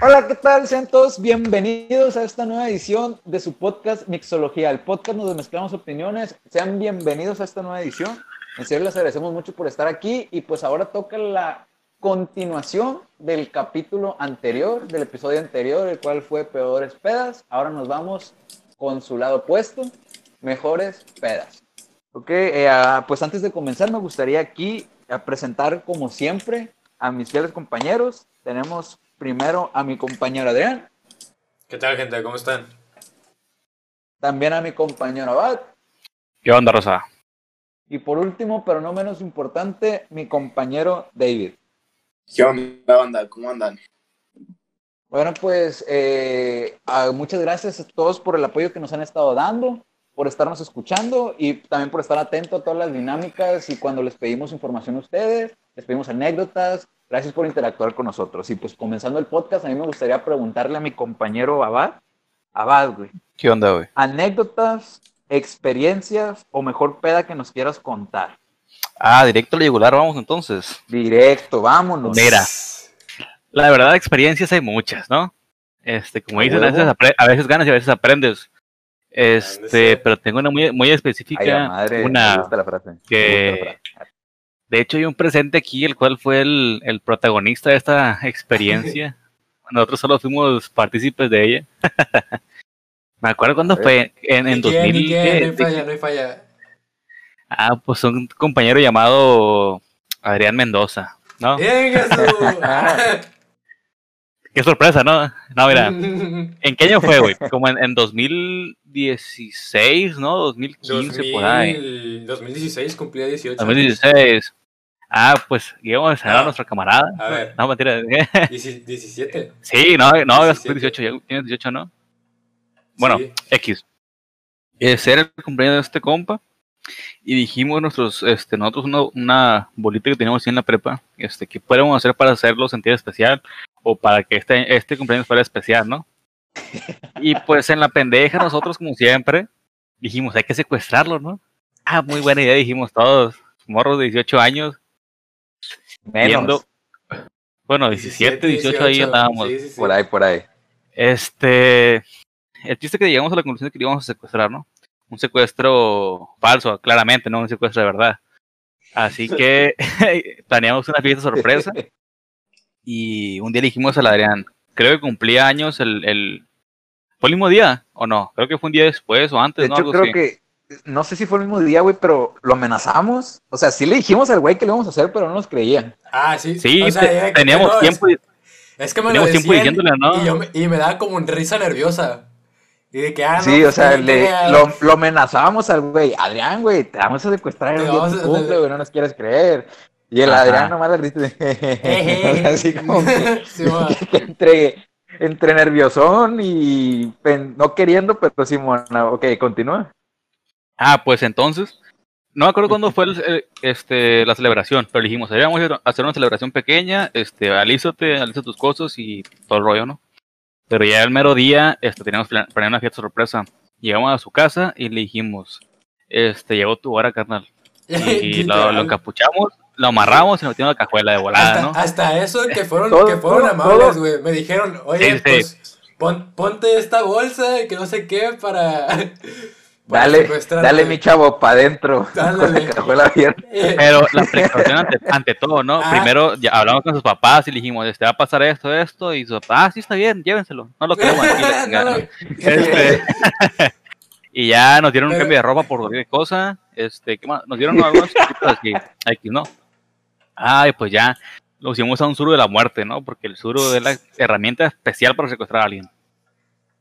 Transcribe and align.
Hola, 0.00 0.28
¿qué 0.28 0.36
tal? 0.36 0.68
Sean 0.68 0.86
todos 0.86 1.20
bienvenidos 1.20 2.16
a 2.16 2.22
esta 2.22 2.46
nueva 2.46 2.68
edición 2.68 3.20
de 3.24 3.40
su 3.40 3.54
podcast 3.54 4.06
Mixología, 4.06 4.70
el 4.70 4.78
podcast 4.78 5.18
donde 5.18 5.34
mezclamos 5.34 5.72
opiniones. 5.72 6.36
Sean 6.50 6.78
bienvenidos 6.78 7.40
a 7.40 7.44
esta 7.44 7.62
nueva 7.62 7.82
edición. 7.82 8.16
En 8.58 8.64
serio, 8.64 8.84
les 8.84 8.94
agradecemos 8.94 9.32
mucho 9.32 9.52
por 9.52 9.66
estar 9.66 9.88
aquí 9.88 10.28
y 10.30 10.42
pues 10.42 10.62
ahora 10.62 10.84
toca 10.84 11.18
la 11.18 11.66
continuación 11.98 13.00
del 13.18 13.50
capítulo 13.50 14.14
anterior, 14.20 14.86
del 14.86 15.02
episodio 15.02 15.40
anterior, 15.40 15.88
el 15.88 15.98
cual 15.98 16.22
fue 16.22 16.44
Peores 16.44 16.94
Pedas. 16.94 17.44
Ahora 17.48 17.70
nos 17.70 17.88
vamos 17.88 18.34
con 18.76 19.02
su 19.02 19.18
lado 19.18 19.38
opuesto, 19.38 19.82
Mejores 20.40 21.04
Pedas. 21.20 21.67
Ok, 22.18 22.30
eh, 22.30 22.68
ah, 22.68 23.04
pues 23.06 23.22
antes 23.22 23.42
de 23.42 23.52
comenzar 23.52 23.92
me 23.92 23.98
gustaría 24.00 24.40
aquí 24.40 24.88
a 25.08 25.24
presentar 25.24 25.84
como 25.84 26.08
siempre 26.08 26.74
a 26.98 27.12
mis 27.12 27.30
fieles 27.30 27.52
compañeros. 27.52 28.26
Tenemos 28.42 28.98
primero 29.18 29.70
a 29.72 29.84
mi 29.84 29.96
compañero 29.96 30.50
Adrián. 30.50 30.88
¿Qué 31.68 31.78
tal, 31.78 31.96
gente? 31.96 32.20
¿Cómo 32.24 32.34
están? 32.34 32.66
También 34.18 34.52
a 34.52 34.60
mi 34.60 34.72
compañero 34.72 35.30
Abad. 35.30 35.60
¿Qué 36.42 36.50
onda, 36.50 36.72
Rosa? 36.72 37.04
Y 37.88 37.98
por 37.98 38.18
último, 38.18 38.64
pero 38.64 38.80
no 38.80 38.92
menos 38.92 39.20
importante, 39.20 40.08
mi 40.10 40.26
compañero 40.26 41.08
David. 41.12 41.52
¿Qué 42.34 42.42
onda, 42.42 43.28
¿Cómo 43.28 43.48
andan? 43.48 43.78
Bueno, 45.08 45.32
pues 45.40 45.84
eh, 45.86 46.80
muchas 47.14 47.40
gracias 47.40 47.78
a 47.78 47.86
todos 47.86 48.18
por 48.18 48.34
el 48.34 48.44
apoyo 48.44 48.72
que 48.72 48.80
nos 48.80 48.92
han 48.92 49.02
estado 49.02 49.36
dando, 49.36 49.86
por 50.18 50.26
estarnos 50.26 50.60
escuchando 50.60 51.36
y 51.38 51.54
también 51.54 51.90
por 51.90 52.00
estar 52.00 52.18
atento 52.18 52.56
a 52.56 52.64
todas 52.64 52.76
las 52.76 52.92
dinámicas 52.92 53.70
y 53.70 53.76
cuando 53.76 54.02
les 54.02 54.16
pedimos 54.16 54.50
información 54.50 54.96
a 54.96 54.98
ustedes, 54.98 55.56
les 55.76 55.84
pedimos 55.84 56.08
anécdotas, 56.08 56.88
Gracias 57.08 57.32
por 57.32 57.46
interactuar 57.46 57.94
con 57.94 58.04
nosotros. 58.04 58.50
Y 58.50 58.56
pues 58.56 58.74
comenzando 58.74 59.20
el 59.20 59.26
podcast, 59.26 59.64
a 59.64 59.68
mí 59.68 59.76
me 59.76 59.86
gustaría 59.86 60.22
preguntarle 60.24 60.76
a 60.76 60.80
mi 60.80 60.90
compañero 60.90 61.62
Abad. 61.64 61.92
Abad, 62.52 62.90
güey. 62.90 63.10
¿Qué 63.36 63.48
onda, 63.48 63.72
güey? 63.72 63.86
Anécdotas, 63.94 65.00
experiencias 65.28 66.44
o 66.50 66.62
mejor 66.62 67.00
peda 67.00 67.26
que 67.26 67.36
nos 67.36 67.52
quieras 67.52 67.78
contar. 67.78 68.38
Ah, 68.98 69.24
directo 69.24 69.56
al 69.56 69.62
yugular, 69.62 69.94
vamos 69.94 70.16
entonces. 70.16 70.82
Directo, 70.88 71.62
vámonos. 71.62 72.16
Mira, 72.16 72.44
la 73.52 73.70
verdad, 73.70 73.94
experiencias 73.94 74.52
hay 74.52 74.60
muchas, 74.60 75.08
¿no? 75.08 75.32
Este, 75.82 76.20
como 76.20 76.42
dicen, 76.42 76.62
a 76.62 76.70
veces, 76.70 77.14
a 77.16 77.26
veces, 77.26 77.46
ganas 77.46 77.66
y 77.66 77.70
a 77.70 77.74
veces 77.74 77.88
aprendes. 77.88 78.50
Este, 79.10 79.96
pero 79.96 80.16
tengo 80.16 80.38
una 80.38 80.50
muy, 80.50 80.70
muy 80.72 80.90
específica. 80.90 81.68
madre, 81.68 82.04
una 82.04 82.32
me 82.36 82.40
gusta 82.42 82.56
la 82.56 82.64
frase. 82.64 82.90
que 83.08 83.78
de 84.68 84.80
hecho, 84.80 84.98
hay 84.98 85.06
un 85.06 85.14
presente 85.14 85.56
aquí, 85.58 85.84
el 85.84 85.96
cual 85.96 86.18
fue 86.18 86.42
el, 86.42 86.80
el 86.84 87.00
protagonista 87.00 87.70
de 87.70 87.76
esta 87.76 88.18
experiencia. 88.22 89.16
Nosotros 89.70 90.00
solo 90.00 90.18
fuimos 90.18 90.68
partícipes 90.68 91.30
de 91.30 91.44
ella. 91.44 91.66
Me 93.20 93.30
acuerdo 93.30 93.56
cuando 93.56 93.76
fue 93.76 94.12
en, 94.22 94.46
en 94.46 94.60
2000. 94.60 95.10
no 95.10 95.16
hay 95.20 95.52
falla, 95.52 95.84
no 95.84 95.90
hay 95.90 95.98
falla. 95.98 96.42
Ah, 97.48 97.80
pues 97.82 98.04
un 98.04 98.28
compañero 98.28 98.78
llamado 98.78 99.82
Adrián 100.22 100.54
Mendoza, 100.54 101.16
¿no? 101.40 101.56
Bien, 101.56 101.94
Qué 104.58 104.64
sorpresa, 104.64 105.04
¿no? 105.04 105.32
No, 105.54 105.68
mira. 105.68 105.86
¿En 105.88 106.74
qué 106.76 106.86
año 106.86 107.00
fue, 107.00 107.20
güey? 107.20 107.36
Como 107.48 107.68
en, 107.68 107.78
en 107.78 107.94
2016, 107.94 110.18
¿no? 110.18 110.36
2015, 110.36 111.30
por 111.32 111.44
ahí. 111.44 112.24
2016 112.26 112.96
cumplía 112.96 113.28
18. 113.28 113.54
2016. 113.54 114.52
Ah, 115.08 115.40
pues 115.46 115.76
íbamos 115.80 116.24
a 116.24 116.28
ver 116.28 116.36
a 116.38 116.42
nuestra 116.42 116.64
camarada. 116.64 117.04
A 117.20 117.28
ver. 117.28 117.54
No, 117.56 117.68
mentira. 117.68 118.02
17. 118.50 119.52
Sí, 119.60 119.96
no, 119.96 120.10
no, 120.24 120.44
17. 120.44 120.80
18, 120.80 121.02
ya 121.02 121.10
tienes 121.24 121.46
18, 121.46 121.70
¿no? 121.70 121.88
Bueno, 122.96 123.18
Sí. 123.18 123.30
X. 123.50 123.86
Ese 124.80 125.12
era 125.12 125.22
el 125.22 125.30
cumpleaños 125.44 125.76
de 125.76 125.82
este 125.82 126.00
compa. 126.00 126.40
Y 127.22 127.36
dijimos 127.36 127.80
nosotros, 127.80 128.24
este, 128.24 128.56
nosotros 128.56 128.86
una, 128.86 129.02
una 129.14 129.70
bolita 129.76 130.10
que 130.10 130.16
teníamos 130.16 130.42
así 130.42 130.50
en 130.50 130.56
la 130.56 130.62
prepa, 130.62 131.00
este, 131.16 131.46
que 131.46 131.60
podemos 131.60 131.96
hacer 131.96 132.12
para 132.12 132.32
hacerlo 132.32 132.68
sentir 132.68 132.92
especial 132.92 133.40
o 133.90 133.96
para 133.96 134.22
que 134.22 134.36
este, 134.36 134.76
este 134.76 134.98
cumpleaños 134.98 135.26
fuera 135.26 135.40
especial, 135.40 135.88
¿no? 135.88 136.06
Y 137.22 137.34
pues 137.34 137.70
en 137.70 137.80
la 137.80 137.88
pendeja 137.88 138.38
nosotros, 138.38 138.76
como 138.76 138.92
siempre, 138.94 139.48
dijimos, 139.98 140.36
hay 140.36 140.42
que 140.42 140.52
secuestrarlo, 140.52 141.18
¿no? 141.18 141.40
Ah, 141.86 142.02
muy 142.02 142.20
buena 142.20 142.42
idea, 142.42 142.54
dijimos 142.54 142.92
todos, 142.92 143.36
morros 143.66 143.98
de 143.98 144.04
18 144.04 144.38
años, 144.40 144.78
Menos. 146.04 146.28
viendo, 146.28 146.64
bueno, 147.64 147.88
17, 147.88 148.46
18, 148.46 148.84
ahí 148.84 149.00
andábamos. 149.00 149.48
Sí, 149.48 149.58
sí, 149.58 149.68
sí. 149.70 149.80
Por 149.80 149.90
ahí, 149.90 150.04
por 150.04 150.22
ahí. 150.22 150.42
Este, 150.92 152.04
el 152.64 152.78
chiste 152.78 152.98
que 152.98 153.08
llegamos 153.08 153.32
a 153.32 153.36
la 153.36 153.42
conclusión 153.42 153.68
de 153.68 153.70
que 153.70 153.82
íbamos 153.82 154.04
a 154.04 154.12
secuestrar, 154.12 154.50
¿no? 154.50 154.66
Un 155.08 155.18
secuestro 155.18 156.28
falso, 156.38 156.78
claramente, 156.78 157.30
no 157.30 157.40
un 157.40 157.48
secuestro 157.48 157.80
de 157.80 157.86
verdad. 157.86 158.18
Así 158.92 159.30
que 159.30 159.74
planeamos 160.46 160.86
una 160.88 161.00
fiesta 161.00 161.22
sorpresa 161.22 161.72
y 162.90 163.38
un 163.40 163.52
día 163.52 163.60
le 163.60 163.66
dijimos 163.66 163.98
al 163.98 164.06
Adrián, 164.06 164.46
creo 164.72 164.92
que 164.92 165.00
cumplía 165.02 165.46
años 165.46 165.78
el, 165.80 166.04
el... 166.06 166.46
¿Fue 167.18 167.28
el 167.28 167.34
mismo 167.36 167.48
día 167.50 167.84
o 167.92 168.06
no? 168.06 168.32
Creo 168.34 168.48
que 168.48 168.56
fue 168.56 168.68
un 168.68 168.72
día 168.72 168.84
después 168.84 169.30
o 169.32 169.38
antes, 169.38 169.64
De 169.64 169.68
¿no? 169.68 169.74
hecho, 169.74 169.80
Algo 169.80 169.92
creo 169.92 170.02
así. 170.04 170.12
que, 170.12 170.40
no 170.86 171.04
sé 171.04 171.14
si 171.14 171.26
fue 171.26 171.38
el 171.40 171.44
mismo 171.44 171.60
día, 171.60 171.82
güey, 171.82 171.96
pero 172.00 172.34
lo 172.42 172.54
amenazamos. 172.54 173.42
O 173.50 173.58
sea, 173.58 173.70
sí 173.72 173.84
le 173.84 173.96
dijimos 173.96 174.30
al 174.30 174.40
güey 174.40 174.56
que 174.56 174.64
lo 174.64 174.70
íbamos 174.72 174.86
a 174.86 174.90
hacer, 174.90 175.12
pero 175.12 175.28
no 175.28 175.34
nos 175.34 175.46
creía. 175.46 175.96
Ah, 176.10 176.38
sí. 176.38 176.58
Sí, 176.58 176.80
O 176.80 176.90
sea, 176.90 177.02
te- 177.02 177.14
ya- 177.14 177.32
teníamos 177.34 177.72
no, 177.74 177.78
tiempo. 177.80 178.08
Es, 178.08 178.18
es 178.78 178.94
que 178.94 179.02
me 179.02 179.06
lo 179.12 179.12
teníamos 179.24 179.30
tiempo 179.32 179.52
decían 179.52 179.74
diciéndole, 179.74 179.98
¿no? 179.98 180.22
y, 180.22 180.26
yo 180.26 180.36
me, 180.36 180.48
y 180.54 180.68
me 180.68 180.76
daba 180.78 180.96
como 180.96 181.18
risa 181.20 181.58
nerviosa. 181.58 182.24
Y 182.90 183.00
de 183.02 183.12
que, 183.12 183.22
ah, 183.24 183.38
no. 183.38 183.42
sí, 183.44 183.60
o 183.60 183.62
pues, 183.64 183.74
sea, 183.74 183.98
le, 183.98 184.30
lo, 184.50 184.72
lo 184.80 184.92
amenazábamos 184.92 185.68
al 185.68 185.82
güey. 185.82 186.14
Adrián, 186.18 186.62
güey, 186.62 186.84
te 186.84 186.96
vamos 186.96 187.26
a 187.26 187.30
secuestrar 187.30 187.74
el 187.74 187.82
día 187.90 188.00
de 188.06 188.10
tu 188.16 188.22
cumple, 188.22 188.56
güey, 188.58 188.70
no 188.70 188.78
nos 188.78 188.90
quieres 188.90 189.12
creer. 189.12 189.66
Y 190.10 190.22
el 190.22 190.30
Ajá. 190.32 190.42
Adrián 190.42 190.70
nomás 190.70 190.98
le 191.00 191.10
de... 191.10 192.42
así 192.52 192.72
como 192.74 193.04
que, 193.04 193.42
Sí, 193.46 193.64
que 194.10 194.16
entre, 194.18 194.88
entre 195.18 195.54
nerviosón 195.54 196.38
y 196.40 197.06
pen- 197.22 197.54
no 197.58 197.74
queriendo, 197.74 198.18
pero 198.18 198.46
sí, 198.46 198.56
mona. 198.58 199.06
Ok, 199.10 199.26
continúa. 199.38 199.90
Ah, 200.78 201.02
pues 201.04 201.22
entonces, 201.22 201.78
no 202.32 202.46
me 202.46 202.50
acuerdo 202.50 202.68
cuándo 202.70 202.90
fue 202.90 203.04
el- 203.04 203.20
el- 203.26 203.44
este, 203.62 204.24
la 204.24 204.34
celebración, 204.34 204.86
pero 204.90 205.02
dijimos, 205.02 205.30
"Oye, 205.30 205.42
vamos 205.44 205.60
a 205.60 205.80
hacer 205.84 206.04
una 206.04 206.14
celebración 206.14 206.52
pequeña, 206.52 207.10
este, 207.12 207.50
alízate, 207.50 208.16
alista 208.18 208.42
tus 208.42 208.56
cosas 208.56 208.94
y 208.98 209.22
todo 209.46 209.58
el 209.58 209.64
rollo, 209.64 209.86
¿no? 209.86 210.00
Pero 210.68 210.84
ya 210.84 211.02
el 211.02 211.10
mero 211.10 211.34
día, 211.34 211.78
este, 211.82 212.04
teníamos 212.04 212.28
plan- 212.28 212.46
planeado 212.52 212.70
una 212.72 212.80
fiesta 212.80 213.02
sorpresa. 213.02 213.44
Llegamos 213.80 214.12
a 214.12 214.18
su 214.18 214.30
casa 214.30 214.72
y 214.76 214.88
le 214.88 215.00
dijimos, 215.02 215.60
este, 216.08 216.56
llegó 216.56 216.76
tu 216.76 216.94
hora, 216.96 217.12
carnal. 217.12 217.46
Y 217.88 218.42
lo, 218.44 218.70
lo 218.72 218.82
encapuchamos, 218.82 219.52
lo 219.78 219.88
amarramos 219.88 220.42
y 220.42 220.44
nos 220.44 220.50
metimos 220.52 220.72
la 220.74 220.84
cajuela 220.84 221.12
de 221.12 221.18
volada, 221.18 221.48
hasta, 221.52 221.62
¿no? 221.62 221.72
hasta 221.74 222.18
eso 222.22 222.40
que 222.52 222.64
fueron, 222.66 222.90
Todo, 222.90 223.06
que 223.06 223.16
fueron 223.16 223.42
todo, 223.42 223.50
amables, 223.50 223.96
güey. 223.96 224.20
Me 224.22 224.32
dijeron, 224.32 224.80
oye, 224.84 225.10
Sí, 225.12 225.16
sí. 225.16 225.22
pues, 225.24 225.78
pon- 225.96 226.32
ponte 226.34 226.76
esta 226.78 227.02
bolsa 227.02 227.62
y 227.62 227.68
que 227.68 227.76
no 227.76 227.86
sé 227.86 228.06
qué 228.06 228.36
para. 228.40 228.86
para 229.88 230.02
Dale, 230.02 230.18
secuestrarte". 230.22 230.66
dale, 230.66 230.84
mi 230.84 230.98
chavo, 230.98 231.38
para 231.38 231.52
adentro. 231.54 232.06
Dale. 232.14 232.38
Con 232.44 232.54
la 232.54 232.70
cajuela 232.74 233.04
abierta. 233.06 233.42
Eh, 233.50 233.74
Pero 233.78 234.06
la 234.12 234.24
precaución 234.24 234.78
ante, 234.78 234.98
ante 235.10 235.34
todo, 235.34 235.62
¿no? 235.62 235.80
Ah. 235.82 235.90
Primero 235.90 236.34
ya 236.34 236.50
hablamos 236.50 236.82
con 236.82 236.92
sus 236.92 237.02
papás 237.02 237.48
y 237.48 237.50
le 237.50 237.56
dijimos, 237.56 237.86
este 237.86 238.04
va 238.04 238.10
a 238.10 238.16
pasar 238.16 238.42
esto, 238.42 238.72
esto, 238.74 239.14
y 239.14 239.24
su 239.24 239.34
papá, 239.40 239.64
ah, 239.64 239.70
sí 239.72 239.80
está 239.80 239.94
bien, 239.94 240.22
llévenselo, 240.22 240.68
no 240.78 240.86
lo 240.86 240.94
queremos 240.96 241.24
aquí, 241.24 241.70
no. 241.72 241.96
Este, 242.38 243.02
y 244.32 244.48
ya 244.48 244.80
nos 244.82 244.92
dieron 244.92 245.10
un 245.10 245.18
cambio 245.18 245.36
de 245.38 245.42
ropa 245.42 245.62
por 245.62 245.80
cualquier 245.80 246.06
cosa, 246.06 246.58
este, 246.76 247.16
¿qué 247.18 247.26
más? 247.26 247.42
Nos 247.46 247.58
dieron 247.58 247.82
algunas 247.82 248.12
cositas 248.12 248.58
así, 248.58 248.72
X, 249.06 249.32
¿no? 249.32 249.42
Ay, 250.38 250.72
pues 250.72 250.92
ya, 250.92 251.16
lo 251.60 251.72
hicimos 251.72 252.00
a 252.00 252.06
un 252.06 252.14
suro 252.14 252.32
de 252.32 252.38
la 252.38 252.48
muerte, 252.48 252.84
¿no? 252.84 253.02
Porque 253.02 253.26
el 253.26 253.36
suro 253.36 253.74
es 253.74 253.82
la 253.82 253.96
herramienta 254.18 254.66
especial 254.66 255.16
para 255.16 255.28
secuestrar 255.28 255.62
a 255.62 255.64
alguien. 255.66 255.88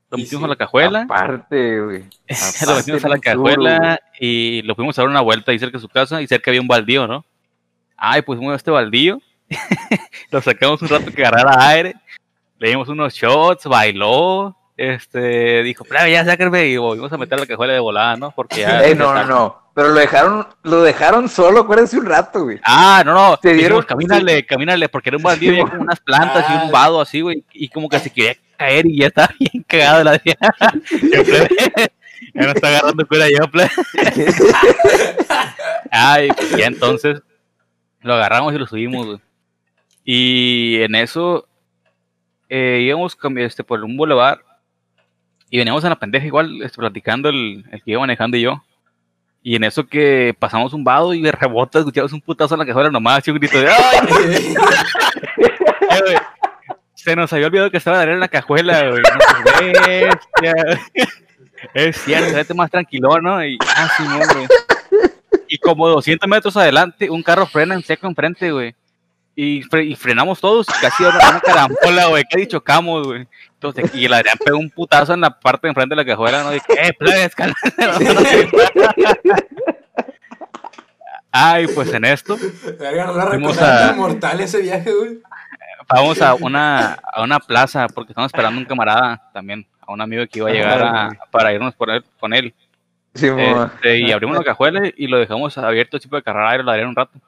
Lo 0.09 0.17
metimos 0.17 0.41
sí, 0.41 0.45
a 0.45 0.47
la 0.47 0.55
cajuela, 0.55 1.01
Aparte, 1.01 1.81
güey. 1.81 2.03
lo 2.67 2.75
metimos 2.75 3.03
a 3.03 3.09
la 3.09 3.15
suro, 3.17 3.21
cajuela 3.21 3.99
y 4.19 4.61
lo 4.61 4.75
fuimos 4.75 4.97
a 4.97 5.01
dar 5.01 5.09
una 5.09 5.21
vuelta 5.21 5.51
ahí 5.51 5.59
cerca 5.59 5.77
de 5.77 5.81
su 5.81 5.89
casa 5.89 6.21
y 6.21 6.27
cerca 6.27 6.49
había 6.51 6.61
un 6.61 6.67
baldío, 6.67 7.07
¿no? 7.07 7.25
Ay, 7.97 8.21
pues 8.21 8.37
fuimos 8.37 8.53
a 8.53 8.57
este 8.57 8.71
baldío, 8.71 9.19
lo 10.31 10.41
sacamos 10.41 10.81
un 10.81 10.89
rato 10.89 11.11
que 11.11 11.25
agarrara 11.25 11.67
aire, 11.69 11.95
le 12.59 12.69
dimos 12.69 12.87
unos 12.87 13.13
shots, 13.15 13.65
bailó, 13.65 14.55
este, 14.77 15.63
dijo, 15.63 15.83
"Plebe, 15.83 16.11
ya 16.11 16.23
sáquenme 16.23 16.67
y 16.67 16.77
volvimos 16.77 17.11
a 17.11 17.17
meter 17.17 17.39
la 17.39 17.45
cajuela 17.45 17.73
de 17.73 17.79
volada, 17.79 18.15
¿no? 18.15 18.31
Porque 18.31 18.61
ya... 18.61 18.85
Ey, 18.85 18.95
no, 18.95 19.13
no, 19.13 19.25
no. 19.25 19.66
Pero 19.77 19.89
lo 19.89 19.99
dejaron, 19.99 20.47
lo 20.63 20.81
dejaron 20.81 21.29
solo, 21.29 21.59
acuérdense 21.59 21.99
un 21.99 22.07
rato, 22.07 22.45
güey. 22.45 22.59
Ah, 22.63 23.03
no, 23.05 23.13
no, 23.13 23.37
Te 23.37 23.49
dijimos, 23.53 23.85
dieron- 23.85 23.85
camínale, 23.85 24.43
camínale, 24.43 24.89
porque 24.89 25.09
era 25.11 25.17
un 25.17 25.23
baldío 25.23 25.51
y 25.53 25.59
había 25.59 25.69
como 25.69 25.83
unas 25.83 25.99
plantas 25.99 26.49
y 26.49 26.53
Ah. 26.53 26.63
un 26.65 26.71
vado 26.71 26.99
así, 26.99 27.21
güey, 27.21 27.43
y 27.53 27.69
como 27.69 27.87
que 27.87 27.99
se 27.99 28.09
quería 28.09 28.35
caer 28.57 28.87
y 28.87 29.01
ya 29.01 29.05
estaba 29.05 29.29
bien 29.39 29.63
cagado 29.67 30.03
la 30.03 30.19
Ya 32.33 32.41
no 32.41 32.49
está 32.53 32.69
agarrando 32.69 33.05
cura 33.05 33.27
yo, 33.29 33.47
plebe. 33.51 33.69
Ay, 35.91 36.29
pues 36.29 36.57
ya 36.57 36.65
entonces 36.65 37.21
lo 38.01 38.15
agarramos 38.15 38.55
y 38.55 38.57
lo 38.57 38.65
subimos, 38.65 39.05
güey. 39.05 39.19
Y 40.03 40.81
en 40.81 40.95
eso 40.95 41.47
eh, 42.49 42.79
íbamos 42.81 43.15
este, 43.37 43.63
por 43.63 43.83
un 43.83 43.95
boulevard 43.95 44.39
y 45.51 45.59
veníamos 45.59 45.83
en 45.83 45.91
la 45.91 45.99
pendeja 45.99 46.25
igual, 46.25 46.63
este, 46.63 46.77
platicando 46.79 47.29
el, 47.29 47.63
el 47.71 47.83
que 47.83 47.91
iba 47.91 47.99
manejando 47.99 48.37
y 48.37 48.41
yo. 48.41 48.63
Y 49.43 49.55
en 49.55 49.63
eso 49.63 49.87
que 49.87 50.35
pasamos 50.37 50.73
un 50.73 50.83
vado 50.83 51.13
y 51.13 51.21
de 51.21 51.31
rebota 51.31 51.79
escuchamos 51.79 52.11
un 52.13 52.21
putazo 52.21 52.55
en 52.55 52.59
la 52.59 52.65
cajuela 52.65 52.89
nomás, 52.89 53.25
y 53.27 53.31
un 53.31 53.37
grito 53.39 53.59
de 53.59 53.69
¡ay! 53.69 54.55
Eh, 55.89 56.17
Se 56.93 57.15
nos 57.15 57.31
había 57.31 57.47
olvidado 57.47 57.71
que 57.71 57.77
estaba 57.77 57.97
Daniel 57.99 58.15
en 58.15 58.19
la 58.21 58.27
cajuela, 58.27 58.89
güey. 58.89 59.01
No, 59.01 60.09
pues. 60.41 60.79
Es 61.73 61.97
cierto, 62.03 62.35
vete 62.35 62.53
más 62.53 62.69
tranquilo, 62.69 63.19
¿no? 63.19 63.43
Y, 63.43 63.57
ah, 63.75 63.89
sí, 63.97 64.03
no, 64.03 64.17
güey. 64.17 64.47
Y 65.47 65.57
como 65.57 65.87
200 65.87 66.29
metros 66.29 66.55
adelante, 66.55 67.09
un 67.09 67.23
carro 67.23 67.47
frena 67.47 67.73
en 67.73 67.81
seco 67.83 68.05
enfrente, 68.07 68.51
güey. 68.51 68.75
Y, 69.35 69.61
fre- 69.63 69.87
y 69.87 69.95
frenamos 69.95 70.39
todos 70.39 70.67
y 70.69 70.81
casi 70.81 71.03
era 71.03 71.15
una 71.29 71.39
carambola, 71.39 72.07
güey. 72.07 72.23
Casi 72.29 72.47
chocamos, 72.47 73.07
güey. 73.07 73.27
Entonces, 73.59 73.95
y 73.95 74.05
el 74.05 74.13
Adrián 74.13 74.37
pegó 74.43 74.59
un 74.59 74.69
putazo 74.69 75.13
en 75.15 75.21
la 75.21 75.31
parte 75.39 75.65
de 75.65 75.69
enfrente 75.69 75.95
de 75.95 76.03
la 76.03 76.05
cajuela, 76.05 76.43
¿no? 76.43 76.53
Y, 76.53 76.57
eh, 76.57 76.93
plebes. 76.97 77.33
Ay, 81.31 81.67
pues 81.67 81.93
en 81.93 82.05
esto, 82.05 82.37
Fuimos 82.37 83.61
a- 83.61 83.93
mortal 83.95 84.39
ese 84.41 84.61
viaje, 84.61 84.91
güey. 84.93 85.19
vamos 85.89 86.21
a 86.21 86.33
una, 86.35 86.93
a 87.13 87.21
una 87.23 87.39
plaza 87.39 87.87
porque 87.87 88.11
estamos 88.11 88.29
esperando 88.29 88.59
un 88.59 88.65
camarada 88.65 89.21
también, 89.33 89.65
a 89.81 89.91
un 89.91 90.01
amigo 90.01 90.23
que 90.27 90.39
iba 90.39 90.49
a 90.49 90.53
llegar 90.53 90.81
a- 90.83 91.09
para 91.31 91.53
irnos 91.53 91.75
por 91.75 91.89
él, 91.89 92.03
con 92.19 92.33
él. 92.33 92.53
Sí. 93.13 93.27
Este, 93.27 93.99
y 93.99 94.11
abrimos 94.11 94.37
la 94.37 94.43
cajuela 94.43 94.81
y 94.95 95.07
lo 95.07 95.17
dejamos 95.17 95.57
abierto, 95.57 95.99
tipo 95.99 96.15
de 96.15 96.23
carrera 96.23 96.51
aire, 96.51 96.63
lo 96.63 96.71
un 96.89 96.95
rato. 96.95 97.19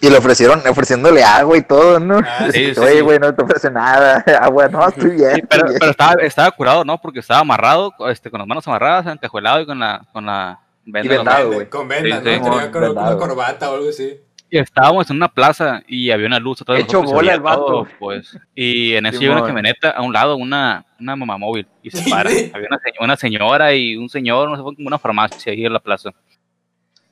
Y 0.00 0.10
le 0.10 0.18
ofrecieron, 0.18 0.60
ofreciéndole 0.68 1.24
agua 1.24 1.56
y 1.56 1.62
todo, 1.62 1.98
¿no? 1.98 2.18
Ah, 2.18 2.48
Sí, 2.52 2.74
sí, 2.74 2.80
Oye, 2.80 2.96
sí. 2.96 3.00
güey, 3.00 3.18
no 3.18 3.34
te 3.34 3.42
ofrece 3.42 3.70
nada. 3.70 4.22
Agua, 4.42 4.68
no, 4.68 4.86
estoy 4.88 5.10
bien. 5.12 5.36
Sí, 5.36 5.42
pero, 5.48 5.64
bien. 5.66 5.78
pero 5.78 5.90
estaba, 5.90 6.12
estaba 6.22 6.50
curado, 6.50 6.84
¿no? 6.84 7.00
Porque 7.00 7.20
estaba 7.20 7.40
amarrado, 7.40 7.94
este, 8.10 8.30
con 8.30 8.38
las 8.38 8.46
manos 8.46 8.66
amarradas, 8.68 9.06
encajuelado 9.06 9.60
y 9.62 9.66
con 9.66 9.78
la, 9.78 10.02
con 10.12 10.26
la 10.26 10.60
venda 10.84 11.00
en 11.00 11.08
los 11.08 11.16
vendado, 11.24 11.52
güey. 11.52 11.68
Con 11.70 11.88
vendas, 11.88 12.22
Sí, 12.22 12.28
sí. 12.30 12.40
¿no? 12.40 12.44
Tenía 12.50 12.70
con, 12.70 12.82
con 12.94 12.98
una 13.06 13.16
corbata 13.16 13.70
o 13.70 13.74
algo 13.74 13.88
así. 13.88 14.20
Y 14.48 14.58
estábamos 14.58 15.10
en 15.10 15.16
una 15.16 15.28
plaza 15.28 15.82
y 15.88 16.10
había 16.10 16.26
una 16.28 16.38
luz 16.38 16.60
atrás 16.62 16.76
de 16.78 16.84
Hecho 16.84 17.02
y 17.02 17.06
bola 17.06 17.32
el 17.34 17.40
vato. 17.40 17.64
todo, 17.66 17.88
pues. 17.98 18.38
Y 18.54 18.94
en 18.94 19.06
eso 19.06 19.18
llega 19.18 19.32
una 19.32 19.44
camioneta 19.46 19.90
a 19.90 20.02
un 20.02 20.12
lado, 20.12 20.36
una, 20.36 20.84
una 21.00 21.16
mamá 21.16 21.36
móvil, 21.38 21.66
y 21.82 21.90
se 21.90 22.08
para. 22.10 22.30
Sí. 22.30 22.52
Había 22.54 22.68
una, 22.68 22.78
una 23.00 23.16
señora 23.16 23.74
y 23.74 23.96
un 23.96 24.08
señor, 24.08 24.48
no 24.50 24.56
sé, 24.56 24.62
fue 24.62 24.76
como 24.76 24.86
una 24.86 24.98
farmacia 24.98 25.52
ahí 25.52 25.64
en 25.64 25.72
la 25.72 25.80
plaza. 25.80 26.10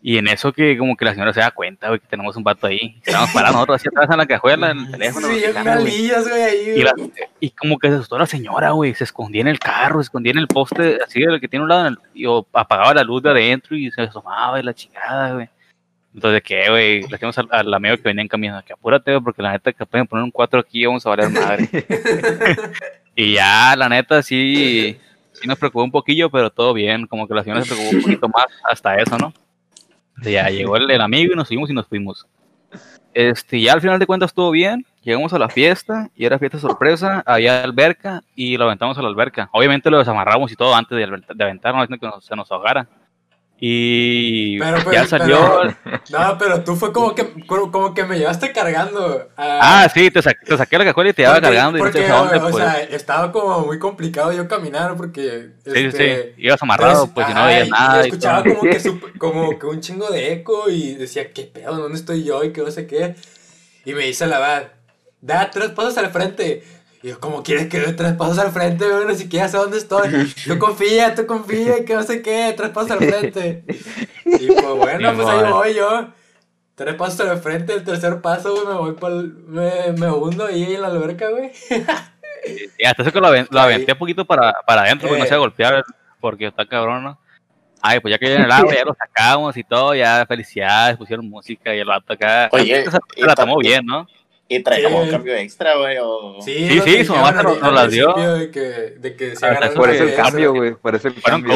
Y 0.07 0.19
en 0.19 0.29
eso 0.29 0.53
que 0.53 0.77
como 0.77 0.95
que 0.99 1.07
la 1.07 1.15
señora 1.15 1.33
se 1.33 1.41
da 1.41 1.51
cuenta, 1.51 1.89
güey, 1.89 1.99
que 1.99 2.07
tenemos 2.07 2.37
un 2.37 2.45
vato 2.45 2.67
ahí. 2.67 2.95
Estábamos 3.03 3.31
parados 3.33 3.55
nosotros 3.55 3.77
así 3.81 3.89
atrás 3.89 4.11
en 4.11 4.19
la 4.19 4.27
cajuela, 4.27 4.71
en 4.73 4.79
el 4.81 4.91
teléfono. 4.91 5.29
Sí, 5.29 5.43
unas 5.51 5.81
güey. 5.81 5.85
lillas, 5.97 6.29
güey, 6.29 6.43
ahí, 6.43 6.59
Y, 6.61 6.65
güey. 6.73 6.83
la- 6.83 6.95
y 7.41 7.51
como 7.51 7.79
que 7.79 7.89
se 7.89 7.95
asustó 7.95 8.19
la 8.19 8.27
señora, 8.27 8.73
güey. 8.73 8.93
Se 8.95 9.05
escondía 9.05 9.41
en 9.41 9.49
el 9.49 9.59
carro, 9.59 10.01
se 10.01 10.09
escondía 10.09 10.33
en 10.33 10.39
el 10.39 10.47
poste, 10.47 10.99
así 11.03 11.23
el 11.23 11.41
que 11.41 11.49
tiene 11.49 11.63
un 11.63 11.71
lado, 11.71 11.97
y 12.13 12.27
o 12.27 12.47
apagaba 12.53 12.93
la 12.93 13.03
luz 13.03 13.23
de 13.23 13.31
adentro 13.31 13.75
y 13.79 13.91
se 13.93 14.03
asomaba 14.03 14.61
y 14.61 14.63
la 14.63 14.75
chingada, 14.75 15.33
güey. 15.33 15.49
Entonces, 16.15 16.43
¿qué, 16.43 16.69
güey? 16.69 17.01
Le 17.05 17.09
decimos 17.09 17.39
al, 17.39 17.49
al 17.51 17.73
amigo 17.73 17.97
que 17.97 18.03
venía 18.03 18.21
en 18.23 18.29
camino, 18.29 18.63
que 18.63 18.75
apúrate, 18.75 19.11
güey, 19.11 19.25
porque 19.25 19.41
la 19.41 19.53
neta 19.53 19.73
que 19.73 19.87
pueden 19.87 20.07
poner 20.07 20.23
un 20.23 20.31
4 20.31 20.61
aquí 20.61 20.83
y 20.83 20.87
vamos 20.87 21.07
a 21.07 21.09
valer 21.09 21.31
madre. 21.31 21.67
y 23.17 23.33
ya, 23.33 23.75
la 23.77 23.89
neta, 23.89 24.23
sí, 24.23 24.99
sí 25.33 25.47
nos 25.49 25.59
preocupó 25.59 25.83
un 25.83 25.91
poquillo, 25.91 26.31
pero 26.31 26.51
todo 26.51 26.75
bien. 26.75 27.07
Como 27.07 27.27
que 27.27 27.33
la 27.35 27.43
señora 27.43 27.63
se 27.65 27.75
preocupó 27.75 27.97
un 27.97 28.03
poquito 28.03 28.29
más 28.29 28.47
hasta 28.65 28.97
eso, 28.97 29.17
¿no? 29.17 29.33
Ya 30.23 30.49
llegó 30.49 30.77
el, 30.77 30.91
el 30.91 31.01
amigo 31.01 31.33
y 31.33 31.37
nos 31.37 31.49
fuimos 31.49 31.71
y 31.71 31.75
nos 31.75 31.87
fuimos. 31.87 32.27
Este, 33.13 33.61
ya 33.61 33.73
al 33.75 33.81
final 33.81 33.99
de 33.99 34.07
cuentas 34.07 34.35
todo 34.35 34.51
bien. 34.51 34.85
Llegamos 35.03 35.33
a 35.33 35.39
la 35.39 35.49
fiesta 35.49 36.11
y 36.17 36.25
era 36.25 36.39
fiesta 36.39 36.59
sorpresa. 36.59 37.23
Había 37.27 37.63
alberca 37.63 38.23
y 38.35 38.57
lo 38.57 38.65
aventamos 38.65 38.97
a 38.99 39.03
la 39.03 39.09
alberca. 39.09 39.49
Obviamente 39.53 39.91
lo 39.91 39.99
desamarramos 39.99 40.51
y 40.51 40.57
todo 40.57 40.75
antes 40.75 40.97
de, 40.97 41.07
de 41.35 41.45
aventarnos, 41.45 41.87
que 41.89 42.07
nos- 42.07 42.25
se 42.25 42.35
nos 42.35 42.51
ahogara. 42.51 42.89
Y 43.61 44.59
Pero, 44.59 44.79
ya 44.79 44.85
pero, 44.85 45.07
salió. 45.07 45.61
pero- 45.85 46.01
No, 46.11 46.39
pero 46.39 46.65
tú 46.65 46.75
fue 46.77 46.93
como 46.93 47.15
que, 47.15 47.33
como 47.47 47.95
que 47.95 48.05
me 48.05 48.19
llevaste 48.19 48.53
cargando. 48.53 49.29
a- 49.37 49.85
Ah, 49.85 49.89
sí, 49.89 50.11
te, 50.11 50.21
sa- 50.23 50.35
te 50.35 50.57
saqué 50.57 50.77
la 50.77 50.85
cajuela 50.85 51.11
y 51.11 51.13
te 51.13 51.23
llevaba 51.23 51.41
porque- 51.41 51.55
cargando. 51.55 51.79
y 51.79 51.81
Porque, 51.81 51.99
sé 51.99 52.11
a 52.11 52.17
dónde, 52.17 52.37
o 52.39 52.41
pues. 52.43 52.57
sea, 52.57 52.83
estaba 52.83 53.33
como 53.33 53.61
muy 53.61 53.79
complicado 53.79 54.33
yo 54.33 54.47
caminar 54.49 54.97
porque. 54.97 55.51
sí, 55.65 55.71
este, 55.75 56.35
sí. 56.37 56.43
Ibas 56.43 56.63
amarrado, 56.63 57.09
pues, 57.15 57.29
y 57.31 57.35
no 57.35 57.47
veías 57.47 57.69
y- 57.69 57.71
nada. 57.71 57.97
y 58.03 58.05
y 58.05 58.09
escuchaba 58.09 58.43
todo. 58.43 58.55
como 58.57 58.71
que, 58.71 59.19
como 59.19 59.59
que 59.59 59.67
un 59.67 59.81
chingo 59.81 60.11
de 60.11 60.33
eco 60.33 60.69
y 60.69 60.95
decía, 60.97 61.31
¿qué 61.33 61.45
pedo? 61.45 61.77
¿Dónde 61.77 61.97
estoy 61.99 62.25
yo? 62.25 62.43
Y 62.45 62.53
que 62.53 62.61
no 62.61 62.71
sé 62.71 62.87
qué. 62.87 63.15
Y 63.85 63.95
me 63.95 64.05
dice 64.05 64.27
la 64.27 64.39
verdad, 64.41 64.73
da 65.21 65.51
tres 65.51 65.71
pasos 65.71 65.97
al 65.97 66.11
frente. 66.11 66.65
Y 67.05 67.09
yo, 67.11 67.21
¿cómo 67.21 67.43
quieres 67.43 67.67
que 67.69 67.81
dé 67.81 67.93
tres 67.93 68.15
pasos 68.15 68.39
al 68.39 68.51
frente? 68.51 68.89
güey? 68.89 69.05
Ni 69.07 69.15
siquiera 69.15 69.47
sé 69.47 69.59
dónde 69.59 69.77
estoy. 69.77 70.33
Tú 70.47 70.59
confía, 70.59 71.15
tú 71.15 71.27
confía, 71.27 71.85
que 71.85 71.95
no 71.95 72.03
sé 72.03 72.23
qué, 72.23 72.55
tres 72.57 72.71
pasos 72.71 72.93
al 72.93 72.99
frente. 72.99 73.63
Y 74.25 74.47
pues 74.47 74.65
bueno, 74.79 75.11
Sí, 75.11 75.17
pues 75.17 75.29
ahí 75.29 75.53
voy 75.53 75.75
yo. 75.75 76.09
Tres 76.75 76.95
pasos 76.95 77.21
al 77.29 77.39
frente, 77.41 77.75
el 77.75 77.85
tercer 77.85 78.23
paso, 78.23 78.55
güey, 78.55 78.67
me 78.67 78.73
voy 78.75 78.93
por 78.93 79.13
me, 79.13 79.93
me 79.99 80.11
hundo 80.11 80.47
ahí 80.47 80.75
en 80.75 80.81
la 80.81 80.87
alberca, 80.89 81.29
güey. 81.29 81.53
Y 82.79 82.85
hasta 82.87 83.03
eso 83.03 83.13
que 83.13 83.21
lo, 83.21 83.29
aven- 83.29 83.49
lo 83.51 83.61
aventé 83.61 83.93
un 83.93 83.99
poquito 83.99 84.25
para, 84.25 84.55
para 84.67 84.83
adentro, 84.83 85.09
porque 85.09 85.19
no 85.19 85.25
Eh. 85.25 85.29
se 85.29 85.35
iba 85.35 85.37
a 85.37 85.47
golpear, 85.47 85.85
porque 86.21 86.47
está 86.47 86.65
cabrón, 86.67 87.05
¿no? 87.05 87.19
Ay, 87.83 88.01
pues 88.01 88.13
ya 88.13 88.19
que 88.19 88.35
en 88.35 88.43
el 88.43 88.51
agua, 88.51 88.75
ya 88.75 88.85
lo 88.87 88.95
sacamos 88.95 89.55
y 89.59 89.63
todo, 89.63 89.95
ya 89.95 90.25
felicidades, 90.27 90.97
pusieron 90.97 91.29
música 91.29 91.75
y 91.75 91.81
el 91.81 91.87
vato 91.87 92.15
acá. 92.15 92.49
Oye, 92.51 92.87
la 93.19 93.35
tomó 93.35 93.59
bien, 93.59 93.85
¿no? 93.85 94.07
Y 94.57 94.83
como 94.83 95.05
Sí. 95.05 95.11
cambio 95.11 95.35
extra, 95.35 95.77
güey, 95.77 95.97
o... 96.01 96.39
Sí, 96.43 96.69
nos 96.77 96.85
sí, 96.85 97.05
su 97.05 97.15
mamá 97.15 97.43
nos- 97.43 97.63
al 97.63 97.75
las 97.75 97.91
dio. 97.91 98.13
De 98.15 98.51
que, 98.51 98.61
de 98.61 99.17
que 99.17 99.37
se 99.37 99.47
Sí, 99.47 99.47
eso 99.91 100.05
el 100.05 100.15
cambio, 100.15 100.53
güey. 100.53 100.75
Por 100.75 100.95
eso 100.95 101.09
el 101.09 101.23
cambio. 101.23 101.55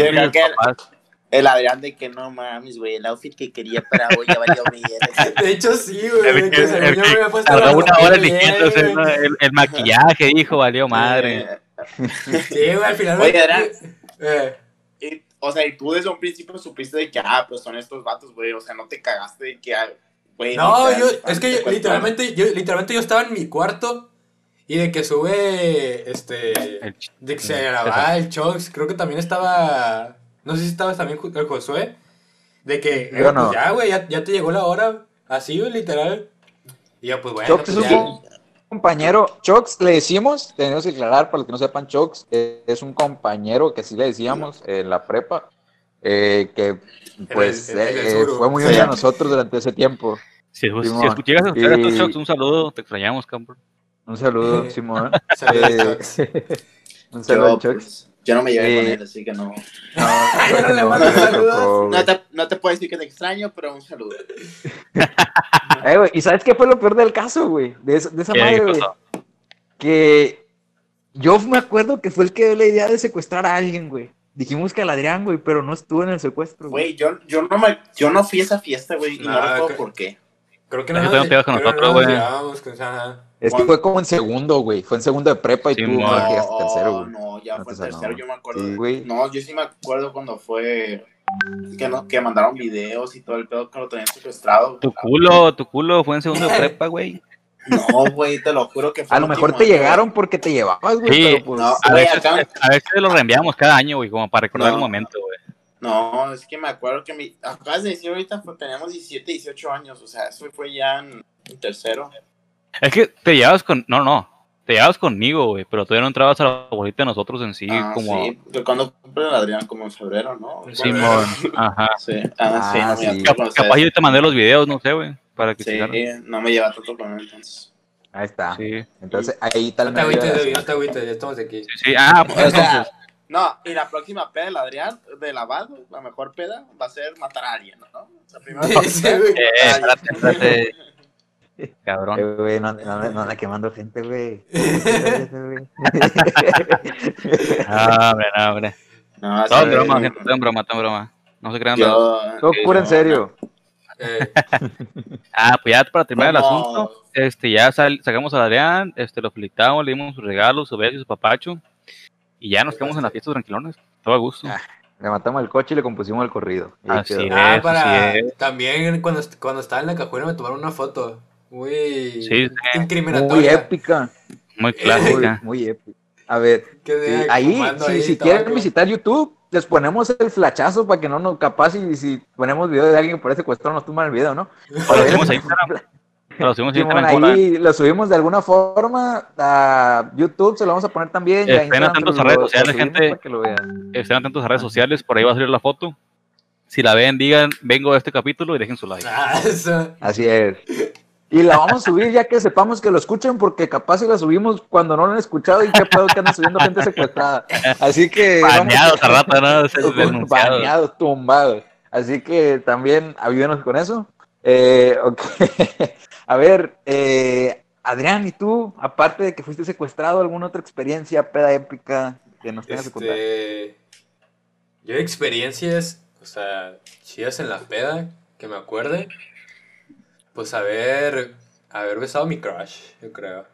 El 1.30 1.46
Adrián 1.46 1.80
de 1.82 1.94
que 1.94 2.08
no 2.08 2.30
mames, 2.30 2.78
güey, 2.78 2.94
el 2.94 3.04
outfit 3.04 3.34
que 3.34 3.52
quería 3.52 3.82
para 3.82 4.08
hoy 4.18 4.24
ya 4.26 4.38
valió 4.38 4.62
mierda. 4.72 5.42
De 5.42 5.50
hecho, 5.50 5.74
sí, 5.74 6.00
güey. 6.08 6.50
Que- 6.50 6.66
me 6.66 6.86
había 6.88 7.28
puesto 7.28 7.52
Tardó 7.52 7.76
una 7.76 7.92
hora. 8.00 8.16
¿no? 8.16 9.08
el, 9.08 9.36
el 9.38 9.52
maquillaje, 9.52 10.24
dijo, 10.34 10.56
valió 10.56 10.88
madre. 10.88 11.46
Sí, 12.48 12.72
güey, 12.74 12.82
al 12.82 12.96
final. 12.96 13.20
Oye, 13.20 13.38
Adrián. 13.40 13.64
Eh, 14.20 14.56
y, 15.00 15.22
o 15.38 15.52
sea, 15.52 15.64
y 15.66 15.76
tú 15.76 15.92
desde 15.92 16.08
un 16.08 16.18
principio 16.18 16.58
supiste 16.58 16.96
de 16.96 17.10
que, 17.10 17.20
ah, 17.22 17.44
pues 17.48 17.62
son 17.62 17.76
estos 17.76 18.02
vatos, 18.02 18.34
güey, 18.34 18.52
o 18.52 18.60
sea, 18.60 18.74
no 18.74 18.88
te 18.88 19.00
cagaste 19.00 19.44
de 19.44 19.60
que, 19.60 19.74
ah, 19.74 19.88
no, 20.38 20.88
literal, 20.88 20.98
yo, 20.98 21.06
es 21.26 21.40
que 21.40 21.52
yo, 21.52 21.70
literalmente, 21.70 22.34
yo, 22.34 22.46
literalmente 22.46 22.94
yo 22.94 23.00
estaba 23.00 23.22
en 23.22 23.32
mi 23.32 23.48
cuarto 23.48 24.08
y 24.68 24.76
de 24.76 24.92
que 24.92 25.02
sube, 25.02 26.08
este, 26.10 26.52
El 26.86 26.94
de 27.20 27.36
que 27.36 27.42
se 27.42 27.62
grababa 27.62 28.16
el 28.16 28.28
Chox, 28.28 28.70
creo 28.70 28.86
que 28.86 28.94
también 28.94 29.18
estaba, 29.18 30.16
no 30.44 30.54
sé 30.54 30.62
si 30.62 30.68
estabas 30.68 30.96
también 30.96 31.18
el 31.22 31.46
Josué, 31.46 31.96
de 32.64 32.80
que, 32.80 33.10
Yo 33.12 33.30
eh, 33.30 33.32
no. 33.32 33.46
pues 33.46 33.54
ya, 33.54 33.70
güey, 33.70 33.88
ya, 33.88 34.06
ya 34.08 34.22
te 34.22 34.32
llegó 34.32 34.52
la 34.52 34.66
hora, 34.66 35.06
así, 35.26 35.58
güey, 35.58 35.72
literal. 35.72 36.28
Y 37.00 37.08
yo, 37.08 37.20
pues 37.20 37.34
bueno, 37.34 37.48
Chox 37.48 37.64
pues 37.64 37.84
es 37.84 37.90
ya. 37.90 37.98
un 37.98 38.20
compañero. 38.68 39.38
Chox 39.42 39.80
le 39.80 39.92
decimos, 39.92 40.54
tenemos 40.54 40.84
que 40.84 40.90
aclarar 40.90 41.30
para 41.30 41.38
los 41.38 41.46
que 41.46 41.52
no 41.52 41.58
sepan, 41.58 41.86
Chox 41.86 42.26
es 42.30 42.82
un 42.82 42.92
compañero 42.92 43.72
que 43.72 43.82
sí 43.82 43.96
le 43.96 44.04
decíamos 44.04 44.62
en 44.66 44.90
la 44.90 45.02
prepa. 45.04 45.48
Eh, 46.02 46.50
que 46.55 46.78
pues 47.32 47.69
el- 47.70 47.78
el 47.78 47.94
del 47.94 48.06
eh, 48.06 48.26
fue 48.36 48.48
muy 48.50 48.62
sí. 48.62 48.69
unido 48.69 48.84
a 48.84 48.86
nosotros 48.86 49.31
durante 49.31 49.56
ese 49.58 49.72
tiempo. 49.72 50.19
Si, 50.50 50.69
si 50.69 50.72
llegas 51.24 51.44
a 51.46 51.48
escuchar 51.48 52.10
un 52.17 52.26
saludo, 52.26 52.70
te 52.72 52.81
extrañamos. 52.82 53.26
Un 54.06 54.17
saludo, 54.17 54.69
Simón. 54.70 55.10
Eh, 55.52 55.98
un 57.12 57.24
saludo, 57.24 57.58
Yo, 57.60 57.72
Chox. 57.72 57.74
pues, 57.74 58.08
yo 58.24 58.34
no 58.34 58.43
me 58.43 58.52
llevé 58.52 58.76
con 58.76 58.86
Eh, 58.86 58.93
él, 58.94 59.02
así 59.02 59.24
que 59.24 59.32
no... 59.32 59.55
no 61.90 62.05
te, 62.05 62.20
no 62.32 62.48
te 62.48 62.56
puedo 62.56 62.74
decir 62.74 62.88
que 62.90 62.96
te 62.96 63.05
extraño, 63.05 63.52
pero 63.55 63.74
un 63.74 63.81
saludo. 63.82 64.17
Eh, 65.84 65.96
güey, 65.96 66.10
¿Y 66.12 66.20
sabes 66.22 66.43
qué 66.44 66.55
fue 66.55 66.67
lo 66.67 66.78
peor 66.78 66.94
del 66.94 67.12
caso, 67.12 67.48
güey? 67.48 67.74
De, 67.82 67.96
esa- 67.96 68.10
de 68.10 68.22
esa 68.22 68.32
¿Qué 68.32 68.40
madre, 68.40 68.60
güey. 68.60 68.81
Que 69.78 70.46
yo 71.14 71.38
me 71.40 71.58
acuerdo 71.58 72.00
que 72.00 72.10
fue 72.10 72.24
el 72.24 72.32
que 72.32 72.46
dio 72.46 72.56
la 72.56 72.67
idea 72.67 72.88
de 72.88 72.98
secuestrar 72.98 73.46
a 73.46 73.56
alguien, 73.56 73.88
güey. 73.88 74.10
Dijimos 74.38 74.72
que 74.72 74.82
al 74.82 74.90
Adrián, 74.90 75.24
güey, 75.24 75.38
pero 75.38 75.64
no 75.64 75.72
estuvo 75.72 76.04
en 76.04 76.10
el 76.10 76.20
secuestro, 76.20 76.70
güey. 76.70 76.84
Güey, 76.84 76.96
yo, 76.96 77.18
yo, 77.26 77.42
no 77.42 77.58
me, 77.58 77.80
yo 77.96 78.08
no 78.10 78.22
fui 78.22 78.38
a 78.38 78.44
esa 78.44 78.60
fiesta, 78.60 78.94
güey, 78.94 79.16
y 79.16 79.18
no 79.18 79.32
recuerdo 79.32 79.76
por 79.76 79.92
qué. 79.92 80.16
Creo 80.68 80.86
que 80.86 80.92
no 80.92 81.00
un 81.00 81.28
pedo 81.28 81.42
con 81.42 81.56
creo 81.56 81.72
nosotros, 81.72 81.92
no 81.92 82.02
nos 82.02 82.62
güey. 82.62 82.78
Es 83.40 83.52
que 83.52 83.64
fue 83.64 83.80
como 83.80 83.98
en 83.98 84.04
segundo, 84.04 84.60
güey. 84.60 84.84
Fue 84.84 84.98
en 84.98 85.02
segundo 85.02 85.28
de 85.34 85.40
prepa 85.40 85.72
y 85.72 85.74
Sí, 85.74 85.82
tú 85.82 85.90
no, 85.90 86.28
llegaste 86.28 86.54
tercero, 86.56 86.92
güey. 86.92 87.10
No, 87.10 87.42
ya 87.42 87.58
No 87.58 87.64
fue 87.64 87.74
te 87.74 87.82
tercero, 87.82 88.16
yo 88.16 88.26
me 88.26 88.32
acuerdo. 88.34 88.60
Sí, 88.60 88.70
de- 88.70 88.76
güey. 88.76 89.04
No, 89.04 89.28
yo 89.32 89.40
sí 89.40 89.54
me 89.54 89.62
acuerdo 89.62 90.12
cuando 90.12 90.38
fue 90.38 91.04
que, 91.76 91.88
no, 91.88 92.06
que 92.06 92.20
mandaron 92.20 92.54
videos 92.54 93.16
y 93.16 93.22
todo 93.22 93.38
el 93.38 93.48
pedo 93.48 93.68
que 93.68 93.78
lo 93.80 93.88
tenían 93.88 94.06
secuestrado. 94.06 94.78
Tu 94.78 94.94
culo, 94.94 95.52
tu 95.56 95.64
culo 95.66 96.04
fue 96.04 96.14
en 96.14 96.22
segundo 96.22 96.46
de 96.46 96.54
prepa, 96.58 96.86
güey. 96.86 97.20
No, 97.69 98.10
güey, 98.13 98.43
te 98.43 98.53
lo 98.53 98.67
juro 98.69 98.93
que 98.93 99.05
fue 99.05 99.17
A 99.17 99.20
lo 99.20 99.29
mejor 99.29 99.53
te 99.56 99.65
año, 99.65 99.72
llegaron 99.75 100.13
porque 100.13 100.39
te 100.39 100.53
llevabas, 100.53 100.96
güey, 100.98 101.13
Sí. 101.13 101.22
pero 101.32 101.44
pues... 101.44 101.60
No. 101.60 101.75
A 101.82 101.93
veces, 101.94 102.17
acá- 102.19 102.48
a 102.60 102.69
veces 102.69 102.93
lo 102.94 103.08
reenviamos 103.10 103.55
cada 103.56 103.77
año, 103.77 103.96
güey, 103.98 104.10
como 104.10 104.29
para 104.29 104.43
recordar 104.43 104.70
No. 104.70 104.77
el 104.77 104.81
momento, 104.81 105.19
güey. 105.20 105.39
No, 105.81 106.32
es 106.32 106.44
que 106.46 106.58
me 106.58 106.69
acuerdo 106.69 107.05
que 107.05 107.15
mi, 107.15 107.37
acabas 107.43 107.84
de 107.84 107.91
decir 107.91 108.10
ahorita, 108.10 108.43
pues 108.43 108.58
teníamos 108.58 108.91
17, 108.93 109.31
18 109.32 109.70
años, 109.72 110.03
o 110.03 110.06
sea, 110.08 110.25
eso 110.29 110.46
fue 110.53 110.72
ya 110.75 110.98
en, 110.98 111.25
en 111.48 111.60
tercero. 111.60 112.10
Es 112.81 112.93
que 112.93 113.06
te 113.06 113.37
llevabas 113.37 113.63
con. 113.63 113.84
No, 113.89 114.03
no. 114.03 114.29
Te 114.67 114.75
llevabas 114.75 114.98
conmigo, 114.98 115.46
güey. 115.46 115.65
Pero 115.65 115.84
todavía 115.87 116.03
no 116.03 116.08
entrabas 116.08 116.41
a 116.41 116.44
la 116.44 116.67
bolita 116.70 117.03
de 117.03 117.06
nosotros 117.06 117.41
en 117.43 117.55
sí. 117.55 117.67
ah, 117.70 117.93
como. 117.94 118.25
sí, 118.25 118.39
de 118.46 118.63
cuando 118.65 118.93
cumple 118.93 119.29
el 119.29 119.34
Adrián, 119.34 119.67
como 119.67 119.84
en 119.84 119.91
febrero, 119.91 120.37
¿no? 120.37 120.65
Simón. 120.75 121.25
Ajá. 121.56 121.89
Sí, 121.98 122.13
ah, 122.39 122.70
sí, 122.72 122.79
Ah, 122.81 122.96
no 123.39 123.46
sí. 123.46 123.53
capaz 123.55 123.79
yo 123.79 123.91
te 123.91 124.01
mandé 124.01 124.20
los 124.20 124.34
videos, 124.34 124.67
no 124.69 124.79
sé, 124.81 124.93
güey. 124.93 125.17
Para 125.38 125.54
que 125.54 125.62
Sí, 125.62 125.78
no 126.24 126.40
me 126.40 126.50
lleva 126.50 126.72
tanto 126.72 126.96
con 126.98 127.12
él, 127.12 127.20
entonces. 127.22 127.72
Ahí 128.12 128.24
está. 128.24 128.56
Sí. 128.56 128.84
Entonces 129.00 129.38
ahí 129.40 129.70
tal 129.70 129.88
No 129.88 129.94
te 129.94 130.00
agüites, 130.00 130.36
David, 130.36 130.56
no 130.56 130.64
te 130.64 130.72
agüites, 130.72 131.04
ya 131.04 131.10
estamos 131.12 131.38
aquí. 131.38 131.62
Sí, 131.62 131.70
sí. 131.76 131.94
Ah, 131.96 132.24
pues 132.26 132.38
O 132.46 132.50
sea, 132.50 132.70
entonces. 132.70 132.92
no, 133.28 133.56
y 133.64 133.72
la 133.72 133.88
próxima 133.88 134.32
peda 134.32 134.46
del 134.46 134.56
Adrián, 134.56 135.00
de 135.20 135.32
lavado, 135.32 135.78
la 135.92 136.00
mejor 136.00 136.34
peda, 136.34 136.66
va 136.80 136.86
a 136.86 136.90
ser 136.90 137.16
matar 137.18 137.44
a 137.44 137.52
alguien, 137.52 137.78
¿no? 137.78 138.08
Sí, 138.82 139.08
güey. 139.08 139.34
Eh. 140.36 140.72
Cabrón. 141.84 142.18
Eh, 142.18 142.34
güey, 142.36 142.58
no, 142.58 142.72
no, 142.72 143.10
no 143.10 143.20
anda 143.20 143.36
quemando 143.36 143.70
gente, 143.70 144.02
güey. 144.02 144.44
Ah, 147.68 148.10
hombre, 148.12 148.26
no, 148.36 148.50
hombre. 148.50 148.74
No, 149.20 149.44
Todo 149.44 149.62
en 149.62 149.70
broma, 149.70 150.00
gente. 150.00 150.20
Todo 150.20 150.34
en 150.34 150.40
broma, 150.40 150.64
todo 150.64 150.78
en 150.78 150.82
broma. 150.82 151.12
No 151.40 151.52
se 151.52 151.60
crean. 151.60 151.76
Yo, 151.76 152.20
Todo 152.40 152.52
en 152.74 152.86
serio. 152.86 153.36
Eh, 153.98 154.31
Ah, 155.32 155.56
pues 155.62 155.74
ya 155.74 155.84
para 155.84 156.05
terminar 156.05 156.31
el 156.31 156.36
asunto. 156.36 157.05
Este, 157.12 157.50
ya 157.50 157.70
sal- 157.72 158.00
sacamos 158.02 158.32
a 158.34 158.44
Adrián, 158.44 158.93
este, 158.96 159.20
lo 159.20 159.31
felicitamos, 159.31 159.84
le 159.84 159.93
dimos 159.93 160.14
sus 160.14 160.24
regalos, 160.24 160.69
su 160.69 160.76
beso 160.76 160.96
y 160.96 160.98
su 161.00 161.06
papacho. 161.06 161.60
Y 162.40 162.50
ya 162.50 162.64
nos 162.64 162.76
quedamos 162.76 162.96
en 162.96 163.02
la 163.02 163.10
fiesta 163.10 163.32
tranquilones. 163.32 163.76
Todo 164.02 164.14
a 164.14 164.19
gusto. 164.19 164.46
Ah, 164.48 164.60
Le 165.00 165.10
matamos 165.10 165.43
el 165.43 165.48
coche 165.48 165.74
y 165.74 165.76
le 165.76 165.82
compusimos 165.82 166.24
el 166.24 166.31
corrido. 166.31 166.72
Así 166.86 167.14
es. 167.14 167.31
ah, 167.32 167.58
para. 167.62 168.12
sí 168.12 168.19
es. 168.20 168.34
También 168.36 169.00
cuando, 169.00 169.20
cuando 169.40 169.60
estaba 169.60 169.81
en 169.81 169.86
la 169.88 169.94
cajuela 169.96 170.26
me 170.26 170.34
tomaron 170.34 170.58
una 170.58 170.70
foto. 170.70 171.20
Muy 171.50 171.70
Sí, 171.70 172.22
sí. 172.22 172.48
Muy 172.74 172.82
incriminatoria. 172.84 173.52
épica. 173.55 174.10
Muy 174.58 174.72
clásica. 174.72 175.40
muy 175.43 175.64
épica. 175.69 175.96
A 176.26 176.38
ver, 176.38 176.64
sí, 176.84 176.93
ahí, 177.31 177.55
si, 177.78 177.84
ahí 177.90 178.02
si 178.02 178.19
quieren 178.19 178.55
visitar 178.55 178.86
YouTube, 178.86 179.34
les 179.50 179.67
ponemos 179.67 180.14
el 180.19 180.31
flachazo 180.31 180.86
para 180.86 181.00
que 181.00 181.08
no 181.08 181.19
nos, 181.19 181.38
capaz, 181.38 181.74
y 181.74 181.96
si 181.96 182.22
ponemos 182.36 182.70
video 182.70 182.86
de 182.86 182.96
alguien 182.96 183.17
que 183.17 183.22
parece 183.22 183.43
secuestrado, 183.43 183.74
nos 183.74 183.84
toman 183.84 184.06
el 184.06 184.12
video, 184.12 184.34
¿no? 184.34 184.48
Lo 184.69 184.81
subimos 184.81 185.31
a 185.31 185.34
Instagram. 185.34 185.81
Lo 186.38 186.55
subimos 186.55 186.74
a 186.74 186.78
Instagram. 186.78 187.06
¿cómo 187.06 187.20
la 187.20 187.26
ven? 187.28 187.36
ahí 187.36 187.58
lo 187.58 187.72
subimos 187.72 188.08
de 188.08 188.14
alguna 188.14 188.43
forma 188.43 189.28
a 189.36 190.10
YouTube, 190.14 190.56
se 190.56 190.64
lo 190.64 190.72
vamos 190.72 190.84
a 190.84 190.88
poner 190.88 191.08
también. 191.10 191.48
Estén 191.48 191.82
atentos 191.82 192.19
a 192.19 192.22
redes 192.24 192.40
sociales, 192.40 192.76
gente. 192.76 193.08
para 193.08 193.20
que 193.20 193.28
lo 193.28 193.40
vean. 193.40 193.90
Estén 193.93 194.19
atentos 194.19 194.44
a 194.44 194.48
redes 194.48 194.62
sociales, 194.62 195.02
por 195.02 195.19
ahí 195.19 195.24
va 195.24 195.32
a 195.32 195.34
salir 195.34 195.48
la 195.48 195.60
foto. 195.60 195.96
Si 196.67 196.82
la 196.82 196.94
ven, 196.94 197.17
digan, 197.17 197.50
vengo 197.62 197.94
a 197.94 197.96
este 197.96 198.12
capítulo 198.12 198.55
y 198.55 198.58
dejen 198.58 198.76
su 198.76 198.86
like. 198.86 199.06
Ah. 199.08 199.40
Así 200.00 200.26
es. 200.26 200.58
Y 201.31 201.43
la 201.43 201.58
vamos 201.58 201.82
a 201.82 201.91
subir 201.91 202.11
ya 202.11 202.25
que 202.25 202.41
sepamos 202.41 202.81
que 202.81 202.91
lo 202.91 202.99
escuchen, 202.99 203.37
porque 203.37 203.69
capaz 203.69 203.99
si 203.99 204.06
la 204.06 204.17
subimos 204.17 204.63
cuando 204.63 204.97
no 204.97 205.06
lo 205.06 205.13
han 205.13 205.19
escuchado 205.19 205.63
y 205.63 205.70
qué 205.70 205.85
pedo 205.85 206.06
que 206.06 206.20
andan 206.20 206.35
subiendo 206.35 206.58
gente 206.58 206.82
secuestrada. 206.82 207.47
Así 207.81 208.08
que. 208.08 208.41
Baneados 208.41 209.03
a 209.03 209.08
rato, 209.08 209.41
¿no? 209.41 210.27
Baneados, 210.27 210.97
tumbados. 210.97 211.63
Así 211.91 212.23
que 212.23 212.58
también 212.58 213.15
ayúdenos 213.19 213.63
con 213.63 213.77
eso. 213.77 214.06
Eh, 214.43 214.97
ok. 215.03 215.20
A 216.27 216.37
ver, 216.37 216.77
eh, 216.87 217.63
Adrián, 217.82 218.27
¿y 218.27 218.32
tú, 218.32 218.75
aparte 218.79 219.25
de 219.25 219.35
que 219.35 219.43
fuiste 219.43 219.65
secuestrado, 219.65 220.20
alguna 220.20 220.47
otra 220.47 220.61
experiencia 220.61 221.32
peda 221.32 221.53
épica 221.53 222.19
que 222.43 222.53
nos 222.53 222.67
tengas 222.67 222.85
que 222.85 222.91
contar? 222.91 223.17
Este, 223.17 223.77
yo 224.85 224.94
experiencias, 224.94 226.03
o 226.20 226.27
sea, 226.27 226.79
chidas 227.03 227.41
en 227.41 227.49
la 227.49 227.58
peda, 227.61 228.11
que 228.39 228.49
me 228.49 228.56
acuerde. 228.56 229.08
Pues 230.38 230.54
haber, 230.54 231.34
haber 231.70 231.98
besado 231.98 232.24
a 232.24 232.28
mi 232.28 232.38
crush, 232.38 232.76
yo 233.02 233.12
creo. 233.12 233.44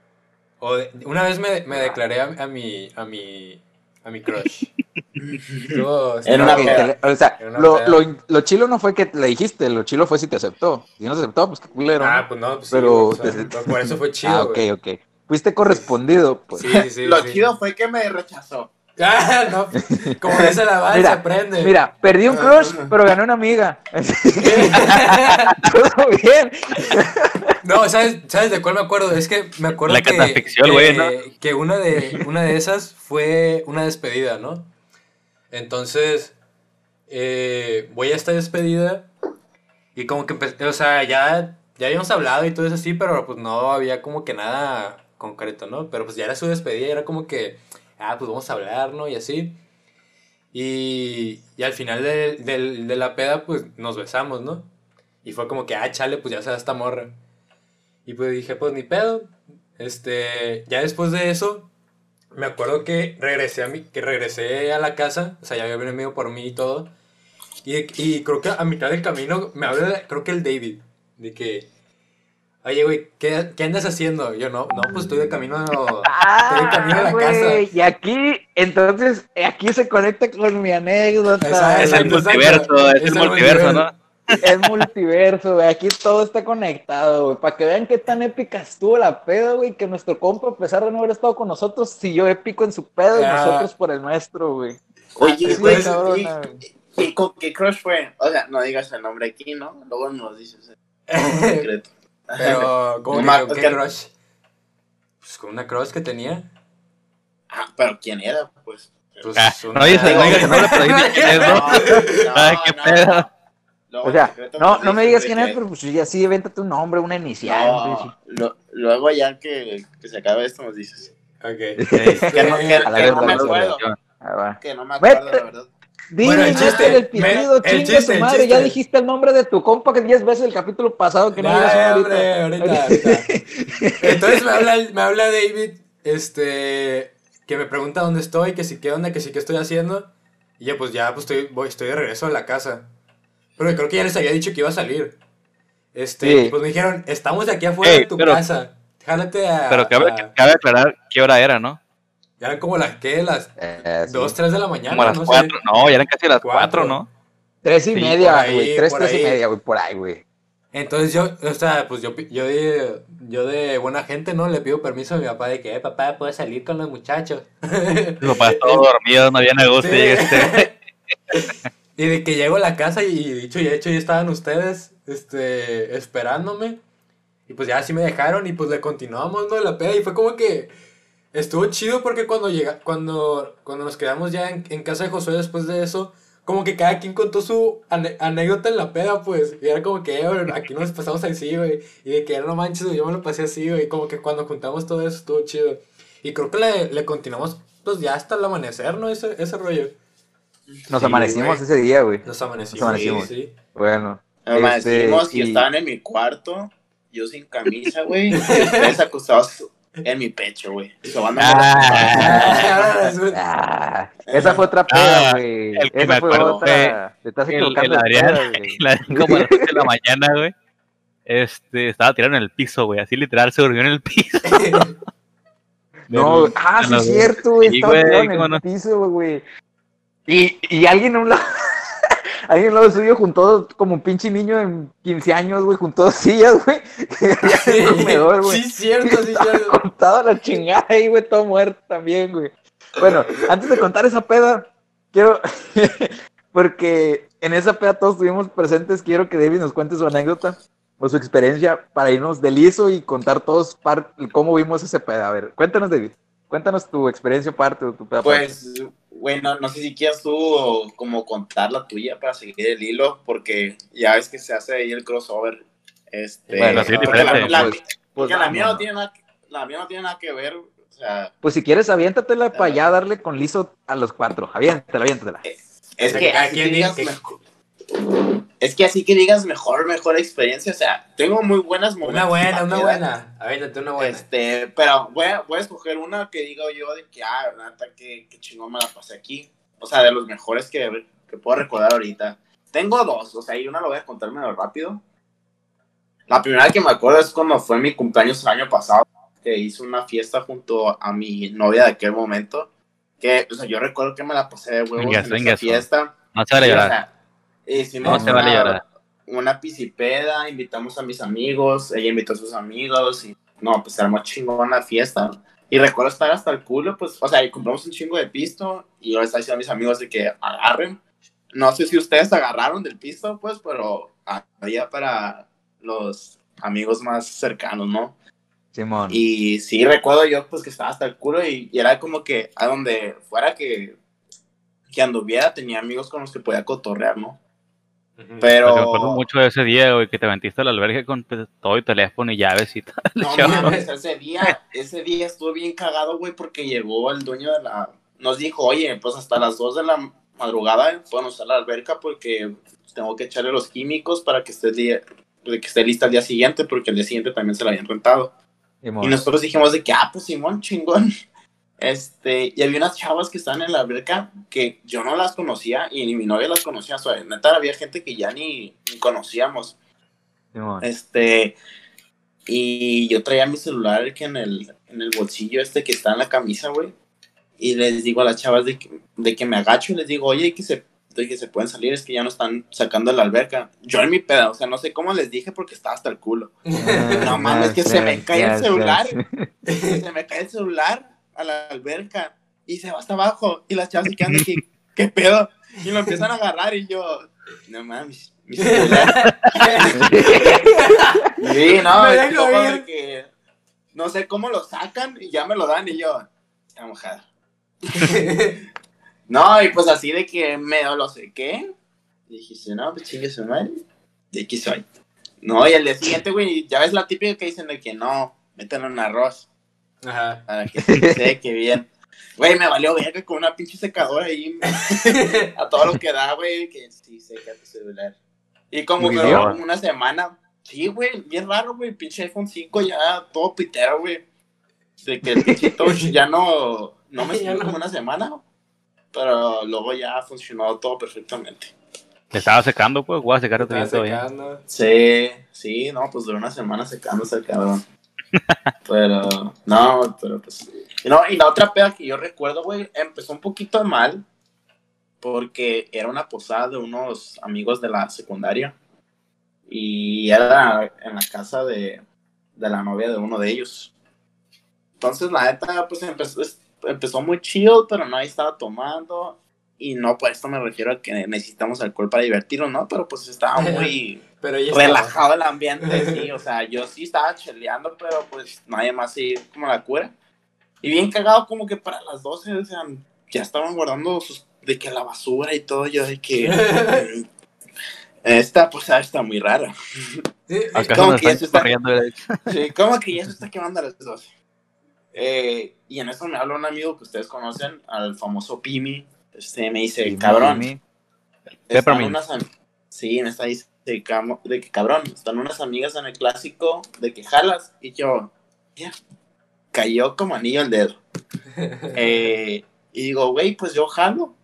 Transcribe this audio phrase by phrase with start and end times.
[0.58, 3.58] O de- una vez me, me declaré a, a mi, a mi,
[4.04, 4.64] a mi crush.
[5.14, 6.94] Estuvo- En una Ok, peda.
[7.00, 9.84] te- o sea, En una lo, lo, lo chilo no fue que le dijiste, lo
[9.84, 10.84] chilo fue si te aceptó.
[10.98, 12.04] Si no te aceptó, pues qué culero.
[12.04, 12.28] Ah, ¿no?
[12.28, 14.70] pues no, pues Pero- sí, o sea, pues por eso fue chido, ah, ok, güey.
[14.72, 14.88] ok.
[15.26, 16.60] Fuiste correspondido, pues.
[16.60, 17.06] Sí, sí, sí.
[17.06, 17.32] Lo sí.
[17.32, 18.70] chido fue que me rechazó.
[19.00, 19.68] Ah, no,
[20.20, 21.64] como dice la banda, se Mira, aprende.
[21.64, 23.80] Mira, perdí un crush, pero gané una amiga.
[25.72, 26.52] Todo bien.
[27.64, 29.10] No, ¿sabes, ¿sabes de cuál me acuerdo?
[29.10, 31.04] Es que me acuerdo La que, catafixión, que, güey, ¿no?
[31.40, 34.64] que una, de, una de esas fue una despedida, ¿no?
[35.50, 36.34] Entonces,
[37.08, 39.06] eh, voy a esta despedida
[39.94, 40.34] y como que,
[40.64, 44.24] o sea, ya, ya habíamos hablado y todo eso así, pero pues no había como
[44.24, 45.90] que nada concreto, ¿no?
[45.90, 47.58] Pero pues ya era su despedida y era como que,
[47.98, 49.08] ah, pues vamos a hablar, ¿no?
[49.08, 49.52] Y así.
[50.52, 54.62] Y, y al final de, del- de la peda, pues nos besamos, ¿no?
[55.24, 57.10] Y fue como que, ah, chale, pues ya se da esta morra.
[58.06, 59.22] Y pues dije, pues ni pedo.
[59.78, 61.68] Este, ya después de eso,
[62.30, 65.76] me acuerdo que regresé a mi, que regresé a la casa, o sea, ya había
[65.76, 66.90] venido por mí y todo.
[67.64, 70.80] Y, y creo que a mitad del camino me habla, creo que el David,
[71.18, 71.68] de que,
[72.64, 74.34] oye, güey, ¿qué, ¿qué andas haciendo?
[74.34, 77.40] Yo, no, no, pues estoy de camino, estoy de camino a la casa.
[77.40, 81.48] Ah, güey, Y aquí, entonces, aquí se conecta con mi anécdota.
[81.48, 84.04] Exacto, Es el multiverso, es Es el el multiverso, ¿no?
[84.26, 85.68] Es multiverso, güey.
[85.68, 87.36] Aquí todo está conectado, güey.
[87.36, 89.76] Para que vean qué tan épica estuvo la peda, güey.
[89.76, 92.88] Que nuestro compa, a pesar de no haber estado con nosotros, siguió épico en su
[92.88, 93.44] pedo y Ah.
[93.44, 94.76] nosotros por el nuestro, güey.
[95.16, 96.40] Oye, güey, cabrona,
[96.96, 98.14] ¿y, y con qué crush fue?
[98.18, 99.84] O sea, no digas el nombre aquí, ¿no?
[99.90, 100.72] Luego nos dices
[101.06, 101.90] en secreto.
[102.38, 104.06] Pero, ¿cómo que, qué que- crush?
[105.20, 106.42] Pues con una crush que tenía.
[107.48, 108.50] Ah, pero ¿quién era?
[108.64, 108.92] Pues.
[109.22, 111.66] Pues, Ah, una- no digas el nombre, que no le pedí quién es, ¿no?
[112.34, 113.30] Ay, qué pedo.
[114.02, 116.98] O sea, no, no me digas quién es, pero pues ya sí, véntate un nombre,
[117.00, 118.16] una inicial.
[118.26, 121.14] lo- luego ya que, que se acabe esto nos dices.
[121.42, 121.44] Ok.
[122.32, 123.76] Que no, que, que me acuerdo.
[124.18, 124.58] Ah, va.
[124.60, 125.64] Que no me acuerdo, la verdad.
[126.10, 128.46] Dile, Bueno, el chiste, el pitido, me- el chiste, el madre.
[128.46, 131.48] Ya dijiste el nombre de tu compa que 10 veces el capítulo pasado que no
[131.48, 131.96] digas ahorita.
[131.96, 133.10] hombre, ahorita, ahorita.
[134.02, 137.14] Entonces me habla, me habla David, este,
[137.46, 140.10] que me pregunta dónde estoy, que si qué onda, que si qué estoy haciendo.
[140.58, 142.82] Y yo pues ya, pues estoy, voy, estoy de regreso a la casa.
[143.56, 145.18] Pero creo que ya les había dicho que iba a salir.
[145.94, 146.48] Este, Sí.
[146.50, 148.72] pues me dijeron, estamos de aquí afuera Ey, de tu pero- casa.
[149.06, 149.68] Jálate a...
[149.68, 151.78] Pero cabe, a- cabe aclarar qué hora era, ¿no?
[152.44, 153.22] Ya eran como las, ¿qué?
[153.22, 154.12] Las Eh, sí.
[154.12, 155.26] 2, 3 de la mañana, Como las no sé.
[155.26, 155.58] cuatro.
[155.64, 156.60] No, ya eran casi las Cuatro.
[156.60, 157.08] cuatro, ¿no?
[157.62, 158.76] Tres y Sí, media, ahí, güey.
[158.76, 159.22] Tres, por tres y ahí.
[159.24, 159.60] media, güey.
[159.60, 160.24] Por ahí, güey.
[160.70, 164.46] Entonces yo, o sea, pues yo, yo, de, yo de buena gente, ¿no?
[164.48, 167.44] Le pido permiso a mi papá de que, eh, papá, ¿puedes salir con los muchachos?
[168.20, 169.90] Los papás todos dormidos, no había negocio.
[169.90, 169.96] Sí.
[169.96, 170.78] y este-
[171.96, 175.96] Y de que llego a la casa y dicho y hecho ya estaban ustedes, este,
[175.96, 176.80] esperándome.
[177.48, 179.60] Y pues ya así me dejaron y pues le continuamos, ¿no?
[179.60, 180.68] La peda y fue como que
[181.34, 185.34] estuvo chido porque cuando llega, cuando, cuando nos quedamos ya en, en casa de Josué
[185.34, 186.14] después de eso,
[186.46, 189.56] como que cada quien contó su ane- anécdota en la peda, pues.
[189.62, 191.80] Y era como que, eh, aquí nos pasamos así, güey.
[192.04, 193.88] Y de que, no manches, yo me lo pasé así, güey.
[193.88, 195.78] Como que cuando juntamos todo eso estuvo chido.
[196.22, 199.08] Y creo que le, le continuamos, pues ya hasta el amanecer, ¿no?
[199.08, 199.88] Ese, ese rollo.
[200.90, 202.20] Nos Sí, amanecimos ese día, güey.
[202.24, 202.80] Nos amanecimos.
[202.80, 203.26] Nos amanecimos.
[203.28, 203.52] Sí, sí.
[203.74, 204.20] Bueno.
[204.46, 206.70] Amanecimos Este, y estaban en mi cuarto,
[207.10, 208.28] yo sin camisa, güey.
[208.28, 209.64] y Ustedes acostados
[209.96, 210.92] en mi pecho, güey.
[211.38, 213.20] Ah.
[213.36, 215.76] Ah, esa fue otra peda, Ah, güey.
[215.76, 217.16] el que esa me fue acuerdo otra.
[217.22, 217.94] Te estás El, equivocando.
[217.94, 218.26] el Adrián,
[218.78, 219.18] peda, güey.
[219.18, 220.54] como a las 7 de la mañana, güey.
[221.24, 223.00] Este, estaba tirado en el piso, güey.
[223.00, 224.38] Así literal se durmió en el piso.
[226.06, 227.76] No, ah, sí, es cierto, güey.
[227.76, 228.60] Estaba güey, tirado en el no.
[228.60, 229.42] piso, güey.
[230.26, 231.42] Y, y alguien a un lado.
[232.48, 236.64] Alguien al lado suyo juntó como un pinche niño de 15 años, güey, juntó sillas,
[236.64, 236.80] güey.
[237.66, 238.62] en comedor, güey.
[238.62, 239.80] Sí, cierto, sí, cierto.
[239.80, 242.50] contado a la chingada ahí, güey, todo muerto también, güey.
[243.00, 244.66] Bueno, antes de contar esa peda,
[245.10, 245.40] quiero,
[246.52, 250.56] porque en esa peda todos estuvimos presentes, quiero que David nos cuente su anécdota
[250.98, 255.28] o su experiencia para irnos de liso y contar todos par- cómo vimos ese peda.
[255.28, 256.12] A ver, cuéntanos, David.
[256.48, 258.22] Cuéntanos tu experiencia parte de tu peda.
[258.22, 258.74] Pues,
[259.42, 263.76] no, no sé si quieras tú como contar la tuya para seguir el hilo, porque
[263.92, 265.64] ya ves que se hace ahí el crossover.
[266.12, 267.50] Este, Bueno, sí, porque la, diferente.
[267.50, 267.82] la- Pues-
[268.14, 270.54] porque pues la mía no tiene nada, que- la mía no tiene nada que ver,
[270.56, 274.50] o sea, Pues si quieres, aviéntatela para allá, darle con liso a los cuatro.
[274.52, 275.40] Aviéntatela, aviéntatela.
[275.96, 277.12] es sea, que así que digas diga
[277.88, 282.14] que- es que así que digas mejor, mejor experiencia, o sea, tengo muy buenas momentos.
[282.14, 283.36] Una buena, una buena.
[283.38, 284.16] Avéntate una buena.
[284.16, 287.70] Este, pero voy a, voy a escoger una que diga yo de que, ah, la
[287.70, 289.50] neta, que, que chingón me la pasé aquí.
[289.78, 292.38] O sea, de los mejores que, que puedo recordar ahorita.
[292.70, 295.02] Tengo dos, o sea, y una lo voy a contar medio rápido.
[296.26, 299.06] La primera que me acuerdo es cuando fue mi cumpleaños el año pasado,
[299.42, 302.72] que hice una fiesta junto a mi novia de aquel momento.
[303.20, 305.58] Que, o sea, yo recuerdo que me la pasé de huevos Venga, en venga, esa
[305.58, 306.14] fiesta.
[306.32, 307.13] No se Sí, o llorar.
[307.66, 308.86] Sea, hicimos No se vale una- llorar.
[309.26, 314.02] una pisipeda, invitamos a mis amigos, ella invitó a sus amigos y no, pues se
[314.02, 315.30] armó chingón la fiesta.
[315.70, 318.86] Y recuerdo estar hasta el culo, pues, o sea, y compramos un chingo de pisto
[319.00, 321.00] y yo les estaba diciendo a mis amigos de que agarren.
[321.54, 324.10] No sé si ustedes agarraron del pisto, pues, pero
[324.60, 325.48] había para
[325.80, 328.16] los amigos más cercanos, ¿no?
[328.72, 329.08] Simón.
[329.12, 332.50] Y sí, recuerdo yo, pues, que estaba hasta el culo y, y era como que
[332.56, 333.96] a donde fuera que,
[334.92, 337.38] que anduviera tenía amigos con los que podía cotorrear, ¿no?
[338.40, 338.68] Pero...
[338.68, 341.48] Porque me acuerdo mucho de ese día, güey, que te metiste al albergue con pues,
[341.60, 342.94] todo y teléfono y llaves y tal.
[343.14, 347.62] No mames, ese día, ese día estuvo bien cagado, güey, porque llegó el dueño de
[347.62, 347.90] la...
[348.18, 352.54] Nos dijo, oye, pues hasta las 2 de la madrugada pueden usar la alberca porque
[352.94, 355.00] tengo que echarle los químicos para que esté, el día-
[355.44, 358.32] que esté lista al día siguiente, porque el día siguiente también se la habían rentado.
[358.80, 359.04] Simón.
[359.04, 361.10] Y nosotros dijimos de que, ah, pues Simón, chingón.
[361.84, 365.88] Este, y había unas chavas que estaban en la alberca que yo no las conocía
[365.90, 366.96] y ni mi novia las conocía.
[366.96, 369.76] O sea, neta, había gente que ya ni, ni conocíamos.
[370.82, 371.56] Este,
[372.46, 376.18] y yo traía mi celular que en el, en el bolsillo este que está en
[376.18, 376.94] la camisa, güey.
[377.58, 380.26] Y les digo a las chavas de que, de que me agacho y les digo,
[380.26, 383.22] oye, que se, de que se pueden salir, es que ya no están sacando la
[383.22, 383.70] alberca.
[383.82, 386.18] Yo en mi pedo, o sea, no sé cómo les dije porque estaba hasta el
[386.18, 386.52] culo.
[387.24, 389.06] No mames, que se me cae el celular.
[389.66, 393.64] Se me cae el celular a la alberca y se va hasta abajo.
[393.68, 394.54] Y las chavas se quedan de que,
[394.94, 395.48] ¿qué pedo?
[395.84, 397.20] Y lo empiezan a agarrar y yo,
[397.68, 399.40] no mames, mi celular.
[401.52, 402.72] Sí, no, es dejo como ir.
[402.72, 403.26] de que
[403.92, 406.26] no sé cómo lo sacan y ya me lo dan y yo,
[406.66, 407.24] está mojada.
[409.26, 411.72] No, y pues así de que me lo sequé.
[412.28, 413.70] Y dijiste, no, pues chingue su madre.
[414.30, 414.84] De aquí soy.
[415.40, 418.36] No, y el día siguiente, güey, ya ves la típica que dicen de que no,
[418.54, 419.48] mételo en arroz
[420.06, 420.42] Ajá.
[420.46, 421.88] para que se seque bien.
[422.36, 424.58] Güey, me valió verga con una pinche secadora ahí
[425.56, 428.16] a todo lo que da, güey, que sí seca tu celular.
[428.70, 430.38] Y como que como una semana.
[430.62, 432.96] Sí, güey, bien raro, güey, pinche iPhone 5 ya
[433.32, 434.24] todo pitero, güey.
[435.04, 438.32] De que el pinche touch ya no, no me sirvió como una semana,
[439.12, 441.68] pero luego ya funcionó todo perfectamente.
[442.28, 443.76] Te estaba secando, pues, voy a secar otro.
[444.66, 447.84] Sí, sí, no, pues duró una semana secándose el cabrón.
[448.88, 450.70] Pero, no, pero pues.
[451.04, 454.24] No, y la otra peda que yo recuerdo, güey, empezó un poquito mal.
[455.20, 458.74] Porque era una posada de unos amigos de la secundaria.
[459.70, 462.02] Y era en la casa de,
[462.56, 463.94] de la novia de uno de ellos.
[464.94, 469.38] Entonces, la neta, pues empezó, es- empezó muy chill, pero nadie estaba tomando.
[469.78, 472.86] y no por esto me refiero a que necesitamos alcohol para divertirnos, ¿no?
[472.86, 477.04] Pero pues estaba muy Pero ella estaba- relajado el ambiente, sí, o sea, yo sí
[477.04, 480.12] estaba cheleando, pero pues nadie más sí, como la cura.
[480.82, 482.82] Y bien cagado como que para las 12, o sea,
[483.30, 486.50] ya estaban guardando sus, de que la basura y todo, yo de que...
[488.22, 489.74] Esta posada está muy rara.
[490.48, 492.52] Sí, Acá como que están eso está-.
[492.52, 494.28] Sí, como que ya se está quemando a las 12.
[495.14, 499.06] Eh, y en eso me habla un amigo que ustedes conocen, al famoso Pimi.
[499.32, 500.80] Este me dice, Pimi, cabrón, Pimi.
[501.68, 502.40] están unas am-
[502.88, 507.12] Sí, me está diciendo camo- de que cabrón, están unas amigas en el clásico de
[507.12, 507.72] que jalas.
[507.80, 508.30] Y yo,
[508.76, 508.92] ya,
[509.72, 510.96] cayó como anillo el dedo.
[511.96, 514.34] Eh, y digo, güey, pues yo jalo.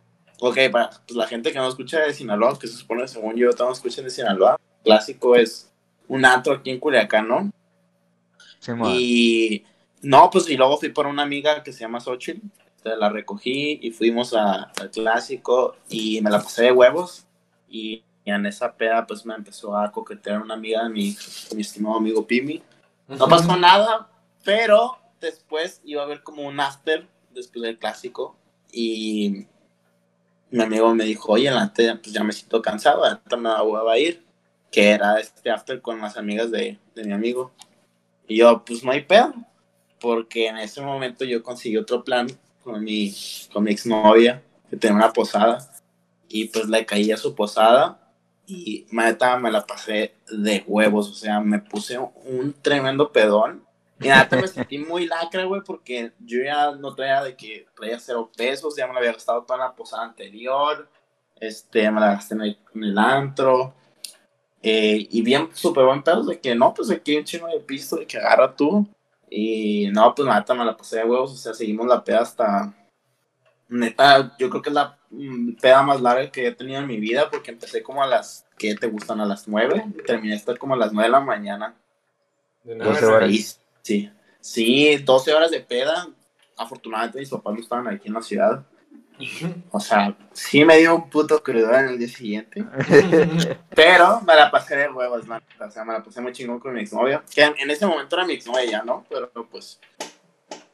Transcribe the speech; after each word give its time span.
Ok, 0.40 0.56
para 0.72 0.90
pues, 0.90 1.16
la 1.16 1.26
gente 1.26 1.52
que 1.52 1.58
no 1.58 1.68
escucha 1.68 2.00
de 2.00 2.14
Sinaloa, 2.14 2.58
que 2.58 2.66
se 2.66 2.76
supone, 2.76 3.06
según 3.08 3.36
yo, 3.36 3.50
todos 3.52 3.78
escuchan 3.78 4.04
de 4.04 4.10
Sinaloa, 4.10 4.58
clásico 4.84 5.36
es 5.36 5.70
un 6.08 6.24
antro 6.24 6.54
aquí 6.54 6.70
en 6.70 6.80
Culiacán, 6.80 7.28
¿no? 7.28 7.50
Sí. 8.58 8.72
Y 8.88 9.64
no, 10.02 10.30
pues 10.30 10.48
y 10.48 10.56
luego 10.56 10.78
fui 10.78 10.88
por 10.90 11.06
una 11.06 11.22
amiga 11.22 11.62
que 11.62 11.72
se 11.72 11.80
llama 11.80 12.00
Xochitl, 12.00 12.40
la 12.84 13.10
recogí 13.10 13.78
y 13.82 13.90
fuimos 13.90 14.32
a- 14.34 14.72
al 14.80 14.90
clásico 14.90 15.76
y 15.90 16.20
me 16.22 16.30
la 16.30 16.42
pasé 16.42 16.64
de 16.64 16.72
huevos 16.72 17.26
y, 17.68 18.02
y 18.24 18.30
en 18.30 18.46
esa 18.46 18.74
peda 18.74 19.06
pues 19.06 19.24
me 19.24 19.34
empezó 19.34 19.76
a 19.76 19.90
coquetear 19.90 20.40
una 20.42 20.54
amiga 20.54 20.82
de 20.84 20.90
mi, 20.90 21.16
mi 21.54 21.62
estimado 21.62 21.96
amigo 21.96 22.26
Pimi. 22.26 22.62
No 23.08 23.28
pasó 23.28 23.56
nada, 23.56 24.08
pero 24.44 24.98
después 25.20 25.80
iba 25.84 26.02
a 26.02 26.04
haber 26.04 26.22
como 26.22 26.46
un 26.46 26.60
after 26.60 27.08
después 27.32 27.62
del 27.62 27.78
clásico 27.78 28.36
y 28.72 29.46
mi 30.50 30.62
amigo 30.62 30.94
me 30.94 31.04
dijo, 31.04 31.32
oye, 31.32 31.50
la 31.50 31.64
neta, 31.64 31.98
pues 32.02 32.12
ya 32.12 32.24
me 32.24 32.32
siento 32.32 32.60
cansado, 32.60 33.04
ahorita 33.04 33.36
me 33.36 33.50
voy 33.62 33.90
a 33.90 33.98
ir, 33.98 34.24
que 34.70 34.90
era 34.90 35.18
este 35.20 35.50
after 35.50 35.80
con 35.80 36.00
las 36.00 36.16
amigas 36.16 36.50
de, 36.50 36.78
de 36.94 37.04
mi 37.04 37.12
amigo. 37.12 37.52
Y 38.26 38.38
yo, 38.38 38.64
pues 38.64 38.82
no 38.84 38.90
hay 38.90 39.02
pedo, 39.02 39.34
porque 40.00 40.48
en 40.48 40.58
ese 40.58 40.80
momento 40.80 41.24
yo 41.24 41.42
conseguí 41.42 41.76
otro 41.76 42.02
plan 42.02 42.26
con 42.62 42.82
mi, 42.82 43.14
con 43.52 43.64
mi 43.64 43.72
exnovia, 43.72 44.42
que 44.68 44.76
tenía 44.76 44.96
una 44.96 45.12
posada, 45.12 45.70
y 46.28 46.46
pues 46.46 46.68
le 46.68 46.84
caí 46.86 47.10
a 47.12 47.16
su 47.16 47.34
posada, 47.34 48.09
y 48.50 48.86
neta 48.90 49.38
me 49.38 49.52
la 49.52 49.64
pasé 49.64 50.14
de 50.28 50.64
huevos, 50.66 51.08
o 51.08 51.14
sea, 51.14 51.38
me 51.40 51.60
puse 51.60 51.98
un 51.98 52.52
tremendo 52.60 53.12
pedón, 53.12 53.64
y 54.00 54.08
neta 54.08 54.36
me 54.36 54.48
sentí 54.48 54.78
muy 54.78 55.06
lacra, 55.06 55.44
güey, 55.44 55.62
porque 55.64 56.12
yo 56.18 56.42
ya 56.42 56.72
no 56.72 56.92
traía 56.94 57.22
de 57.22 57.36
que 57.36 57.66
traía 57.76 58.00
cero 58.00 58.28
pesos, 58.36 58.74
ya 58.76 58.88
me 58.88 58.92
la 58.92 58.98
había 58.98 59.12
gastado 59.12 59.44
toda 59.44 59.58
la 59.60 59.74
posada 59.74 60.04
anterior, 60.04 60.88
este, 61.38 61.88
me 61.92 62.00
la 62.00 62.14
gasté 62.14 62.34
en 62.34 62.56
el, 62.82 62.98
antro, 62.98 63.72
eh, 64.62 65.06
y 65.08 65.22
bien 65.22 65.48
súper 65.52 65.84
buen 65.84 66.02
pedo 66.02 66.24
de 66.24 66.40
que 66.40 66.54
no, 66.54 66.74
pues 66.74 66.90
aquí 66.90 67.16
un 67.16 67.24
chingo 67.24 67.46
de 67.46 67.60
pisto 67.60 67.96
de 67.96 68.06
que 68.06 68.18
agarra 68.18 68.54
tú. 68.54 68.86
Y 69.30 69.88
no, 69.92 70.12
pues 70.12 70.28
neta 70.28 70.54
me 70.54 70.64
la 70.64 70.76
pasé 70.76 70.98
de 70.98 71.04
huevos, 71.04 71.32
o 71.32 71.36
sea, 71.36 71.54
seguimos 71.54 71.86
la 71.86 72.02
peda 72.02 72.20
hasta. 72.22 72.74
Neta, 73.68 74.36
yo 74.38 74.50
creo 74.50 74.60
que 74.60 74.70
es 74.70 74.74
la 74.74 74.99
peda 75.60 75.82
más 75.82 76.00
larga 76.00 76.30
que 76.30 76.46
he 76.46 76.52
tenido 76.52 76.80
en 76.80 76.86
mi 76.86 76.98
vida, 76.98 77.28
porque 77.30 77.50
empecé 77.50 77.82
como 77.82 78.02
a 78.02 78.06
las. 78.06 78.46
que 78.58 78.74
te 78.74 78.86
gustan? 78.86 79.20
A 79.20 79.26
las 79.26 79.48
9 79.48 79.84
y 79.98 80.02
terminé 80.04 80.34
hasta 80.34 80.56
como 80.56 80.74
a 80.74 80.76
las 80.76 80.92
9 80.92 81.08
de 81.08 81.12
la 81.12 81.20
mañana. 81.20 81.74
De 82.62 82.76
nada, 82.76 82.90
Doce 82.92 83.06
horas. 83.06 83.30
Y- 83.30 83.46
sí, 83.82 84.10
sí, 84.40 84.96
12 84.98 85.34
horas 85.34 85.50
de 85.50 85.60
peda. 85.60 86.08
Afortunadamente 86.56 87.18
mis 87.18 87.30
papás 87.30 87.54
no 87.54 87.60
estaban 87.60 87.88
aquí 87.88 88.08
en 88.08 88.14
la 88.14 88.22
ciudad. 88.22 88.64
O 89.70 89.78
sea, 89.80 90.16
sí 90.32 90.64
me 90.64 90.78
dio 90.78 90.94
un 90.94 91.10
puto 91.10 91.42
crudo 91.42 91.74
en 91.74 91.88
el 91.88 91.98
día 91.98 92.08
siguiente. 92.08 92.64
Pero 93.74 94.20
me 94.22 94.34
la 94.34 94.50
pasé 94.50 94.76
de 94.76 94.88
huevos, 94.88 95.26
man. 95.26 95.42
O 95.60 95.70
sea, 95.70 95.84
me 95.84 95.92
la 95.92 96.02
pasé 96.02 96.20
muy 96.22 96.32
chingón 96.32 96.58
con 96.58 96.72
mi 96.72 96.80
exnovia. 96.80 97.22
Que 97.34 97.42
en, 97.42 97.54
en 97.58 97.70
ese 97.70 97.86
momento 97.86 98.16
era 98.16 98.24
mi 98.24 98.32
exnovia 98.34 98.64
ya, 98.64 98.82
¿no? 98.82 99.04
Pero 99.10 99.30
pues, 99.50 99.78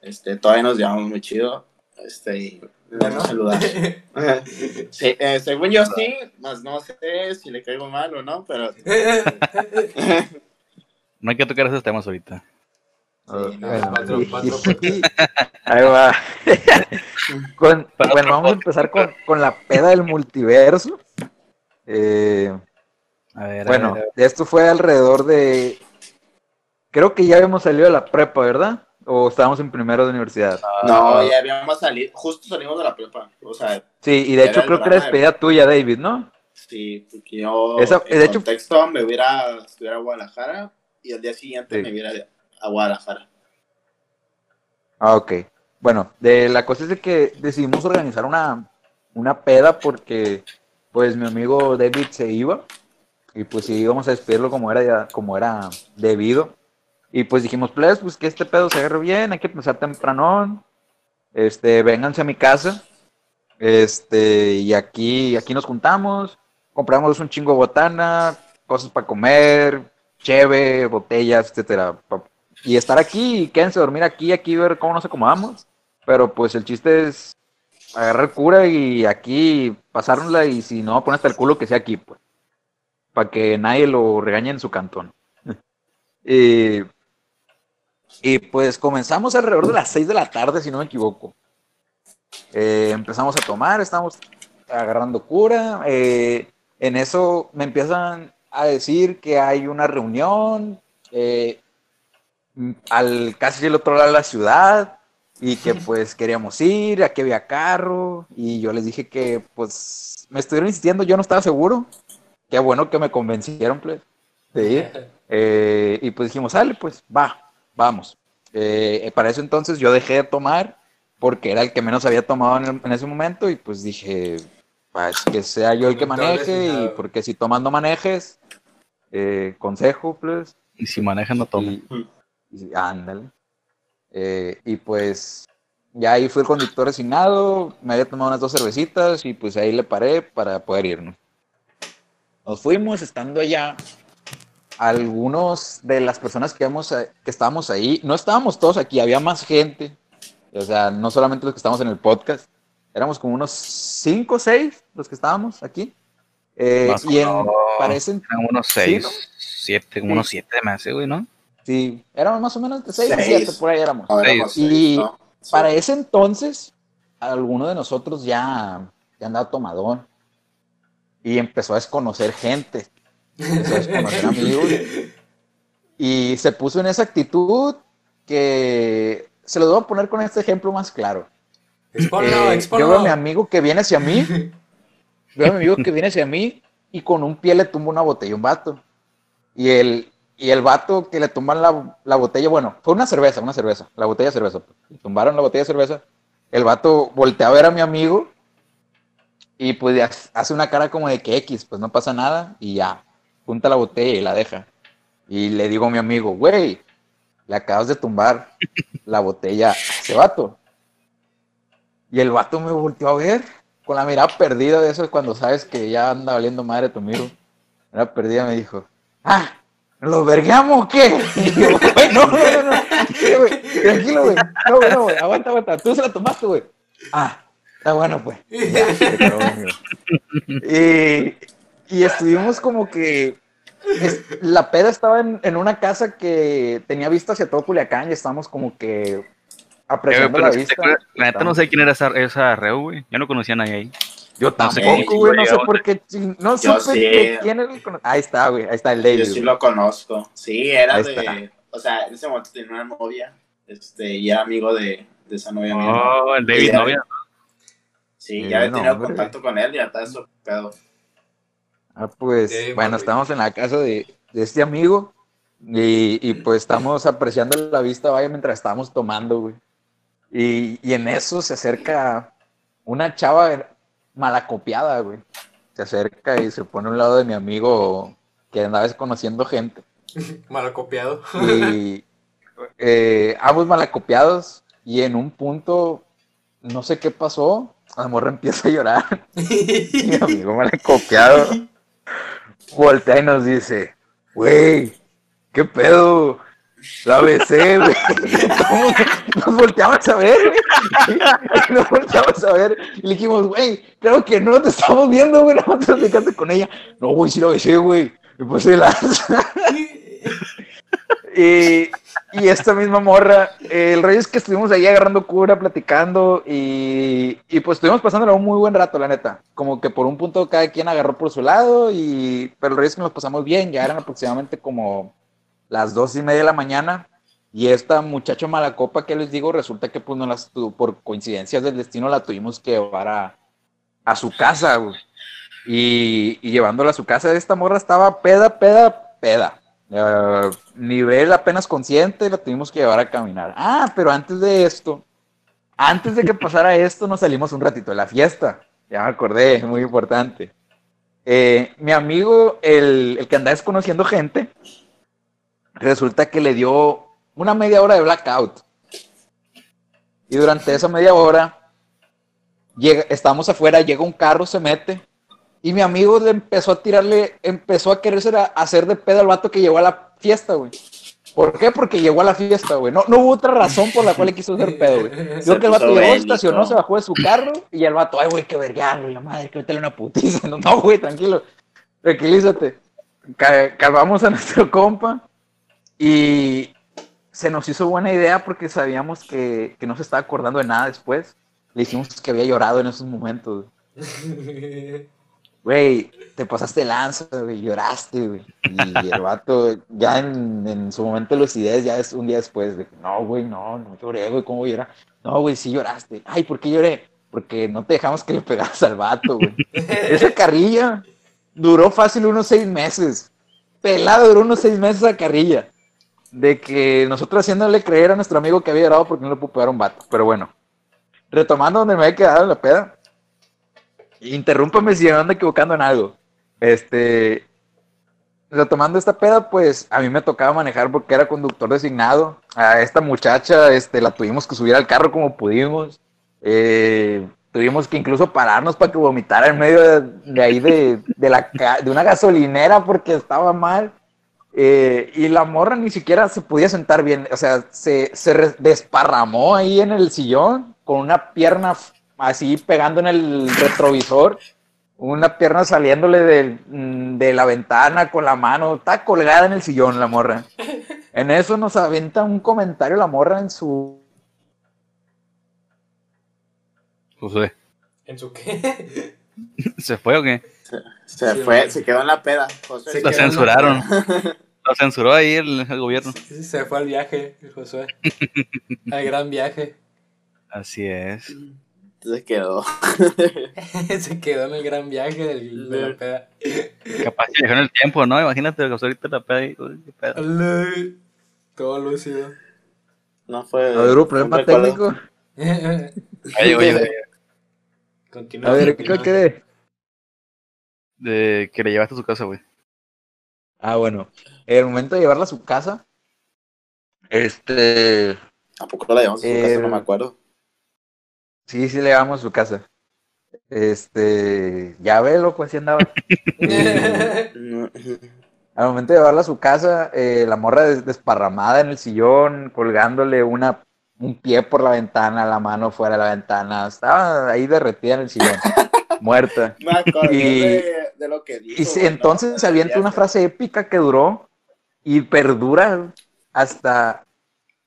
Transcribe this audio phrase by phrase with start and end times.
[0.00, 1.66] este, todavía nos llevamos muy chido.
[1.96, 3.14] Este, y le ¿Ya no?
[3.14, 3.60] damos saludar.
[4.90, 8.70] Sí, eh, según yo sí, más no sé si le caigo mal o no, pero
[11.20, 12.42] No hay que tocar esos temas ahorita.
[13.26, 14.56] Sí, no, Bueno, cuatro- cuatro
[15.64, 16.14] Ahí va.
[17.56, 21.00] Con- bueno, vamos a empezar con, con la peda del multiverso.
[21.86, 22.56] Eh,
[23.34, 24.24] A ver, a bueno, ver, a ver.
[24.26, 25.78] esto fue alrededor de.
[26.92, 28.85] Creo que ya habíamos salido de la prepa, ¿verdad?
[29.08, 30.60] O estábamos en primero de universidad.
[30.82, 33.30] no, Ah, ya habíamos salido, justo salimos de la prepa.
[33.42, 36.30] O sea, Sí, y de hecho el creo que era de- despedida tuya, David, ¿no?
[36.52, 41.20] sí, porque yo, Esa- en de hecho- contexto, me hubiera estuviera a Guadalajara y al
[41.20, 41.82] día siguiente Sí.
[41.82, 42.10] me hubiera
[42.60, 43.28] a Guadalajara.
[44.98, 45.32] Ah, ok.
[45.80, 48.68] Bueno, de, la cosa es de que decidimos organizar una,
[49.14, 50.42] una peda porque
[50.90, 52.62] pues mi amigo David se iba
[53.34, 56.54] y pues sí íbamos a despedirlo como era, ya- como era debido.
[57.16, 60.62] Y pues dijimos, pues, pues que este pedo se agarre bien, hay que empezar temprano.
[61.32, 62.84] Este, vénganse a mi casa.
[63.58, 66.38] Este, y aquí, aquí nos juntamos,
[66.74, 71.98] compramos un chingo de botana, cosas para comer, cheve, botellas, etcétera.
[72.62, 75.66] y estar aquí y quédense a dormir aquí, aquí ver cómo nos acomodamos.
[76.04, 77.34] Pero pues el chiste es
[77.94, 81.96] agarrar cura y aquí pasárnosla y si no, poner hasta el culo que sea aquí,
[81.96, 82.20] pues.
[83.14, 85.14] Para que nadie lo regañe en su cantón.
[86.22, 86.82] y,
[88.22, 91.34] y pues comenzamos alrededor de las 6 de la tarde, si no me equivoco.
[92.52, 94.18] Eh, empezamos a tomar, estamos
[94.68, 95.82] agarrando cura.
[95.86, 96.48] eh,
[96.78, 101.60] en eso me empiezan a decir que hay una reunión eh,
[102.90, 104.98] al casi el otro lado de la ciudad
[105.40, 110.40] y que pues queríamos ir, aquí había carro y yo les dije que pues me
[110.40, 111.86] estuvieron insistiendo, yo no estaba seguro.
[112.48, 114.00] Qué bueno que me convencieron pues,
[114.52, 115.08] de ir.
[115.28, 117.45] Eh, y pues dijimos, sale, pues va,
[117.76, 118.18] vamos.
[118.52, 120.78] Eh, para eso entonces yo dejé de tomar
[121.18, 124.36] porque era el que menos había tomado en, el- en ese momento y pues dije,
[124.92, 128.38] pues que sea yo el que maneje y porque si tomas no manejes,
[129.12, 130.56] eh, consejo, pues.
[130.74, 131.84] Y si manejan, no tomen.
[132.50, 133.30] Y, y- ándale.
[134.10, 135.46] Eh, y pues
[135.92, 139.72] ya ahí fui el conductor designado, me había tomado unas dos cervecitas y pues ahí
[139.72, 141.14] le paré para poder irnos.
[142.46, 143.76] Nos fuimos estando allá.
[144.78, 149.44] Algunos de las personas que, hemos, que estábamos ahí, no estábamos todos aquí, había más
[149.44, 149.96] gente.
[150.52, 152.46] O sea, no solamente los que estamos en el podcast.
[152.94, 155.94] éramos como unos 5 o 6 los que estábamos aquí.
[156.56, 157.46] Eh, Más y en, o-
[157.78, 159.08] parecen, Eran unos Sí, 6, ¿no?
[159.38, 160.12] 7, como Sí.
[160.12, 161.26] unos 7 me hace, güey, ¿no?
[161.62, 163.26] sí, éramos más o menos de 6 o Seis.
[163.44, 164.08] 7, por ahí éramos.
[164.08, 165.18] No, éramos Y seis, ¿no?
[165.42, 165.50] Sí.
[165.50, 166.72] Para ese entonces,
[167.20, 168.88] alguno de nosotros ya,
[169.20, 170.06] ya andaba tomadón
[171.22, 172.86] y empezó a desconocer gente,
[173.36, 174.64] desconocer amigos
[175.98, 177.76] y se puso en esa actitud
[178.26, 181.26] que se lo voy a poner con este ejemplo más claro.
[181.92, 182.86] Exponlo, Eh, exponlo.
[182.86, 184.26] yo veo a mi amigo que viene hacia mí,
[185.36, 188.02] veo a mi amigo que viene hacia mí y con un pie le tumba una
[188.02, 188.80] botella a un vato.
[189.54, 193.40] Y el, y el vato que le tumban la, la botella, bueno, fue una cerveza,
[193.40, 194.60] una cerveza, la botella de cerveza.
[195.02, 196.02] Tumbaron la botella de cerveza.
[196.50, 198.28] El vato voltea a ver a mi amigo
[199.56, 203.02] y pues hace una cara como de que X, pues no pasa nada y ya,
[203.46, 204.66] junta la botella y la deja.
[205.28, 206.80] Y le digo a mi amigo, güey,
[207.46, 208.50] le acabas de tumbar
[209.04, 210.58] la botella a ese vato.
[212.10, 213.42] Y el vato me volteó a ver
[213.84, 216.98] con la mirada perdida de eso es cuando sabes que ya anda valiendo madre tu
[216.98, 217.30] amigo.
[217.92, 218.84] Era perdida, me dijo,
[219.24, 219.48] ah,
[220.00, 221.18] ¿lo vergueamos o qué?
[221.36, 222.82] Y yo, güey, no, no, no, no,
[223.82, 224.36] tranquilo, güey,
[224.68, 226.64] no, güey, no, aguanta, aguanta, tú se la tomaste, güey.
[227.12, 227.38] Ah,
[227.78, 228.38] está bueno, pues.
[230.48, 231.34] Y,
[231.88, 233.38] y estuvimos como que
[234.00, 238.12] es- la peda estaba en, en una casa que tenía vista hacia todo Culiacán y
[238.12, 239.24] estábamos como que Eh,
[239.88, 240.74] apreciando pero la te vista.
[241.14, 243.04] la neta no sé quién era esa, esa Reu, güey.
[243.10, 243.92] Yo no conocía a nadie ahí.
[244.38, 246.02] Yo No sé tampoco, güey, no sé por qué.
[246.38, 246.68] No sí.
[246.92, 249.18] que quién era el Ahí está, güey, ahí está el David.
[249.20, 249.42] Yo sí güey.
[249.44, 250.30] lo conozco.
[250.34, 251.14] Sí, era Ahí de.
[251.14, 251.34] está.
[251.70, 253.32] O sea, en ese momento tenía una novia.
[253.66, 255.90] Este, y era amigo de, de esa novia mía.
[255.92, 257.02] Oh, el David novia.
[258.16, 259.06] Sí, Sí, ya había no, tenido hombre.
[259.08, 260.72] contacto con él y ya está eso pedo.
[261.96, 265.14] Ah, pues, Sí, bueno, estamos en la casa de, de este amigo
[265.60, 269.54] y, y, pues estamos apreciando la vista, vaya, mientras estamos tomando, güey.
[270.30, 272.34] Y, y en eso se acerca
[272.84, 273.66] una chava
[274.14, 275.18] malacopiada, güey.
[275.72, 278.14] Se acerca y se pone a un lado de mi amigo
[278.52, 279.82] que andaba conociendo gente.
[280.50, 281.22] Mal copiado.
[281.42, 282.04] y
[282.78, 286.04] eh, ambos malacopiados y en un punto
[286.62, 291.46] no sé qué pasó la morra empieza a llorar mi amigo malacopiado
[292.76, 293.94] voltea y nos dice
[294.34, 294.92] güey
[295.52, 296.38] qué pedo
[297.04, 297.96] la besé güey
[299.46, 301.18] nos volteamos a ver güey.
[301.70, 305.56] Nos volteamos a ver y le dijimos güey creo que no te estamos viendo güey
[305.66, 306.68] no te con ella
[307.00, 309.52] no güey sí la besé güey y pues se lanza
[311.36, 311.90] y,
[312.48, 317.76] esta misma morra, el rey es que estuvimos ahí agarrando cura, platicando y, y pues
[317.76, 319.42] estuvimos pasándolo un muy buen rato, la neta.
[319.54, 322.86] Como que por un punto cada quien agarró por su lado, y, pero el rey
[322.86, 325.14] es que nos pasamos bien, ya eran aproximadamente como
[325.68, 327.08] las dos y media de la mañana.
[327.52, 331.76] Y esta muchacha malacopa que les digo, resulta que pues no las por coincidencias del
[331.76, 333.36] destino la tuvimos que llevar a,
[334.04, 334.80] a su casa.
[335.66, 339.60] Y, y llevándola a su casa, esta morra estaba peda, peda, peda.
[339.92, 343.54] Ah, nivel apenas consciente, la tuvimos que llevar a caminar.
[343.56, 345.04] Ah, pero antes de esto,
[345.76, 348.60] antes de que pasara esto, nos salimos un ratito de la fiesta.
[348.90, 350.52] Ya me acordé, muy importante.
[351.24, 354.48] Eh, mi amigo, el, el que andaba conociendo gente,
[355.74, 358.60] resulta que le dio una media hora de blackout.
[360.28, 361.70] Y durante esa media hora,
[362.76, 365.00] llega, estamos afuera, llega un carro, se mete,
[365.68, 369.26] y mi amigo le empezó a tirarle, empezó a quererse a- hacer de pedo al
[369.26, 370.70] vato que llegó a la fiesta, güey.
[371.34, 371.70] ¿Por qué?
[371.70, 372.92] Porque llegó a la fiesta, güey.
[372.92, 375.10] No, no hubo otra razón por la cual le quiso hacer pedo, güey.
[375.44, 378.28] Creo que el vato llegó, estacionó, se bajó de su carro y el vato, ay,
[378.30, 380.46] güey, qué vergüenza, la madre, que meterle una putiza.
[380.48, 381.42] No, no, güey, tranquilo.
[382.00, 382.78] Tranquilízate.
[383.36, 385.28] Ca- Calmamos a nuestro compa
[385.98, 386.72] y
[387.32, 390.86] se nos hizo buena idea porque sabíamos que, que no se estaba acordando de nada
[390.86, 391.34] después.
[391.74, 393.66] Le dijimos que había llorado en esos momentos.
[393.96, 395.08] güey.
[395.66, 398.46] Güey, te pasaste lanza, güey, lloraste, güey.
[398.62, 402.76] Y el vato, ya en, en su momento de lucidez, ya es un día después,
[402.76, 404.90] de que, no, güey, no, no lloré, güey, ¿cómo llorar?
[405.24, 406.22] No, güey, sí lloraste.
[406.24, 407.08] Ay, ¿por qué lloré?
[407.32, 409.56] Porque no te dejamos que le pegaras al vato, güey.
[409.72, 411.02] Esa carrilla
[411.52, 413.32] duró fácil unos seis meses.
[413.82, 415.68] Pelado duró unos seis meses esa carrilla.
[416.30, 419.50] De que nosotros haciéndole creer a nuestro amigo que había llorado porque no le pudo
[419.50, 420.06] pegar a un vato.
[420.08, 420.48] Pero bueno,
[421.28, 422.95] retomando donde me había quedado en la peda.
[424.34, 426.16] Interrúmpame si me ando equivocando en algo.
[426.60, 427.44] Este,
[428.50, 432.38] retomando esta peda, pues a mí me tocaba manejar porque era conductor designado.
[432.54, 436.00] A esta muchacha, este, la tuvimos que subir al carro como pudimos.
[436.40, 440.00] Eh, tuvimos que incluso pararnos para que vomitara en medio de,
[440.32, 441.50] de ahí de, de la,
[441.82, 443.92] de una gasolinera porque estaba mal.
[444.58, 449.54] Eh, y la morra ni siquiera se podía sentar bien, o sea, se, se desparramó
[449.54, 451.74] ahí en el sillón con una pierna
[452.18, 454.38] así pegando en el retrovisor,
[454.98, 459.62] una pierna saliéndole del- mm, de, la ventana con la mano, está colgada en el
[459.62, 460.44] sillón la morra.
[461.12, 464.02] En eso nos avienta un comentario la morra en su...
[467.18, 467.54] Josué,
[468.04, 469.16] ¿En su qué?
[469.78, 470.42] ¿se fue o qué?
[471.06, 472.46] Se Sí, fue, se quedó en la peda.
[472.66, 473.82] José, Se Lo censuraron.
[474.64, 476.12] Lo censuró ahí el, el gobierno.
[476.12, 477.86] Sí, Se fue al viaje, el Josué.
[478.90, 479.76] Al gran viaje.
[480.50, 481.32] Así es.
[482.06, 482.62] Se quedó.
[484.00, 486.28] Se quedó en el gran viaje del, de la peda.
[487.04, 488.20] Capaz que dejó en el tiempo, ¿no?
[488.20, 489.82] Imagínate, Josué ahorita la peda uy.
[490.00, 490.94] Alé.
[491.54, 492.32] Todo lúcido.
[493.26, 493.74] No fue.
[493.74, 494.94] A ver, un problema técnico.
[495.36, 496.90] Ahí, oye, oye,
[498.10, 498.50] Continúa.
[498.50, 499.44] A ver, ¿qué quede?
[500.98, 502.40] de que le llevaste a su casa, güey.
[503.58, 504.08] Ah, bueno.
[504.46, 505.86] En el momento de llevarla a su casa,
[507.10, 508.16] este...
[508.58, 509.60] ¿A poco la llevamos a su Eh, casa?
[509.60, 510.16] No me acuerdo.
[511.46, 512.62] Sí, sí le llevamos a su casa.
[513.48, 514.76] Este...
[514.80, 515.78] Ya ve, loco, así andaba.
[518.54, 522.50] Al momento de llevarla a su casa, eh, la morra des- desparramada en el sillón,
[522.50, 523.62] colgándole una,
[523.98, 526.66] un pie por la ventana, la mano fuera de la ventana.
[526.66, 528.34] Estaba ahí derretida en el sillón,
[529.00, 529.56] muerta.
[529.60, 531.62] Me Y- de, de lo que dijo.
[531.62, 532.38] Y entonces ¿no?
[532.38, 534.30] se avienta una frase épica que duró
[534.82, 535.92] y perdura
[536.32, 537.04] hasta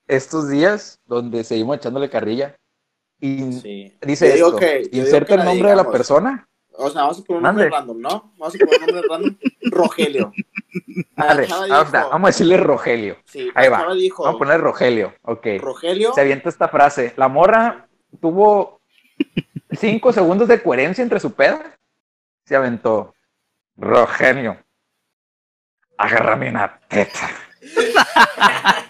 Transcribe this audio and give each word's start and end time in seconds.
estos 0.07 0.49
días, 0.49 0.99
donde 1.05 1.43
seguimos 1.43 1.77
echándole 1.77 2.09
carrilla. 2.09 2.55
Y 3.19 3.53
Sí. 3.53 3.97
dice 4.01 4.33
esto, 4.33 4.55
que- 4.55 4.87
inserta 4.91 5.35
el 5.35 5.43
nombre 5.45 5.69
de 5.69 5.75
la 5.75 5.89
persona. 5.89 6.47
O 6.71 6.89
sea, 6.89 7.01
vamos 7.01 7.19
a 7.19 7.23
poner 7.23 7.37
un 7.39 7.43
nombre 7.43 7.69
random, 7.69 7.99
¿no? 7.99 8.33
Vamos 8.37 8.55
a 8.55 8.57
poner 8.57 8.79
un 8.79 8.85
nombre 8.85 9.01
random. 9.09 9.37
Rogelio. 9.71 10.31
Dale, 11.17 11.47
vamos, 11.47 11.65
dijo- 11.91 12.09
vamos 12.09 12.27
a 12.27 12.31
decirle 12.31 12.57
Rogelio. 12.57 13.17
Sí, 13.25 13.49
Ahí 13.53 13.67
va. 13.67 13.93
dijo, 13.95 14.23
Vamos 14.23 14.37
a 14.37 14.39
ponerle 14.39 14.63
Rogelio, 14.63 15.13
ok. 15.23 15.47
Rogelio. 15.59 16.13
se 16.13 16.21
avienta 16.21 16.47
esta 16.47 16.69
frase. 16.69 17.13
La 17.17 17.27
morra 17.27 17.87
tuvo 18.21 18.79
cinco 19.71 20.13
segundos 20.13 20.47
de 20.47 20.61
coherencia 20.63 21.01
entre 21.01 21.19
su 21.19 21.33
peda. 21.33 21.77
Se 22.45 22.55
aventó. 22.55 23.13
Rogelio. 23.75 24.57
Agárrame 25.97 26.49
una 26.49 26.79
teta. 26.87 27.29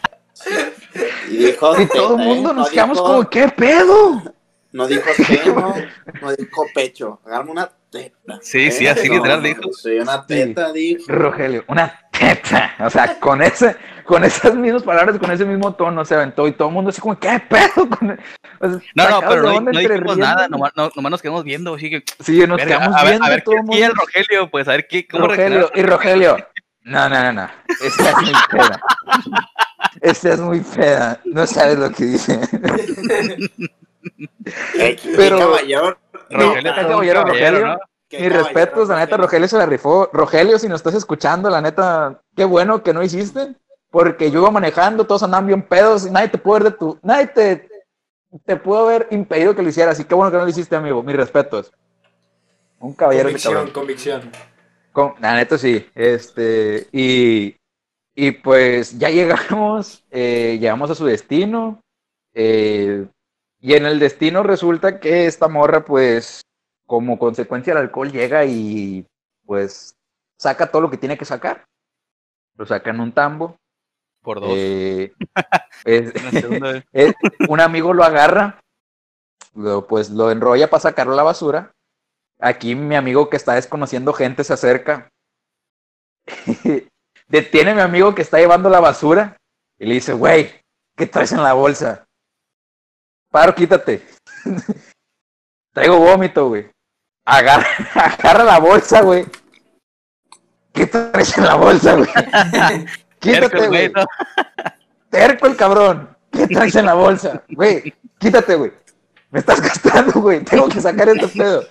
Y 1.30 1.38
dijo 1.38 1.82
Y 1.82 1.86
todo 1.88 2.16
el 2.18 2.24
mundo 2.24 2.54
nos 2.54 2.68
No 2.68 2.72
quedamos 2.74 2.98
dijo- 2.98 3.08
como, 3.08 3.30
¿qué 3.30 3.48
pedo? 3.50 4.34
No 4.72 4.88
dijo 4.88 5.04
seno, 5.16 5.76
no 6.22 6.32
dijo 6.36 6.66
pecho. 6.76 7.20
Agarrame 7.26 7.52
una 7.52 7.70
teta. 7.90 8.38
Sí, 8.42 8.70
sí, 8.72 8.86
así 8.88 9.10
literal 9.10 9.42
dijo. 9.42 9.62
Sí, 9.74 9.92
una 10.00 10.26
teta, 10.26 10.72
dijo. 10.72 11.04
Rogelio, 11.08 11.64
una 11.68 12.00
teta. 12.12 12.76
O 12.80 12.90
sea, 12.92 13.20
con 13.20 13.42
ese, 13.42 13.76
con 14.06 14.24
esas 14.24 14.54
mismas 14.54 14.84
palabras, 14.84 15.18
con 15.18 15.32
ese 15.32 15.44
mismo 15.46 15.74
tono 15.74 16.06
se 16.06 16.14
aventó. 16.14 16.48
Y 16.48 16.52
todo 16.52 16.68
el 16.68 16.74
mundo 16.76 16.92
así 16.92 17.02
como, 17.02 17.18
¿qué 17.20 17.42
pedo? 17.50 17.90
Con- 17.90 18.20
o 18.62 18.70
sea, 18.70 18.80
No, 18.94 19.10
no, 19.10 19.20
pero 19.28 19.42
no, 19.42 19.60
no 19.62 19.72
dijimos 19.72 19.90
riendo. 20.04 20.16
nada, 20.18 20.48
nomás, 20.48 20.72
no- 20.76 20.92
nomás 20.96 21.12
nos 21.12 21.22
quedamos 21.24 21.44
viendo, 21.44 21.74
así 21.74 21.90
que... 21.90 22.04
Sí, 22.20 22.38
nos 22.46 22.58
verga, 22.58 22.78
quedamos 22.78 22.96
a 22.96 23.04
ver, 23.06 23.10
viendo 23.14 23.26
a 23.26 23.30
ver 23.30 23.44
todo 23.44 23.56
qué 23.72 23.84
el. 23.86 23.96
Rogelio, 23.96 24.52
pues 24.52 24.68
a 24.68 24.72
ver 24.72 24.88
qué, 24.88 25.08
cómo 25.08 25.28
Rogelio, 25.28 25.72
y 25.74 25.82
Rogelio. 25.82 26.38
No, 26.84 27.10
no, 27.10 27.24
no, 27.24 27.34
no. 27.34 27.50
Esta 27.82 28.10
es 28.10 28.16
muy 28.22 28.34
fea. 28.50 28.82
Esta 30.02 30.34
es 30.34 30.40
muy 30.40 30.60
fea. 30.62 31.20
No 31.26 31.46
sabes 31.46 31.78
lo 31.78 31.90
que 31.92 32.06
dice. 32.06 32.40
Eh, 34.76 34.98
Pero- 35.16 35.40
caballero. 35.40 35.98
Rogelio 36.32 36.72
No, 36.76 36.76
caballero, 36.90 37.24
Rogelio. 37.24 37.68
¿no? 37.68 37.78
Mis 38.12 38.34
respetos, 38.34 38.88
la 38.90 38.98
neta, 38.98 39.18
Rogelio 39.18 39.48
se 39.48 39.58
la 39.58 39.66
rifó. 39.66 40.10
Rogelio, 40.14 40.58
si 40.60 40.68
nos 40.68 40.78
estás 40.80 40.96
escuchando, 40.96 41.50
la 41.50 41.62
neta, 41.62 42.20
qué 42.36 42.44
bueno 42.46 42.82
que 42.84 42.94
no 42.94 43.04
hiciste. 43.04 43.56
Porque 43.92 44.30
yo 44.30 44.40
iba 44.42 44.52
manejando, 44.52 45.06
todos 45.06 45.24
andaban 45.24 45.48
bien 45.48 45.64
pedos, 45.64 46.06
y 46.06 46.12
nadie 46.12 46.28
te 46.30 46.38
pudo 46.38 46.54
ver 46.56 46.64
de 46.66 46.72
tu. 46.72 47.00
Nadie 47.02 47.28
te, 47.28 47.68
te 48.46 48.56
pudo 48.56 48.88
haber 48.88 49.08
impedido 49.12 49.56
que 49.56 49.64
lo 49.64 49.70
hicieras. 49.70 49.94
Así 49.94 50.04
que 50.06 50.14
bueno 50.16 50.30
que 50.32 50.38
no 50.38 50.44
lo 50.44 50.50
hiciste, 50.50 50.76
amigo. 50.76 51.02
Mis 51.02 51.16
respetos. 51.16 51.72
Un 52.80 52.94
caballero. 52.94 53.26
Convicción, 53.26 53.70
convicción. 53.72 54.32
Con- 54.92 55.14
la 55.20 55.36
neta 55.36 55.58
sí. 55.58 55.88
Este, 55.96 56.88
y, 56.92 57.56
y 58.16 58.32
pues 58.32 58.98
ya 58.98 59.10
llegamos, 59.12 60.04
eh, 60.12 60.58
llegamos 60.60 60.90
a 60.92 60.96
su 60.96 61.06
destino. 61.06 61.82
eh, 62.34 63.08
y 63.62 63.74
en 63.74 63.86
el 63.86 64.00
destino 64.00 64.42
resulta 64.42 65.00
que 65.02 65.26
esta 65.26 65.50
morra, 65.50 65.84
pues, 65.84 66.42
como 66.86 67.20
consecuencia 67.20 67.74
del 67.74 67.84
alcohol, 67.84 68.10
llega 68.12 68.46
y 68.46 69.06
pues 69.46 69.96
saca 70.38 70.72
todo 70.72 70.82
lo 70.84 70.90
que 70.90 70.98
tiene 70.98 71.18
que 71.18 71.26
sacar. 71.26 71.66
Lo 72.56 72.66
saca 72.66 72.90
en 72.92 73.02
un 73.02 73.12
tambo. 73.12 73.58
Por 74.22 74.40
dos. 74.40 74.52
eh, 74.56 75.14
es- 75.84 76.14
un 77.50 77.60
amigo 77.60 77.94
lo 77.94 78.04
agarra, 78.06 78.60
lo, 79.56 79.86
pues 79.88 80.10
lo 80.10 80.32
enrolla 80.32 80.70
para 80.70 80.82
sacarlo 80.82 81.14
a 81.14 81.18
la 81.18 81.24
basura. 81.24 81.72
Aquí 82.40 82.74
mi 82.74 82.96
amigo 82.96 83.30
que 83.30 83.36
está 83.36 83.56
desconociendo 83.56 84.14
gente 84.14 84.44
se 84.44 84.54
acerca. 84.54 85.10
Detiene 87.28 87.72
a 87.72 87.76
mi 87.76 87.82
amigo 87.82 88.16
que 88.16 88.22
está 88.22 88.38
llevando 88.38 88.70
la 88.70 88.80
basura 88.80 89.38
y 89.78 89.86
le 89.86 89.96
dice, 89.96 90.14
güey, 90.14 90.52
¿qué 90.96 91.06
traes 91.06 91.32
en 91.32 91.44
la 91.44 91.54
bolsa? 91.54 92.06
Paro, 93.32 93.54
quítate. 93.54 94.08
Traigo 95.74 96.00
vómito, 96.00 96.48
güey. 96.48 96.72
Agarra, 97.26 97.68
agarra 97.94 98.44
la 98.44 98.60
bolsa, 98.60 99.02
güey. 99.02 99.26
¿Qué 100.74 100.88
traes 100.88 101.38
en 101.38 101.46
la 101.46 101.56
bolsa, 101.56 101.96
güey? 101.96 102.10
Quítate, 103.20 103.68
güey. 103.68 103.92
Terco 105.10 105.48
el 105.48 105.56
cabrón. 105.56 106.18
¿Qué 106.32 106.48
traes 106.48 106.76
en 106.76 106.86
la 106.86 106.94
bolsa? 106.94 107.44
Güey, 107.50 107.94
quítate, 108.18 108.56
güey. 108.56 108.72
Me 109.32 109.40
estás 109.40 109.62
gastando, 109.62 110.14
güey. 110.22 110.44
Tengo 110.44 110.68
que 110.70 110.82
sacar 110.82 111.08
este 111.10 111.28
pedo. 111.28 111.64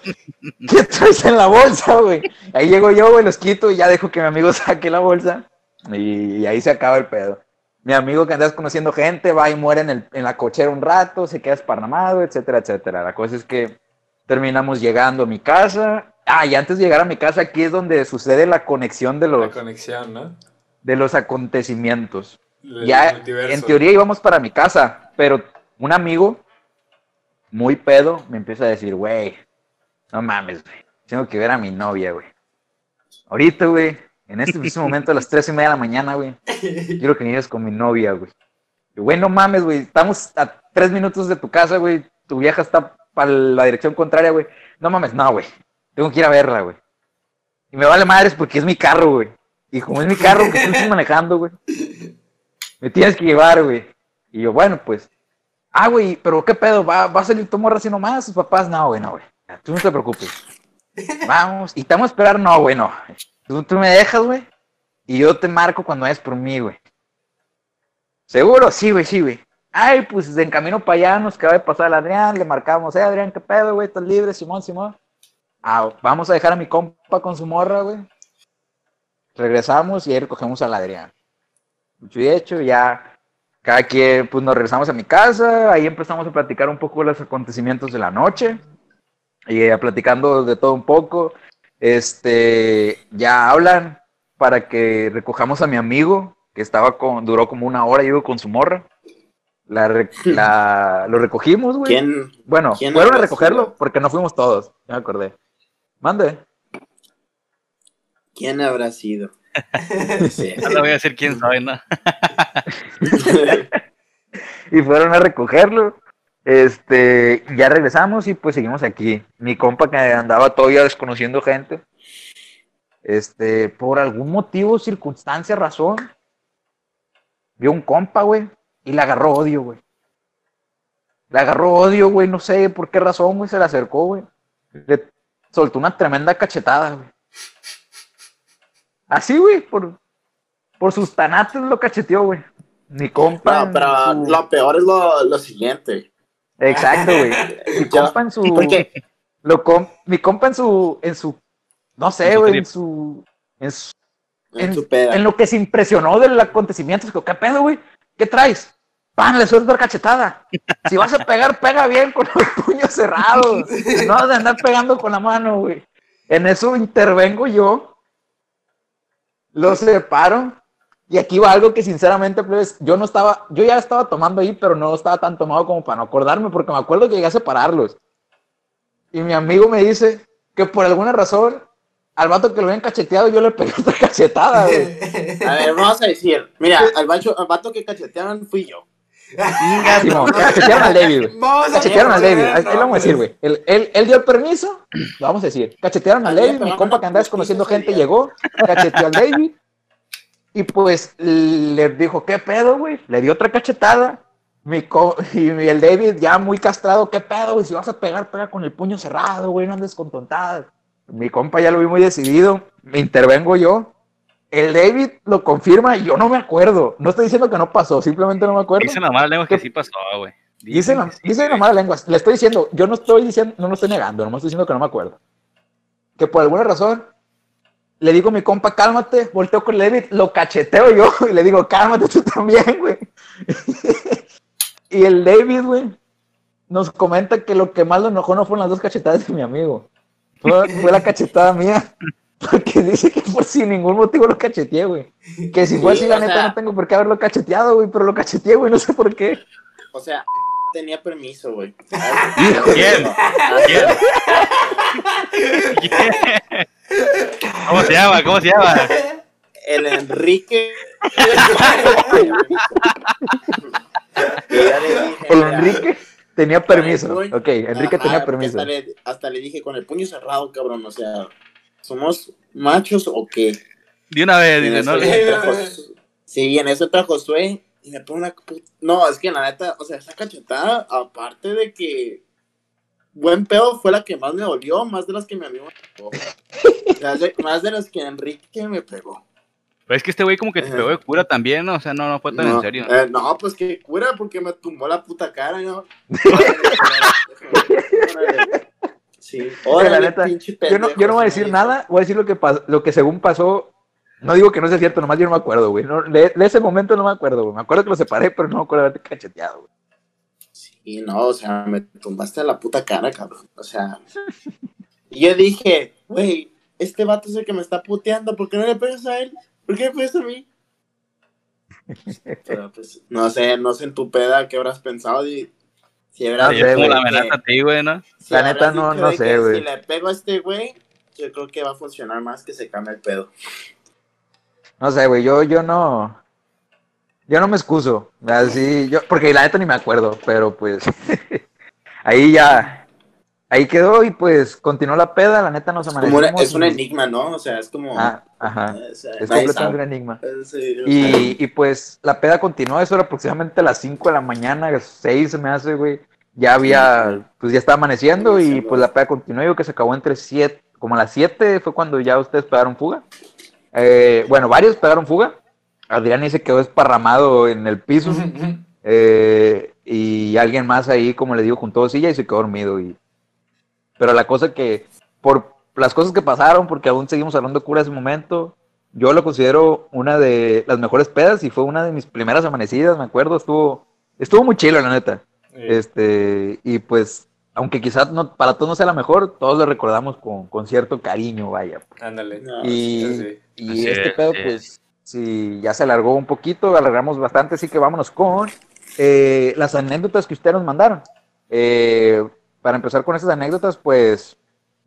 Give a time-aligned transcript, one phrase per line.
[0.68, 2.22] ¿Qué traes en la bolsa, güey?
[2.52, 5.44] Ahí llego yo, güey, los quito y ya dejo que mi amigo saque la bolsa.
[5.92, 7.40] Y, ahí se acaba el pedo.
[7.82, 10.82] Mi amigo que andas conociendo gente va y muere en, el- en la cochera un
[10.82, 13.02] rato, se queda esparramado, etcétera, etcétera.
[13.02, 13.78] La cosa es que
[14.26, 16.12] terminamos llegando a mi casa.
[16.26, 19.28] Ah, y antes de llegar a mi casa, aquí es donde sucede la conexión de
[19.28, 20.36] La los, conexión, ¿no?
[20.82, 23.54] de los acontecimientos El ya multiverso.
[23.54, 25.42] en teoría íbamos para mi casa, pero
[25.78, 26.38] un amigo
[27.50, 29.36] muy pedo me empieza a decir, güey,
[30.12, 30.76] no mames, güey,
[31.06, 32.26] tengo que ver a mi novia, güey.
[33.26, 33.96] Ahorita, güey,
[34.26, 37.24] en este mismo momento a las tres y media de la mañana, güey, quiero que
[37.24, 38.30] vienes con mi novia, güey.
[38.96, 42.96] Güey, no mames, güey, estamos a tres minutos de tu casa, güey, tu vieja está
[43.14, 44.46] para la dirección contraria, güey.
[44.78, 45.46] No mames, no, güey,
[45.94, 46.76] tengo que ir a verla, güey.
[47.70, 49.28] Y me vale madres porque es mi carro, güey.
[49.70, 51.52] Y como es mi carro que estoy manejando, güey,
[52.80, 53.86] me tienes que llevar, güey.
[54.30, 55.10] Y yo, bueno, pues.
[55.80, 56.84] Ah, güey, pero ¿qué pedo?
[56.84, 58.24] ¿Va, va a salir tu morra así nomás?
[58.24, 58.68] ¿Sus papás?
[58.68, 59.22] No, güey, no, güey.
[59.62, 60.28] Tú no te preocupes.
[61.28, 61.70] Vamos.
[61.76, 62.92] Y te vamos a esperar, no, güey, no.
[63.46, 64.44] Tú, me dejas, güey.
[65.06, 66.76] Y yo te marco cuando vayas por mí, güey.
[68.26, 68.72] ¿Seguro?
[68.72, 69.40] Sí, güey, sí, güey.
[69.70, 73.02] Ay, pues en camino para allá nos acaba de pasar el Adrián, le marcamos, eh,
[73.02, 73.86] Adrián, ¿qué pedo, güey?
[73.86, 74.98] ¿Estás libre, Simón, Simón?
[75.62, 77.98] Ah, vamos a dejar a mi compa con su morra, güey.
[79.36, 81.12] Regresamos y ahí recogemos al Adrián.
[81.98, 83.17] Dicho y hecho, ya
[83.68, 87.04] cada quien, pues nos regresamos a mi casa, ahí empezamos a platicar un poco de
[87.08, 88.58] los acontecimientos de la noche,
[89.46, 91.34] y eh, platicando de todo un poco.
[91.78, 93.98] Este, ya hablan
[94.38, 98.38] para que recojamos a mi amigo, que estaba con, duró como una hora, yo con
[98.38, 98.88] su morra.
[99.66, 101.92] La, re- la- lo recogimos, güey.
[101.92, 102.32] ¿Quién?
[102.46, 103.74] Bueno, quién fueron a recogerlo sido?
[103.76, 105.34] porque no fuimos todos, ya me acordé.
[106.00, 106.38] Mande.
[108.34, 109.28] ¿Quién habrá sido?
[110.30, 110.54] Sí.
[110.60, 111.72] No le voy a decir quién sabe, ¿no?
[114.70, 115.96] y fueron a recogerlo.
[116.44, 119.22] Este, ya regresamos y pues seguimos aquí.
[119.38, 121.82] Mi compa que andaba todavía desconociendo gente,
[123.02, 125.96] este, por algún motivo, circunstancia, razón,
[127.56, 128.48] vio un compa, güey,
[128.84, 129.78] y le agarró odio, güey.
[131.28, 134.22] Le agarró odio, güey, no sé por qué razón, güey, se le acercó, güey.
[134.72, 135.04] Le
[135.50, 137.08] soltó una tremenda cachetada, güey.
[139.08, 139.98] Así, güey, por,
[140.78, 142.44] por sus tanates lo cacheteó, güey.
[142.88, 143.64] Mi compa.
[143.66, 146.12] No, pero su- lo peor es lo, lo siguiente.
[146.58, 147.32] Exacto, güey.
[147.80, 148.42] Mi compa en su.
[148.54, 148.92] Porque
[149.42, 150.98] Lo com- mi compa en su.
[151.02, 151.38] En su.
[151.96, 152.58] No sé, güey.
[152.58, 153.24] En su.
[153.60, 153.92] En, su-
[154.54, 157.06] en en lo que se impresionó del acontecimiento.
[157.06, 157.78] Dijo, ¿qué pedo, güey?
[158.16, 158.74] ¿Qué traes?
[159.14, 160.46] Pan, le suelto la cachetada.
[160.88, 163.64] Si vas a pegar, pega bien con los puños cerrados.
[164.06, 165.84] No vas a andar pegando con la mano, güey.
[166.28, 167.96] En eso intervengo yo.
[169.52, 170.52] Lo separo.
[171.10, 174.52] Y aquí va algo que sinceramente, plebes, yo no estaba, yo ya estaba tomando ahí,
[174.52, 177.30] pero no estaba tan tomado como para no acordarme, porque me acuerdo que llegué a
[177.30, 177.96] separarlos.
[179.10, 181.62] Y mi amigo me dice que por alguna razón,
[182.14, 184.98] al vato que lo habían cacheteado, yo le pegué otra cachetada, güey.
[185.46, 186.52] A ver, vamos a decir.
[186.58, 188.87] Mira, al, bacho, al vato que cachetearon fui yo.
[190.02, 191.38] Simón, cachetearon al David, güey.
[191.72, 192.42] Cachetearon al David,
[192.74, 193.36] lo vamos a decir, güey.
[193.42, 194.86] Él, él, él dio el permiso,
[195.20, 195.76] lo vamos a decir.
[195.80, 198.30] Cachetearon al David, mi compa que andaba desconociendo putiza ese gente llegó,
[198.66, 199.52] cacheteó al David.
[200.54, 202.98] Y pues le dijo, ¿qué pedo, güey?
[203.08, 204.20] Le dio otra cachetada.
[204.64, 207.64] Mi co- y el David ya muy castrado, ¿qué pedo, güey?
[207.64, 210.64] Si vas a pegar, pega con el puño cerrado, güey, no andes con tontadas.
[211.06, 213.92] Mi compa ya lo vi muy decidido, me intervengo yo.
[214.50, 216.96] El David lo confirma y yo no me acuerdo.
[216.98, 218.84] No estoy diciendo que no pasó, simplemente no me acuerdo.
[218.84, 220.32] Dicen la mala lengua que sí pasó, güey.
[220.62, 221.96] Dice la, que sí, dice la mala lengua.
[222.06, 224.72] Le estoy diciendo, yo no estoy diciendo, no lo estoy negando, nomás estoy diciendo que
[224.72, 225.18] no me acuerdo.
[226.16, 227.04] Que por alguna razón
[228.00, 231.66] le digo a mi compa, cálmate, volteo con David, lo cacheteo yo y le digo,
[231.68, 232.98] cálmate tú también, güey.
[234.88, 235.90] y el David, güey,
[236.68, 239.42] nos comenta que lo que más lo enojó no fueron las dos cachetadas de mi
[239.42, 239.88] amigo.
[240.40, 241.96] Fue, fue la cachetada mía.
[242.38, 245.12] Porque dice que por sin ningún motivo lo cacheteé, güey.
[245.52, 247.88] Que si fue Sí, así, la neta, sea- no tengo por qué haberlo cacheteado, güey,
[247.90, 249.38] pero lo cacheteé, güey, no sé por qué.
[249.92, 250.24] O sea,
[250.72, 251.74] tenía permiso, güey.
[252.74, 253.06] ¿Quién?
[253.66, 253.86] ¿Quién?
[257.68, 258.22] ¿Cómo se llama?
[258.22, 258.76] ¿Cómo se llama?
[259.66, 260.72] El Enrique.
[265.28, 265.98] El Enrique
[266.34, 267.14] tenía permiso.
[267.32, 268.58] Ok, Enrique Ajá, tenía permiso.
[268.58, 270.84] Hasta le, hasta le dije con el puño cerrado, cabrón.
[270.86, 271.26] O sea,
[271.88, 273.52] ¿somos machos o qué?
[274.10, 275.02] De una vez, eso no,
[276.24, 278.34] Sí, en eso entra Josué y me pone una.
[278.36, 282.22] pu- No, es que la neta, o sea, esa cachetada, aparte de que.
[283.14, 285.72] Buen pedo fue la que más me dolió, más de las que mi amigo me
[285.96, 286.10] pegó.
[287.18, 289.24] De- más de las que Enrique me pegó.
[289.86, 291.74] Pero es que este güey como que te pegó de cura también, ¿no?
[291.76, 292.86] O sea, no, no fue tan no, en serio.
[292.88, 295.84] eh, no, pues que cura porque me tumbó la puta cara, ¿no?
[299.28, 302.24] Sí, la neta, Yo no, yo no voy a decir nada, voy a decir lo
[302.24, 303.70] que, lo que según pasó.
[304.22, 305.84] No digo que no sea cierto, nomás yo no me acuerdo, güey.
[305.84, 307.54] No, de, de ese momento no me acuerdo, güey.
[307.54, 309.72] Me acuerdo que lo separé, pero no me acuerdo de haberte cacheteado, güey.
[310.50, 313.50] Sí, no, o sea, me tumbaste a la puta cara, cabrón.
[313.54, 314.00] O sea,
[315.10, 318.66] y yo dije, güey, este vato es el que me está puteando, ¿por qué no
[318.66, 319.34] le pegas a él?
[319.66, 320.48] ¿Por qué me pegas a mí?
[322.46, 325.28] Pero pues, no sé, no sé en tu peda qué habrás pensado.
[325.28, 325.52] Y,
[326.26, 328.02] Sí, como la amenaza a ti, güey, ¿no?
[328.18, 329.56] si La neta, no- no sé, güey.
[329.56, 330.74] Si le pego a este güey,
[331.16, 333.30] yo creo que va a funcionar más que se cambie el pedo.
[334.80, 335.22] No sé, güey.
[335.22, 336.20] Yo, yo no.
[337.26, 338.10] Yo no me excuso.
[338.26, 340.82] Así, yo, porque la neta ni me acuerdo, pero pues.
[342.04, 342.86] ahí ya.
[343.50, 345.40] Ahí quedó y pues continuó la peda.
[345.40, 347.30] La neta nos Como una- es un y- enigma, ¿no?
[347.30, 347.98] O sea, es como...
[347.98, 348.76] Ah, ajá.
[348.90, 349.74] o sea, Es completamente sabe.
[349.74, 350.20] un enigma.
[350.44, 354.20] Sí, Y, y pues la peda continuó, eso era aproximadamente a las 5 de la
[354.20, 356.00] mañana, a las 6 se me hace, güey.
[356.34, 359.94] Ya había, pues ya estaba amaneciendo y pues la peda continuó, yo que se acabó
[359.94, 363.02] entre 7, como a las 7 fue cuando ya ustedes pegaron fuga.
[363.72, 365.34] Eh, bueno, varios pegaron fuga.
[365.88, 368.12] Adrián y se quedó esparramado en el piso.
[368.84, 372.78] eh, y alguien más ahí, como le digo, juntó silla y se quedó dormido.
[372.78, 372.94] Y...
[373.98, 374.86] Pero la cosa que,
[375.20, 378.56] por las cosas que pasaron, porque aún seguimos hablando de cura ese momento,
[378.92, 382.98] yo lo considero una de las mejores pedas y fue una de mis primeras amanecidas,
[382.98, 383.86] me acuerdo, estuvo,
[384.18, 385.22] estuvo muy chilo, la neta.
[385.52, 390.16] Este, y pues, aunque quizás no, para todos no sea la mejor, todos lo recordamos
[390.18, 391.80] con, con cierto cariño, vaya.
[392.00, 392.40] Ándale.
[392.40, 393.38] No, Y, sí.
[393.56, 397.68] y Así este es, pedo, pues, sí, ya se alargó un poquito, alargamos bastante, así
[397.68, 398.48] que vámonos con
[398.96, 401.02] eh, las anécdotas que ustedes nos mandaron.
[401.50, 402.24] Eh,
[402.68, 404.36] para empezar con esas anécdotas, pues,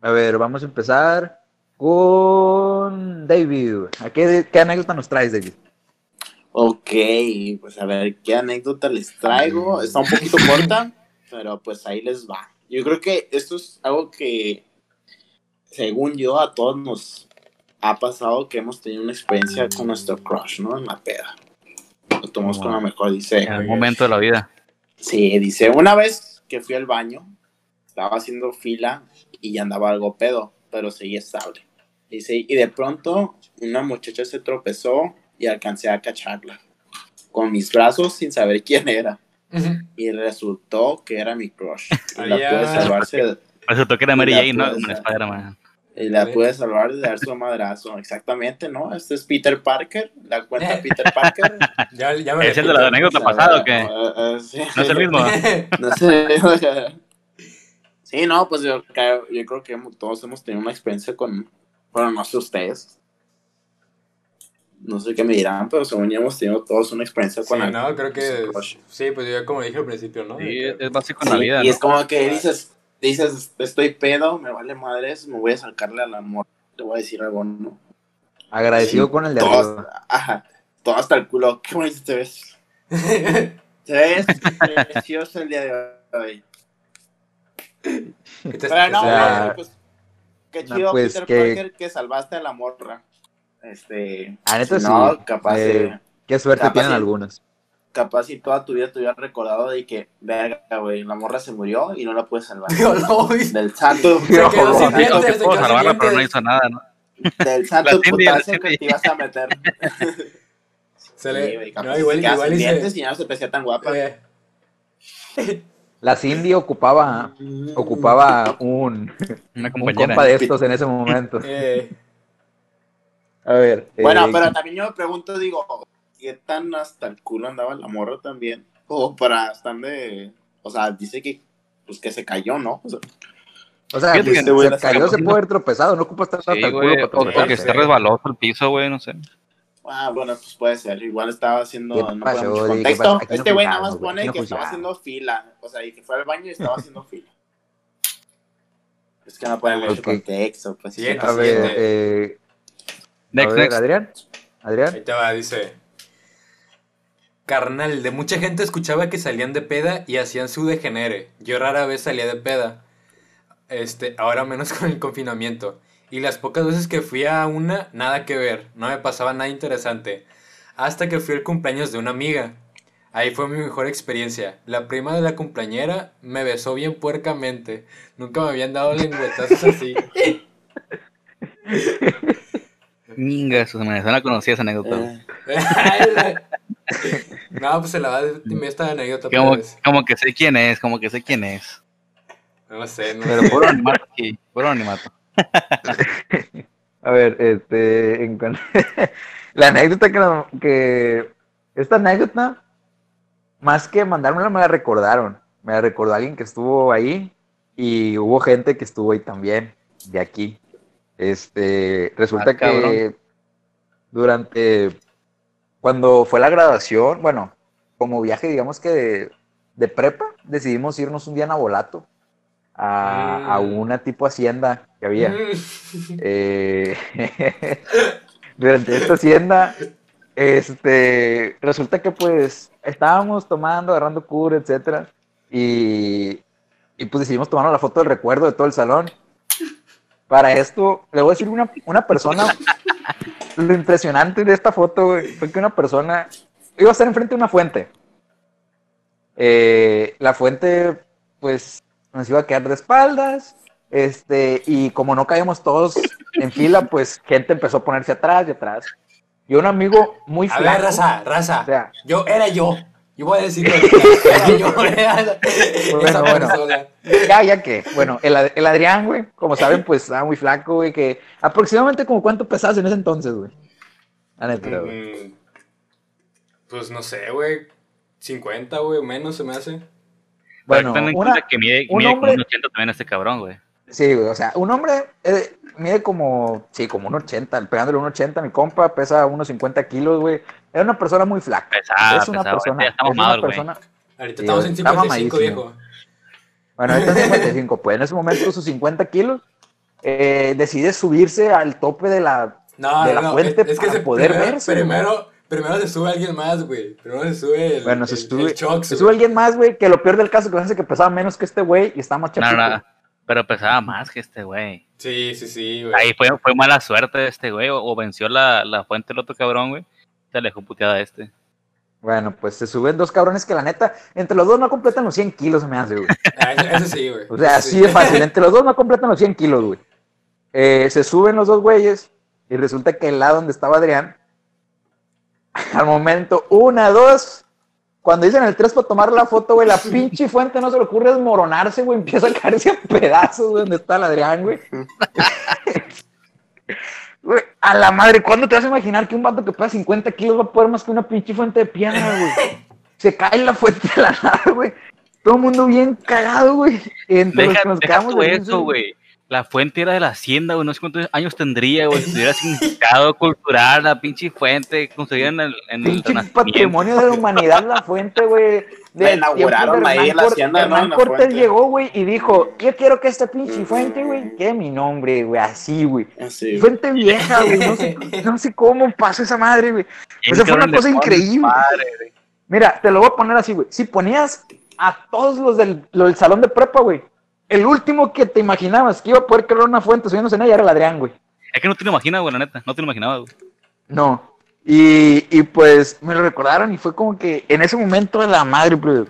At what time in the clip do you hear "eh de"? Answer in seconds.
95.58-96.00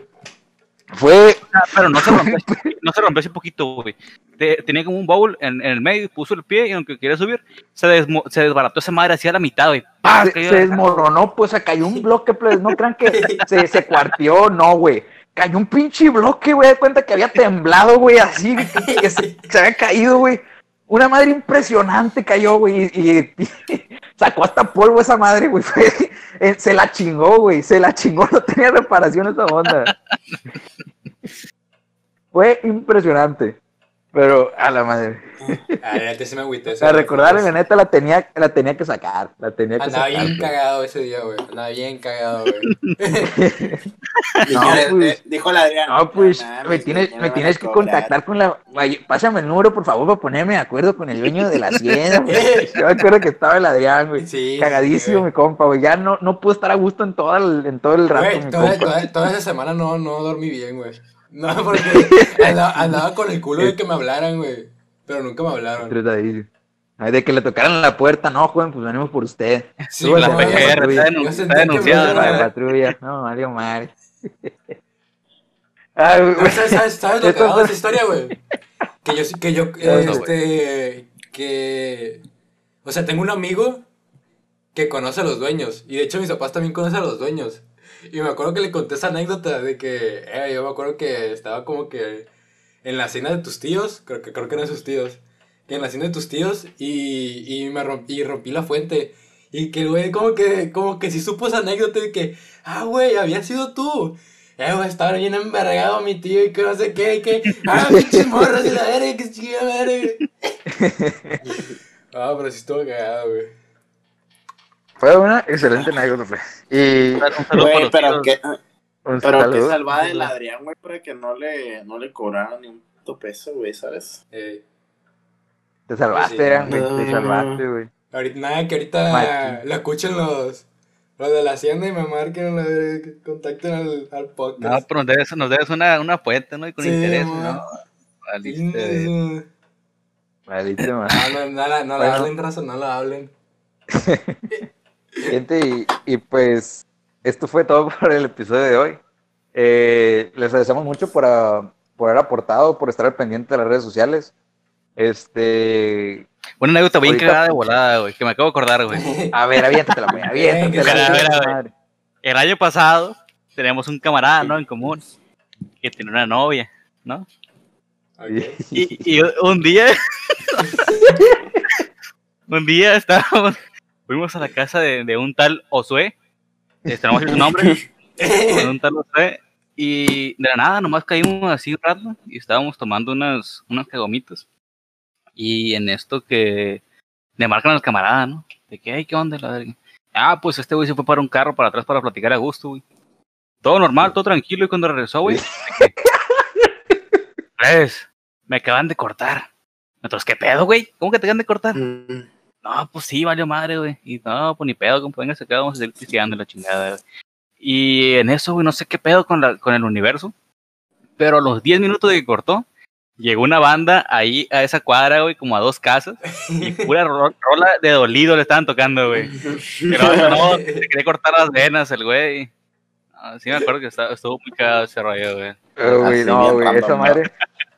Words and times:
fue 0.94 1.36
Ah, 1.54 1.62
Pero 1.74 1.88
no 1.88 2.00
se 2.00 2.10
rompió, 2.16 2.36
no 2.82 2.92
se 2.92 3.00
rompió 3.00 3.20
así 3.20 3.28
poquito, 3.28 3.66
güey. 3.82 3.94
Te- 4.38 4.62
Tenía 4.62 4.84
como 4.84 4.98
un 4.98 5.06
bowl 5.06 5.36
en, 5.40 5.60
en 5.62 5.70
el 5.70 5.80
medio, 5.80 6.08
puso 6.08 6.34
el 6.34 6.42
pie 6.42 6.68
y 6.68 6.72
aunque 6.72 6.98
quería 6.98 7.16
subir, 7.16 7.40
se, 7.72 7.86
desmo- 7.86 8.24
se 8.28 8.42
desbarató 8.42 8.80
esa 8.80 8.92
madre 8.92 9.14
así 9.14 9.28
a 9.28 9.32
la 9.32 9.38
mitad, 9.38 9.68
güey. 9.68 9.84
Se, 10.24 10.32
se 10.48 10.54
desmoronó, 10.56 11.34
pues 11.34 11.50
se 11.52 11.62
cayó 11.62 11.86
un 11.86 12.02
bloque, 12.02 12.34
pues 12.34 12.60
no 12.60 12.70
crean 12.70 12.94
que 12.94 13.10
se, 13.46 13.66
se 13.66 13.86
cuarteó, 13.86 14.50
no, 14.50 14.74
güey. 14.76 15.04
Cayó 15.34 15.56
un 15.58 15.66
pinche 15.66 16.10
bloque, 16.10 16.52
güey, 16.52 16.68
de 16.70 16.76
cuenta 16.76 17.02
que 17.02 17.14
había 17.14 17.28
temblado, 17.28 17.98
güey, 17.98 18.18
así, 18.18 18.54
que, 18.54 18.66
que 19.00 19.10
se, 19.10 19.36
se 19.48 19.58
había 19.58 19.74
caído, 19.74 20.18
güey. 20.18 20.40
Una 20.86 21.08
madre 21.08 21.30
impresionante 21.30 22.22
cayó, 22.22 22.56
güey, 22.58 22.90
y, 22.94 23.00
y- 23.00 23.44
y 23.72 23.88
sacó 24.18 24.44
hasta 24.44 24.62
polvo 24.72 25.00
esa 25.00 25.16
madre, 25.16 25.48
güey. 25.48 25.62
fue- 25.62 26.10
eh, 26.40 26.54
se 26.58 26.74
la 26.74 26.90
chingó, 26.92 27.38
güey, 27.40 27.62
se 27.62 27.80
la 27.80 27.94
chingó, 27.94 28.28
no 28.30 28.42
tenía 28.42 28.70
reparación 28.70 29.28
esa 29.28 29.46
onda. 29.46 29.84
Fue 32.30 32.60
impresionante, 32.64 33.58
pero 34.12 34.52
a 34.56 34.70
la 34.70 34.84
madre. 34.84 35.20
Ah, 35.82 35.96
la 35.96 36.04
neta 36.04 36.24
sí 36.24 36.36
me 36.36 36.42
agüité. 36.42 36.72
ese 36.72 36.84
A 36.84 36.90
día, 36.92 36.98
recordarle, 36.98 37.40
pues. 37.40 37.52
la 37.52 37.58
neta, 37.60 37.74
la 37.74 37.86
tenía, 37.86 38.28
la 38.36 38.50
tenía 38.50 38.76
que 38.76 38.84
sacar, 38.84 39.30
la 39.40 39.50
tenía 39.50 39.78
que 39.78 39.84
Andaba 39.84 40.06
sacar. 40.06 40.24
bien 40.24 40.38
cagado 40.38 40.84
ese 40.84 41.00
día, 41.00 41.18
güey. 41.20 41.36
Andaba 41.40 41.68
bien 41.70 41.98
cagado, 41.98 42.44
güey. 42.44 42.98
Dijo, 44.48 44.62
No, 44.64 44.70
pues. 44.90 45.22
dijo 45.24 45.52
la 45.52 45.62
Adrián. 45.62 45.88
No, 45.88 46.10
pues 46.12 46.44
me 46.68 46.78
tienes, 46.78 47.14
me 47.16 47.30
tienes 47.30 47.58
que 47.58 47.66
contactar 47.66 48.24
con 48.24 48.38
la. 48.38 48.58
Pásame 49.06 49.40
el 49.40 49.48
número, 49.48 49.72
por 49.74 49.84
favor, 49.84 50.06
para 50.06 50.20
ponerme 50.20 50.54
de 50.54 50.60
acuerdo 50.60 50.96
con 50.96 51.10
el 51.10 51.18
dueño 51.20 51.48
de 51.48 51.58
la 51.58 51.68
hacienda. 51.68 52.20
güey. 52.20 52.70
Yo 52.74 52.86
me 52.86 52.92
acuerdo 52.92 53.20
que 53.20 53.28
estaba 53.30 53.56
el 53.56 53.66
Adrián, 53.66 54.08
güey. 54.10 54.26
Sí. 54.26 54.58
Cagadísimo, 54.60 55.18
sí, 55.18 55.24
mi 55.24 55.32
compa, 55.32 55.64
güey. 55.64 55.80
Ya 55.80 55.96
no, 55.96 56.18
no 56.20 56.40
pude 56.40 56.54
estar 56.54 56.70
a 56.70 56.74
gusto 56.74 57.04
en 57.04 57.14
todo 57.14 57.36
el, 57.36 57.66
en 57.66 57.80
todo 57.80 57.94
el 57.94 58.08
rato, 58.08 58.26
Güey, 58.26 58.44
mi 58.44 58.50
toda, 58.50 58.70
compa. 58.70 58.78
toda- 58.86 59.12
toda 59.12 59.30
esa 59.30 59.40
semana 59.40 59.74
no, 59.74 59.98
no 59.98 60.20
dormí 60.22 60.50
bien, 60.50 60.76
güey. 60.76 60.92
No, 61.32 61.64
porque 61.64 61.82
andaba, 62.44 62.72
andaba 62.72 63.14
con 63.14 63.30
el 63.30 63.40
culo 63.40 63.64
de 63.64 63.74
que 63.74 63.84
me 63.84 63.94
hablaran, 63.94 64.36
güey. 64.36 64.68
Pero 65.06 65.22
nunca 65.22 65.42
me 65.42 65.48
hablaron. 65.50 65.88
De 66.98 67.24
que 67.24 67.32
le 67.32 67.40
tocaran 67.40 67.82
la 67.82 67.96
puerta, 67.96 68.30
no, 68.30 68.46
joven, 68.48 68.70
pues 68.70 68.84
venimos 68.84 69.10
por 69.10 69.24
usted. 69.24 69.64
Sí, 69.90 70.08
La 70.08 70.36
PGR 70.36 70.90
está, 70.90 71.06
denun- 71.06 71.54
denunciada, 71.54 72.14
La 72.14 72.38
patrulla, 72.38 72.96
no, 73.00 73.22
Mario 73.22 73.50
Mario. 73.50 73.90
Ay, 75.94 76.20
güey. 76.34 76.50
¿Sabes, 76.50 77.02
lo 77.22 77.34
que 77.34 77.40
hago 77.42 77.58
de 77.58 77.64
esa 77.64 77.72
historia, 77.72 78.04
güey? 78.04 78.28
Que 79.02 79.16
yo, 79.16 79.38
que 79.40 79.52
yo, 79.52 79.64
este, 79.74 81.08
que, 81.32 82.22
o 82.84 82.92
sea, 82.92 83.04
tengo 83.04 83.20
un 83.20 83.30
amigo 83.30 83.80
que 84.74 84.88
conoce 84.88 85.22
a 85.22 85.24
los 85.24 85.38
dueños, 85.40 85.84
y 85.88 85.96
de 85.96 86.04
hecho 86.04 86.20
mis 86.20 86.30
papás 86.30 86.52
también 86.52 86.72
conocen 86.72 86.98
a 86.98 87.02
los 87.02 87.18
dueños, 87.18 87.62
y 88.10 88.20
me 88.20 88.28
acuerdo 88.28 88.54
que 88.54 88.60
le 88.60 88.70
conté 88.70 88.94
esa 88.94 89.08
anécdota 89.08 89.60
de 89.60 89.76
que, 89.76 90.24
eh, 90.26 90.52
yo 90.54 90.62
me 90.62 90.70
acuerdo 90.70 90.96
que 90.96 91.32
estaba 91.32 91.64
como 91.64 91.88
que 91.88 92.26
en 92.84 92.96
la 92.96 93.08
cena 93.08 93.30
de 93.30 93.42
tus 93.42 93.60
tíos, 93.60 94.02
creo 94.04 94.22
que, 94.22 94.32
creo 94.32 94.48
que 94.48 94.54
eran 94.56 94.66
sus 94.66 94.84
tíos, 94.84 95.18
que 95.68 95.76
en 95.76 95.82
la 95.82 95.90
cena 95.90 96.04
de 96.06 96.10
tus 96.10 96.28
tíos, 96.28 96.66
y, 96.78 97.64
y 97.64 97.70
me 97.70 97.84
rompí, 97.84 98.14
y 98.20 98.24
rompí 98.24 98.50
la 98.50 98.62
fuente, 98.62 99.14
y 99.52 99.70
que 99.70 99.82
el 99.82 99.90
güey 99.90 100.10
como 100.10 100.34
que, 100.34 100.72
como 100.72 100.98
que 100.98 101.10
si 101.10 101.20
supo 101.20 101.46
esa 101.46 101.58
anécdota 101.58 102.00
de 102.00 102.10
que, 102.10 102.36
ah, 102.64 102.84
güey, 102.84 103.16
había 103.16 103.42
sido 103.42 103.74
tú. 103.74 104.16
Eh, 104.58 104.72
güey, 104.74 104.88
estaba 104.88 105.12
bien 105.12 105.34
envergado 105.34 106.00
mi 106.00 106.20
tío 106.20 106.44
y 106.44 106.52
que 106.52 106.62
no 106.62 106.74
sé 106.74 106.94
qué, 106.94 107.16
y 107.16 107.22
que, 107.22 107.42
ah, 107.66 107.88
pinches 107.90 108.26
morras 108.26 108.64
de 108.64 108.72
la 108.72 108.84
verga, 108.84 109.16
que 109.16 109.30
chica 109.30 109.58
madre. 109.62 110.18
Ah, 112.14 112.34
pero 112.36 112.50
sí 112.50 112.58
estuvo 112.58 112.80
cagado, 112.80 113.30
güey. 113.30 113.61
Fue 115.02 115.16
una 115.16 115.40
excelente 115.48 115.90
anécdota, 115.90 116.24
güey. 116.28 116.40
Y 116.70 117.14
Un 117.14 117.20
saludo 117.20 117.46
para 117.48 117.62
Güey, 117.62 117.82
los 117.82 117.90
pero 117.90 118.20
un 119.04 119.20
pero 119.20 119.40
saludo. 119.40 119.68
salvada 119.68 120.04
del 120.04 120.22
Adrián, 120.22 120.62
güey, 120.62 120.76
para 120.80 121.02
que 121.02 121.12
no 121.12 121.34
le, 121.36 121.84
no 121.84 121.98
le 121.98 122.12
cobraran 122.12 122.60
ni 122.62 122.68
un 122.68 122.80
puto 122.98 123.18
peso, 123.18 123.52
güey, 123.52 123.74
¿sabes? 123.74 124.24
Eh, 124.30 124.64
Te 125.88 125.96
salvaste, 125.96 126.36
Sí. 126.36 126.42
Adrián, 126.44 126.70
güey. 126.70 126.82
Te 126.82 127.04
No. 127.06 127.10
salvaste, 127.10 127.66
güey. 127.68 127.88
ahorita, 128.12 128.38
nada, 128.38 128.68
que 128.68 128.74
ahorita 128.76 129.64
la 129.64 129.74
escuchen 129.74 130.16
los, 130.16 130.66
los 131.18 131.30
de 131.32 131.42
la 131.42 131.50
hacienda 131.52 131.88
y 131.88 131.92
me 131.92 132.04
marquen, 132.04 132.56
que 133.02 133.18
contacten 133.24 133.74
al, 133.74 134.08
al 134.12 134.22
No, 134.22 134.34
podcast. 134.36 134.86
pero 134.86 135.00
nos 135.02 135.06
debes, 135.08 135.36
nos 135.36 135.50
debes 135.50 135.68
una, 135.70 135.98
una 136.00 136.18
fuente, 136.18 136.56
¿no? 136.58 136.68
Y 136.68 136.72
con 136.72 136.84
Sí, 136.84 136.90
interés, 136.92 137.26
man. 137.26 137.42
¿no? 137.56 137.62
Valiste. 138.32 139.08
Mm, 139.08 139.42
Maldito, 140.46 140.96
man. 140.96 141.08
No, 141.32 141.40
no, 141.40 141.50
no, 141.50 141.66
la- 141.68 141.82
no 141.84 141.98
la 141.98 142.14
hablen, 142.14 142.38
raza, 142.38 142.62
no 142.62 142.76
la 142.76 142.98
hablen. 142.98 143.30
Gente, 145.12 145.86
y, 146.06 146.12
y 146.14 146.16
pues 146.16 146.86
esto 147.22 147.46
fue 147.46 147.64
todo 147.64 147.88
por 148.00 148.12
el 148.12 148.24
episodio 148.24 148.62
de 148.62 148.76
hoy. 148.76 148.98
Eh, 149.54 150.32
les 150.34 150.46
agradecemos 150.48 150.84
mucho 150.84 151.10
por, 151.12 151.24
ah, 151.24 151.70
por 151.96 152.08
haber 152.10 152.22
aportado, 152.24 152.78
por 152.78 152.88
estar 152.88 153.06
al 153.06 153.14
pendiente 153.14 153.52
de 153.54 153.58
las 153.58 153.66
redes 153.66 153.84
sociales. 153.84 154.34
Este, 154.96 156.26
Una 156.58 156.70
anécdota 156.72 156.98
bien 157.00 157.14
Ahorita- 157.14 157.26
cagada 157.26 157.46
de 157.46 157.52
volada, 157.52 157.98
güey, 158.00 158.14
que 158.14 158.24
me 158.24 158.30
acabo 158.30 158.48
de 158.48 158.50
acordar, 158.50 158.84
güey. 158.86 159.00
a 159.32 159.46
ver, 159.46 159.64
aviéntatela, 159.64 160.06
güey, 160.10 160.22
aviéntatela. 160.24 160.82
Venga, 160.82 160.92
güey, 160.92 161.04
a 161.04 161.10
ver, 161.12 161.32
a 161.32 161.38
ver. 161.40 161.48
madre. 161.48 161.72
El 162.22 162.36
año 162.36 162.56
pasado 162.56 163.16
tenemos 163.54 163.88
un 163.88 163.98
camarada, 163.98 164.44
¿no? 164.44 164.58
En 164.58 164.64
común, 164.64 165.02
que 165.82 165.90
tiene 165.90 166.10
una 166.10 166.26
novia, 166.26 166.70
¿no? 167.04 167.26
Y, 168.70 169.16
y 169.16 169.20
un 169.42 169.60
día, 169.60 169.86
un 172.48 172.66
día 172.66 172.96
estábamos, 172.96 173.56
fuimos 174.12 174.36
a 174.36 174.40
la 174.40 174.50
casa 174.50 174.78
de, 174.78 175.04
de 175.04 175.16
un 175.16 175.32
tal 175.32 175.64
Osue, 175.70 176.14
este, 176.84 177.06
no 177.06 177.14
vamos 177.14 177.22
a 177.22 177.24
decir 177.24 177.32
su 177.32 177.38
nombre, 177.38 177.92
de 178.62 178.68
un 178.68 178.78
tal 178.78 178.98
Osue, 178.98 179.40
y 179.74 180.34
de 180.34 180.48
la 180.50 180.56
nada 180.56 180.80
nomás 180.82 181.02
caímos 181.04 181.50
así 181.50 181.72
un 181.72 181.80
rato 181.82 182.16
y 182.26 182.36
estábamos 182.36 182.76
tomando 182.76 183.12
unas, 183.12 183.64
unas 183.70 183.86
cagomitas. 183.86 184.46
Y 185.34 185.74
en 185.74 185.88
esto 185.88 186.20
que 186.20 186.82
le 187.38 187.48
marcan 187.48 187.72
al 187.72 187.80
camarada, 187.80 188.26
¿no? 188.26 188.46
De 188.68 188.78
que, 188.78 188.92
ay, 188.92 189.06
¿qué 189.06 189.16
onda? 189.16 189.38
La 189.38 189.50
verga? 189.50 189.74
Ah, 190.12 190.38
pues 190.42 190.58
este 190.58 190.74
güey 190.74 190.86
se 190.86 190.94
fue 190.94 191.06
para 191.06 191.22
un 191.22 191.28
carro 191.28 191.54
para 191.54 191.70
atrás 191.70 191.86
para 191.86 192.02
platicar 192.02 192.34
a 192.34 192.36
gusto, 192.36 192.68
güey. 192.68 192.82
Todo 193.62 193.78
normal, 193.78 194.12
todo 194.12 194.24
tranquilo, 194.24 194.66
y 194.66 194.68
cuando 194.68 194.88
regresó, 194.88 195.22
güey. 195.22 195.38
Pues, 197.56 198.10
me 198.46 198.56
acaban 198.56 198.88
de 198.88 198.96
cortar. 198.96 199.52
Nosotros, 200.02 200.24
¿qué 200.26 200.36
pedo, 200.36 200.66
güey? 200.66 200.92
¿Cómo 200.98 201.12
que 201.12 201.18
te 201.18 201.26
acaban 201.26 201.38
de 201.38 201.44
cortar? 201.46 201.76
Mm. 201.76 202.28
No, 202.62 202.88
pues 202.92 203.06
sí, 203.06 203.24
valió 203.24 203.46
madre, 203.46 203.78
güey. 203.78 203.98
Y 204.04 204.20
no, 204.24 204.54
pues 204.56 204.66
ni 204.66 204.74
pedo, 204.74 205.02
compa, 205.02 205.22
venga, 205.22 205.34
acá, 205.34 205.58
vamos 205.58 205.74
a 205.74 205.78
seguir 205.78 205.94
pisteando 205.94 206.36
y 206.36 206.38
la 206.38 206.46
chingada, 206.46 206.90
güey. 206.90 207.00
Y 207.58 208.14
en 208.14 208.30
eso, 208.30 208.52
güey, 208.54 208.64
no 208.64 208.72
sé 208.72 208.86
qué 208.86 208.98
pedo 208.98 209.24
con, 209.26 209.40
la, 209.40 209.56
con 209.58 209.74
el 209.74 209.84
universo. 209.84 210.32
Pero 211.16 211.38
a 211.38 211.40
los 211.40 211.62
10 211.62 211.80
minutos 211.80 212.10
de 212.10 212.16
que 212.20 212.24
cortó, 212.24 212.64
llegó 213.16 213.42
una 213.42 213.58
banda 213.58 214.06
ahí 214.08 214.48
a 214.50 214.62
esa 214.62 214.80
cuadra, 214.80 215.22
güey, 215.22 215.34
como 215.34 215.56
a 215.56 215.60
dos 215.60 215.78
casas. 215.80 216.16
Y 216.48 216.70
pura 216.86 217.04
ro- 217.04 217.34
rola 217.40 217.70
de 217.80 217.90
dolido 217.90 218.36
le 218.36 218.42
estaban 218.42 218.66
tocando, 218.66 219.08
güey. 219.08 219.28
Pero 219.80 220.28
no, 220.30 220.56
se 220.56 220.64
quería 220.64 221.04
cortar 221.04 221.34
las 221.38 221.50
venas 221.50 221.90
el 221.90 222.04
güey. 222.04 222.50
Ah, 223.14 223.38
sí 223.38 223.50
me 223.50 223.56
acuerdo 223.56 223.80
que 223.80 223.86
estaba, 223.86 224.12
estuvo 224.12 224.38
muy 224.44 224.50
cagado 224.56 224.84
ese 224.84 225.00
rollo, 225.02 225.36
güey. 225.36 225.54
Güey, 225.76 226.20
Así 226.20 226.24
no, 226.26 226.52
güey, 226.52 226.64
random, 226.66 226.84
esa 226.84 226.88
¿no? 226.88 226.96
madre. 226.98 227.32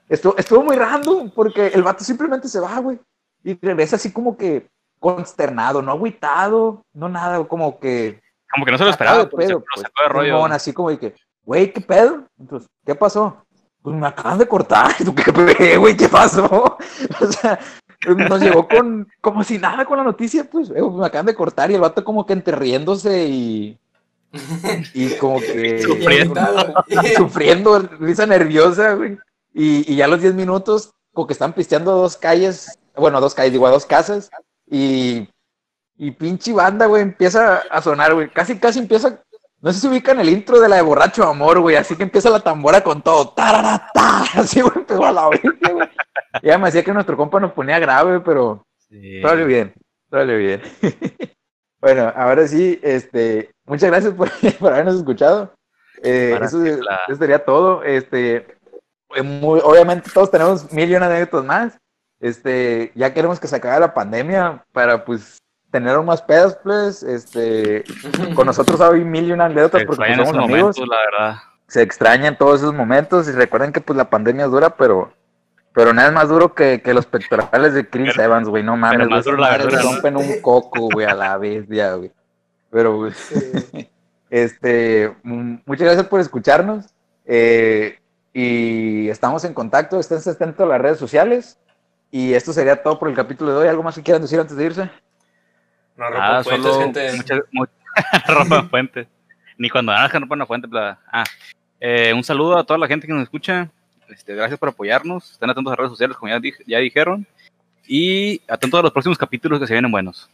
Estuvo, 0.09 0.37
estuvo 0.39 0.63
muy 0.63 0.77
random 0.77 1.31
porque 1.31 1.67
el 1.69 1.83
vato 1.83 2.05
simplemente 2.05 2.49
se 2.49 2.61
va, 2.61 2.79
güey. 2.81 2.99
Y 3.43 3.55
regresa 3.61 3.97
así 3.97 4.11
como 4.11 4.39
que 4.39 4.67
consternado, 5.05 5.83
no 5.83 5.93
agüitado, 5.93 6.83
no 6.95 7.11
nada, 7.11 7.45
como 7.45 7.79
que. 7.79 8.23
Como 8.51 8.65
que 8.65 8.73
no 8.73 8.79
se 8.79 8.85
lo 8.85 8.91
esperaba, 8.91 9.29
pues, 9.29 9.49
pedo, 9.49 9.61
pues. 9.61 9.83
sacó 9.83 10.03
de 10.03 10.09
rollo. 10.09 10.37
Simón, 10.37 10.53
así 10.53 10.73
como 10.73 10.89
de 10.89 10.99
que, 10.99 11.15
güey, 11.43 11.71
¿qué 11.71 11.83
pedo? 11.83 12.25
Entonces, 12.39 12.71
¿qué 12.87 12.95
pasó? 12.95 13.45
Pues 13.83 13.95
me 13.95 14.07
acaban 14.07 14.39
de 14.39 14.49
cortar. 14.49 14.93
¿Y 14.99 15.05
tú 15.05 15.15
qué 15.15 15.77
güey? 15.77 15.95
¿Qué 15.95 16.09
pasó? 16.09 16.79
O 17.21 17.27
sea, 17.27 17.59
nos 18.07 18.41
llegó 18.41 18.67
con, 18.67 19.07
como 19.21 19.45
si 19.45 19.59
nada 19.59 19.85
con 19.85 19.99
la 19.99 20.05
noticia, 20.05 20.45
pues, 20.51 20.71
eh, 20.71 20.81
me 20.81 21.05
acaban 21.05 21.27
de 21.27 21.35
cortar 21.35 21.71
y 21.71 21.75
el 21.75 21.83
vato 21.83 22.03
como 22.03 22.25
que 22.25 22.33
entre 22.33 22.57
riéndose 22.57 23.27
y. 23.29 23.79
Y 24.95 25.19
como 25.19 25.39
que. 25.39 25.83
Sufriendo. 25.83 26.41
sufriendo, 27.15 27.79
risa 28.01 28.25
nerviosa, 28.25 28.95
güey. 28.95 29.19
Y, 29.53 29.93
y 29.93 29.97
ya 29.97 30.07
a 30.07 30.09
los 30.09 30.23
10 30.23 30.33
minutos, 30.33 30.95
como 31.13 31.27
que 31.27 31.35
están 31.35 31.53
pisteando 31.53 31.91
a 31.91 31.95
dos 31.95 32.17
calles, 32.17 32.79
bueno, 32.97 33.19
a 33.19 33.21
dos 33.21 33.35
calles, 33.35 33.53
digo, 33.53 33.67
a 33.67 33.71
dos 33.71 33.85
casas, 33.85 34.31
y, 34.67 35.29
y 35.97 36.11
pinche 36.13 36.53
banda, 36.53 36.87
güey, 36.87 37.03
empieza 37.03 37.59
a 37.71 37.81
sonar, 37.83 38.15
güey. 38.15 38.29
Casi, 38.31 38.59
casi 38.59 38.79
empieza, 38.81 39.21
no 39.61 39.73
sé 39.73 39.81
si 39.81 39.89
ubican 39.89 40.19
el 40.21 40.29
intro 40.29 40.61
de 40.61 40.69
la 40.69 40.77
de 40.77 40.83
Borracho 40.83 41.25
Amor, 41.25 41.61
güey, 41.61 41.77
así 41.77 41.97
que 41.97 42.03
empieza 42.05 42.31
la 42.31 42.41
tambora 42.41 42.83
con 42.83 43.03
todo, 43.03 43.31
tararata, 43.31 44.23
así, 44.35 44.61
güey, 44.61 44.73
empezó 44.77 45.05
a 45.05 45.13
la 45.13 45.29
bestia, 45.29 45.73
güey. 45.73 45.89
Ya 46.43 46.59
me 46.59 46.67
decía 46.67 46.83
que 46.85 46.93
nuestro 46.93 47.17
compa 47.17 47.39
nos 47.41 47.53
ponía 47.53 47.79
grave, 47.79 48.21
pero 48.21 48.65
Sí. 48.91 49.21
Sale 49.23 49.45
bien, 49.45 49.75
sale 50.11 50.37
bien. 50.37 50.63
bueno, 51.81 52.13
ahora 52.15 52.47
sí, 52.47 52.79
este, 52.83 53.51
muchas 53.65 53.91
gracias 53.91 54.15
por, 54.15 54.31
por 54.59 54.73
habernos 54.73 54.97
escuchado. 54.97 55.53
Eh, 56.03 56.39
eso, 56.43 56.59
sería 57.19 57.45
todo. 57.45 57.83
Este, 57.83 58.47
eh, 59.17 59.23
muy- 59.23 59.61
obviamente 59.65 60.11
todos 60.13 60.31
tenemos 60.31 60.71
mil 60.73 60.91
y 60.91 60.95
una 60.95 61.07
anécdotas 61.07 61.45
más. 61.45 61.79
Este, 62.25 62.91
ya 62.95 63.13
queremos 63.13 63.39
que 63.39 63.47
se 63.47 63.57
acabe 63.57 63.79
la 63.81 63.93
pandemia 63.93 64.65
para 64.73 65.05
pues 65.05 65.43
tener 65.71 66.01
más 66.01 66.23
pedas, 66.23 66.59
pues. 66.65 67.03
Este, 67.03 67.85
con 68.35 68.47
nosotros 68.47 68.81
hay 68.81 69.05
mil 69.05 69.29
y 69.29 69.33
una 69.33 69.45
anécdotas 69.45 69.83
Se 69.83 69.87
porque 69.87 70.05
pues, 70.07 70.17
somos 70.17 70.43
amigos 70.43 70.79
momentos, 70.79 70.89
la 70.89 70.97
verdad. 70.97 71.37
se 71.67 71.83
extrañan 71.83 72.39
todos 72.39 72.61
esos 72.63 72.73
momentos 72.73 73.29
y 73.29 73.33
recuerden 73.33 73.73
que 73.75 73.83
pues 73.83 73.99
la 73.99 74.09
pandemia 74.09 74.47
es 74.47 74.51
dura, 74.51 74.71
pero 74.71 75.13
pero 75.75 75.93
nada 75.93 76.09
es 76.09 76.15
más 76.15 76.31
duro 76.31 76.55
que, 76.55 76.81
que 76.81 76.95
los 76.95 77.05
pectorales 77.05 77.75
de 77.75 77.91
Chris 77.91 78.13
Pero- 78.17 78.23
Evans, 78.23 78.49
güey, 78.49 78.63
no 78.63 78.75
mames, 78.79 78.97
pero 78.97 79.09
güey, 79.09 79.19
más 79.19 79.25
duro 79.27 79.37
la 79.37 79.59
¿no? 79.59 79.83
rompen 79.83 80.17
un 80.17 80.41
coco, 80.41 80.89
güey, 80.95 81.07
a 81.07 81.15
la 81.15 81.37
bestia, 81.37 81.93
güey. 81.93 82.11
Pero 82.71 82.97
pues, 83.01 83.17
este, 84.31 85.15
mm, 85.25 85.57
muchas 85.67 85.85
gracias 85.85 86.07
por 86.07 86.21
escucharnos 86.21 86.87
eh, 87.27 87.99
y 88.33 89.11
estamos 89.11 89.45
en 89.45 89.53
contacto, 89.53 90.01
estén 90.01 90.21
atentos 90.27 90.65
a 90.65 90.71
las 90.71 90.81
redes 90.81 90.99
sociales 90.99 91.59
y 92.17 92.33
esto 92.33 92.53
sería 92.53 92.81
todo 92.81 92.97
por 92.97 93.09
el 93.09 93.17
capítulo 93.17 93.51
de 93.51 93.57
hoy. 93.59 93.69
¿Algo 93.69 93.83
más 93.83 93.97
que 93.97 94.03
quieran 94.03 94.23
decir 94.23 94.39
antes 94.39 94.57
de 94.57 94.65
irse? 94.65 94.85
No 95.97 96.05
Ah, 96.07 96.11
rompan 96.11 96.45
puentes, 96.45 96.73
solo 96.73 96.81
gente. 96.85 97.13
muchas 97.17 97.41
mu- 97.51 97.67
rompan 98.29 98.71
fuentes. 98.71 99.09
Ni 99.59 99.69
cuando 99.69 99.91
ganas 99.91 100.13
que 100.13 100.19
rompan 100.21 100.39
una 100.39 100.47
fuente. 100.47 100.69
bla. 100.69 100.99
Ah, 101.11 101.25
eh, 101.81 102.13
un 102.15 102.23
saludo 102.23 102.57
a 102.57 102.63
toda 102.65 102.79
la 102.79 102.87
gente 102.87 103.07
que 103.09 103.13
nos 103.13 103.25
escucha. 103.25 103.69
Este, 104.09 104.33
gracias 104.35 104.61
por 104.61 104.69
apoyarnos. 104.69 105.33
Estén 105.33 105.51
atentos 105.51 105.73
a 105.73 105.77
redes 105.77 105.91
sociales, 105.91 106.17
como 106.17 106.31
ya, 106.31 106.39
dij- 106.39 106.63
ya 106.67 106.79
dijeron. 106.79 107.27
Y 107.87 108.41
atentos 108.49 108.79
a 108.79 108.83
los 108.85 108.93
próximos 108.93 109.19
capítulos 109.19 109.59
que 109.59 109.67
se 109.67 109.73
vienen 109.75 109.91
buenos. 109.91 110.31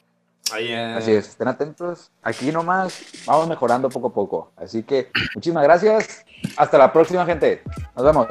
Ahí, 0.53 0.69
eh, 0.73 0.95
Así 0.99 1.13
es, 1.13 1.29
estén 1.29 1.49
atentos. 1.49 2.11
Aquí 2.23 2.53
nomás 2.53 3.03
vamos 3.25 3.49
mejorando 3.49 3.89
poco 3.89 4.09
a 4.09 4.13
poco. 4.13 4.53
Así 4.57 4.83
que 4.83 5.11
muchísimas 5.35 5.63
gracias. 5.65 6.27
Hasta 6.59 6.77
la 6.77 6.93
próxima, 6.93 7.25
gente. 7.25 7.63
Nos 7.97 8.05
vemos. 8.05 8.27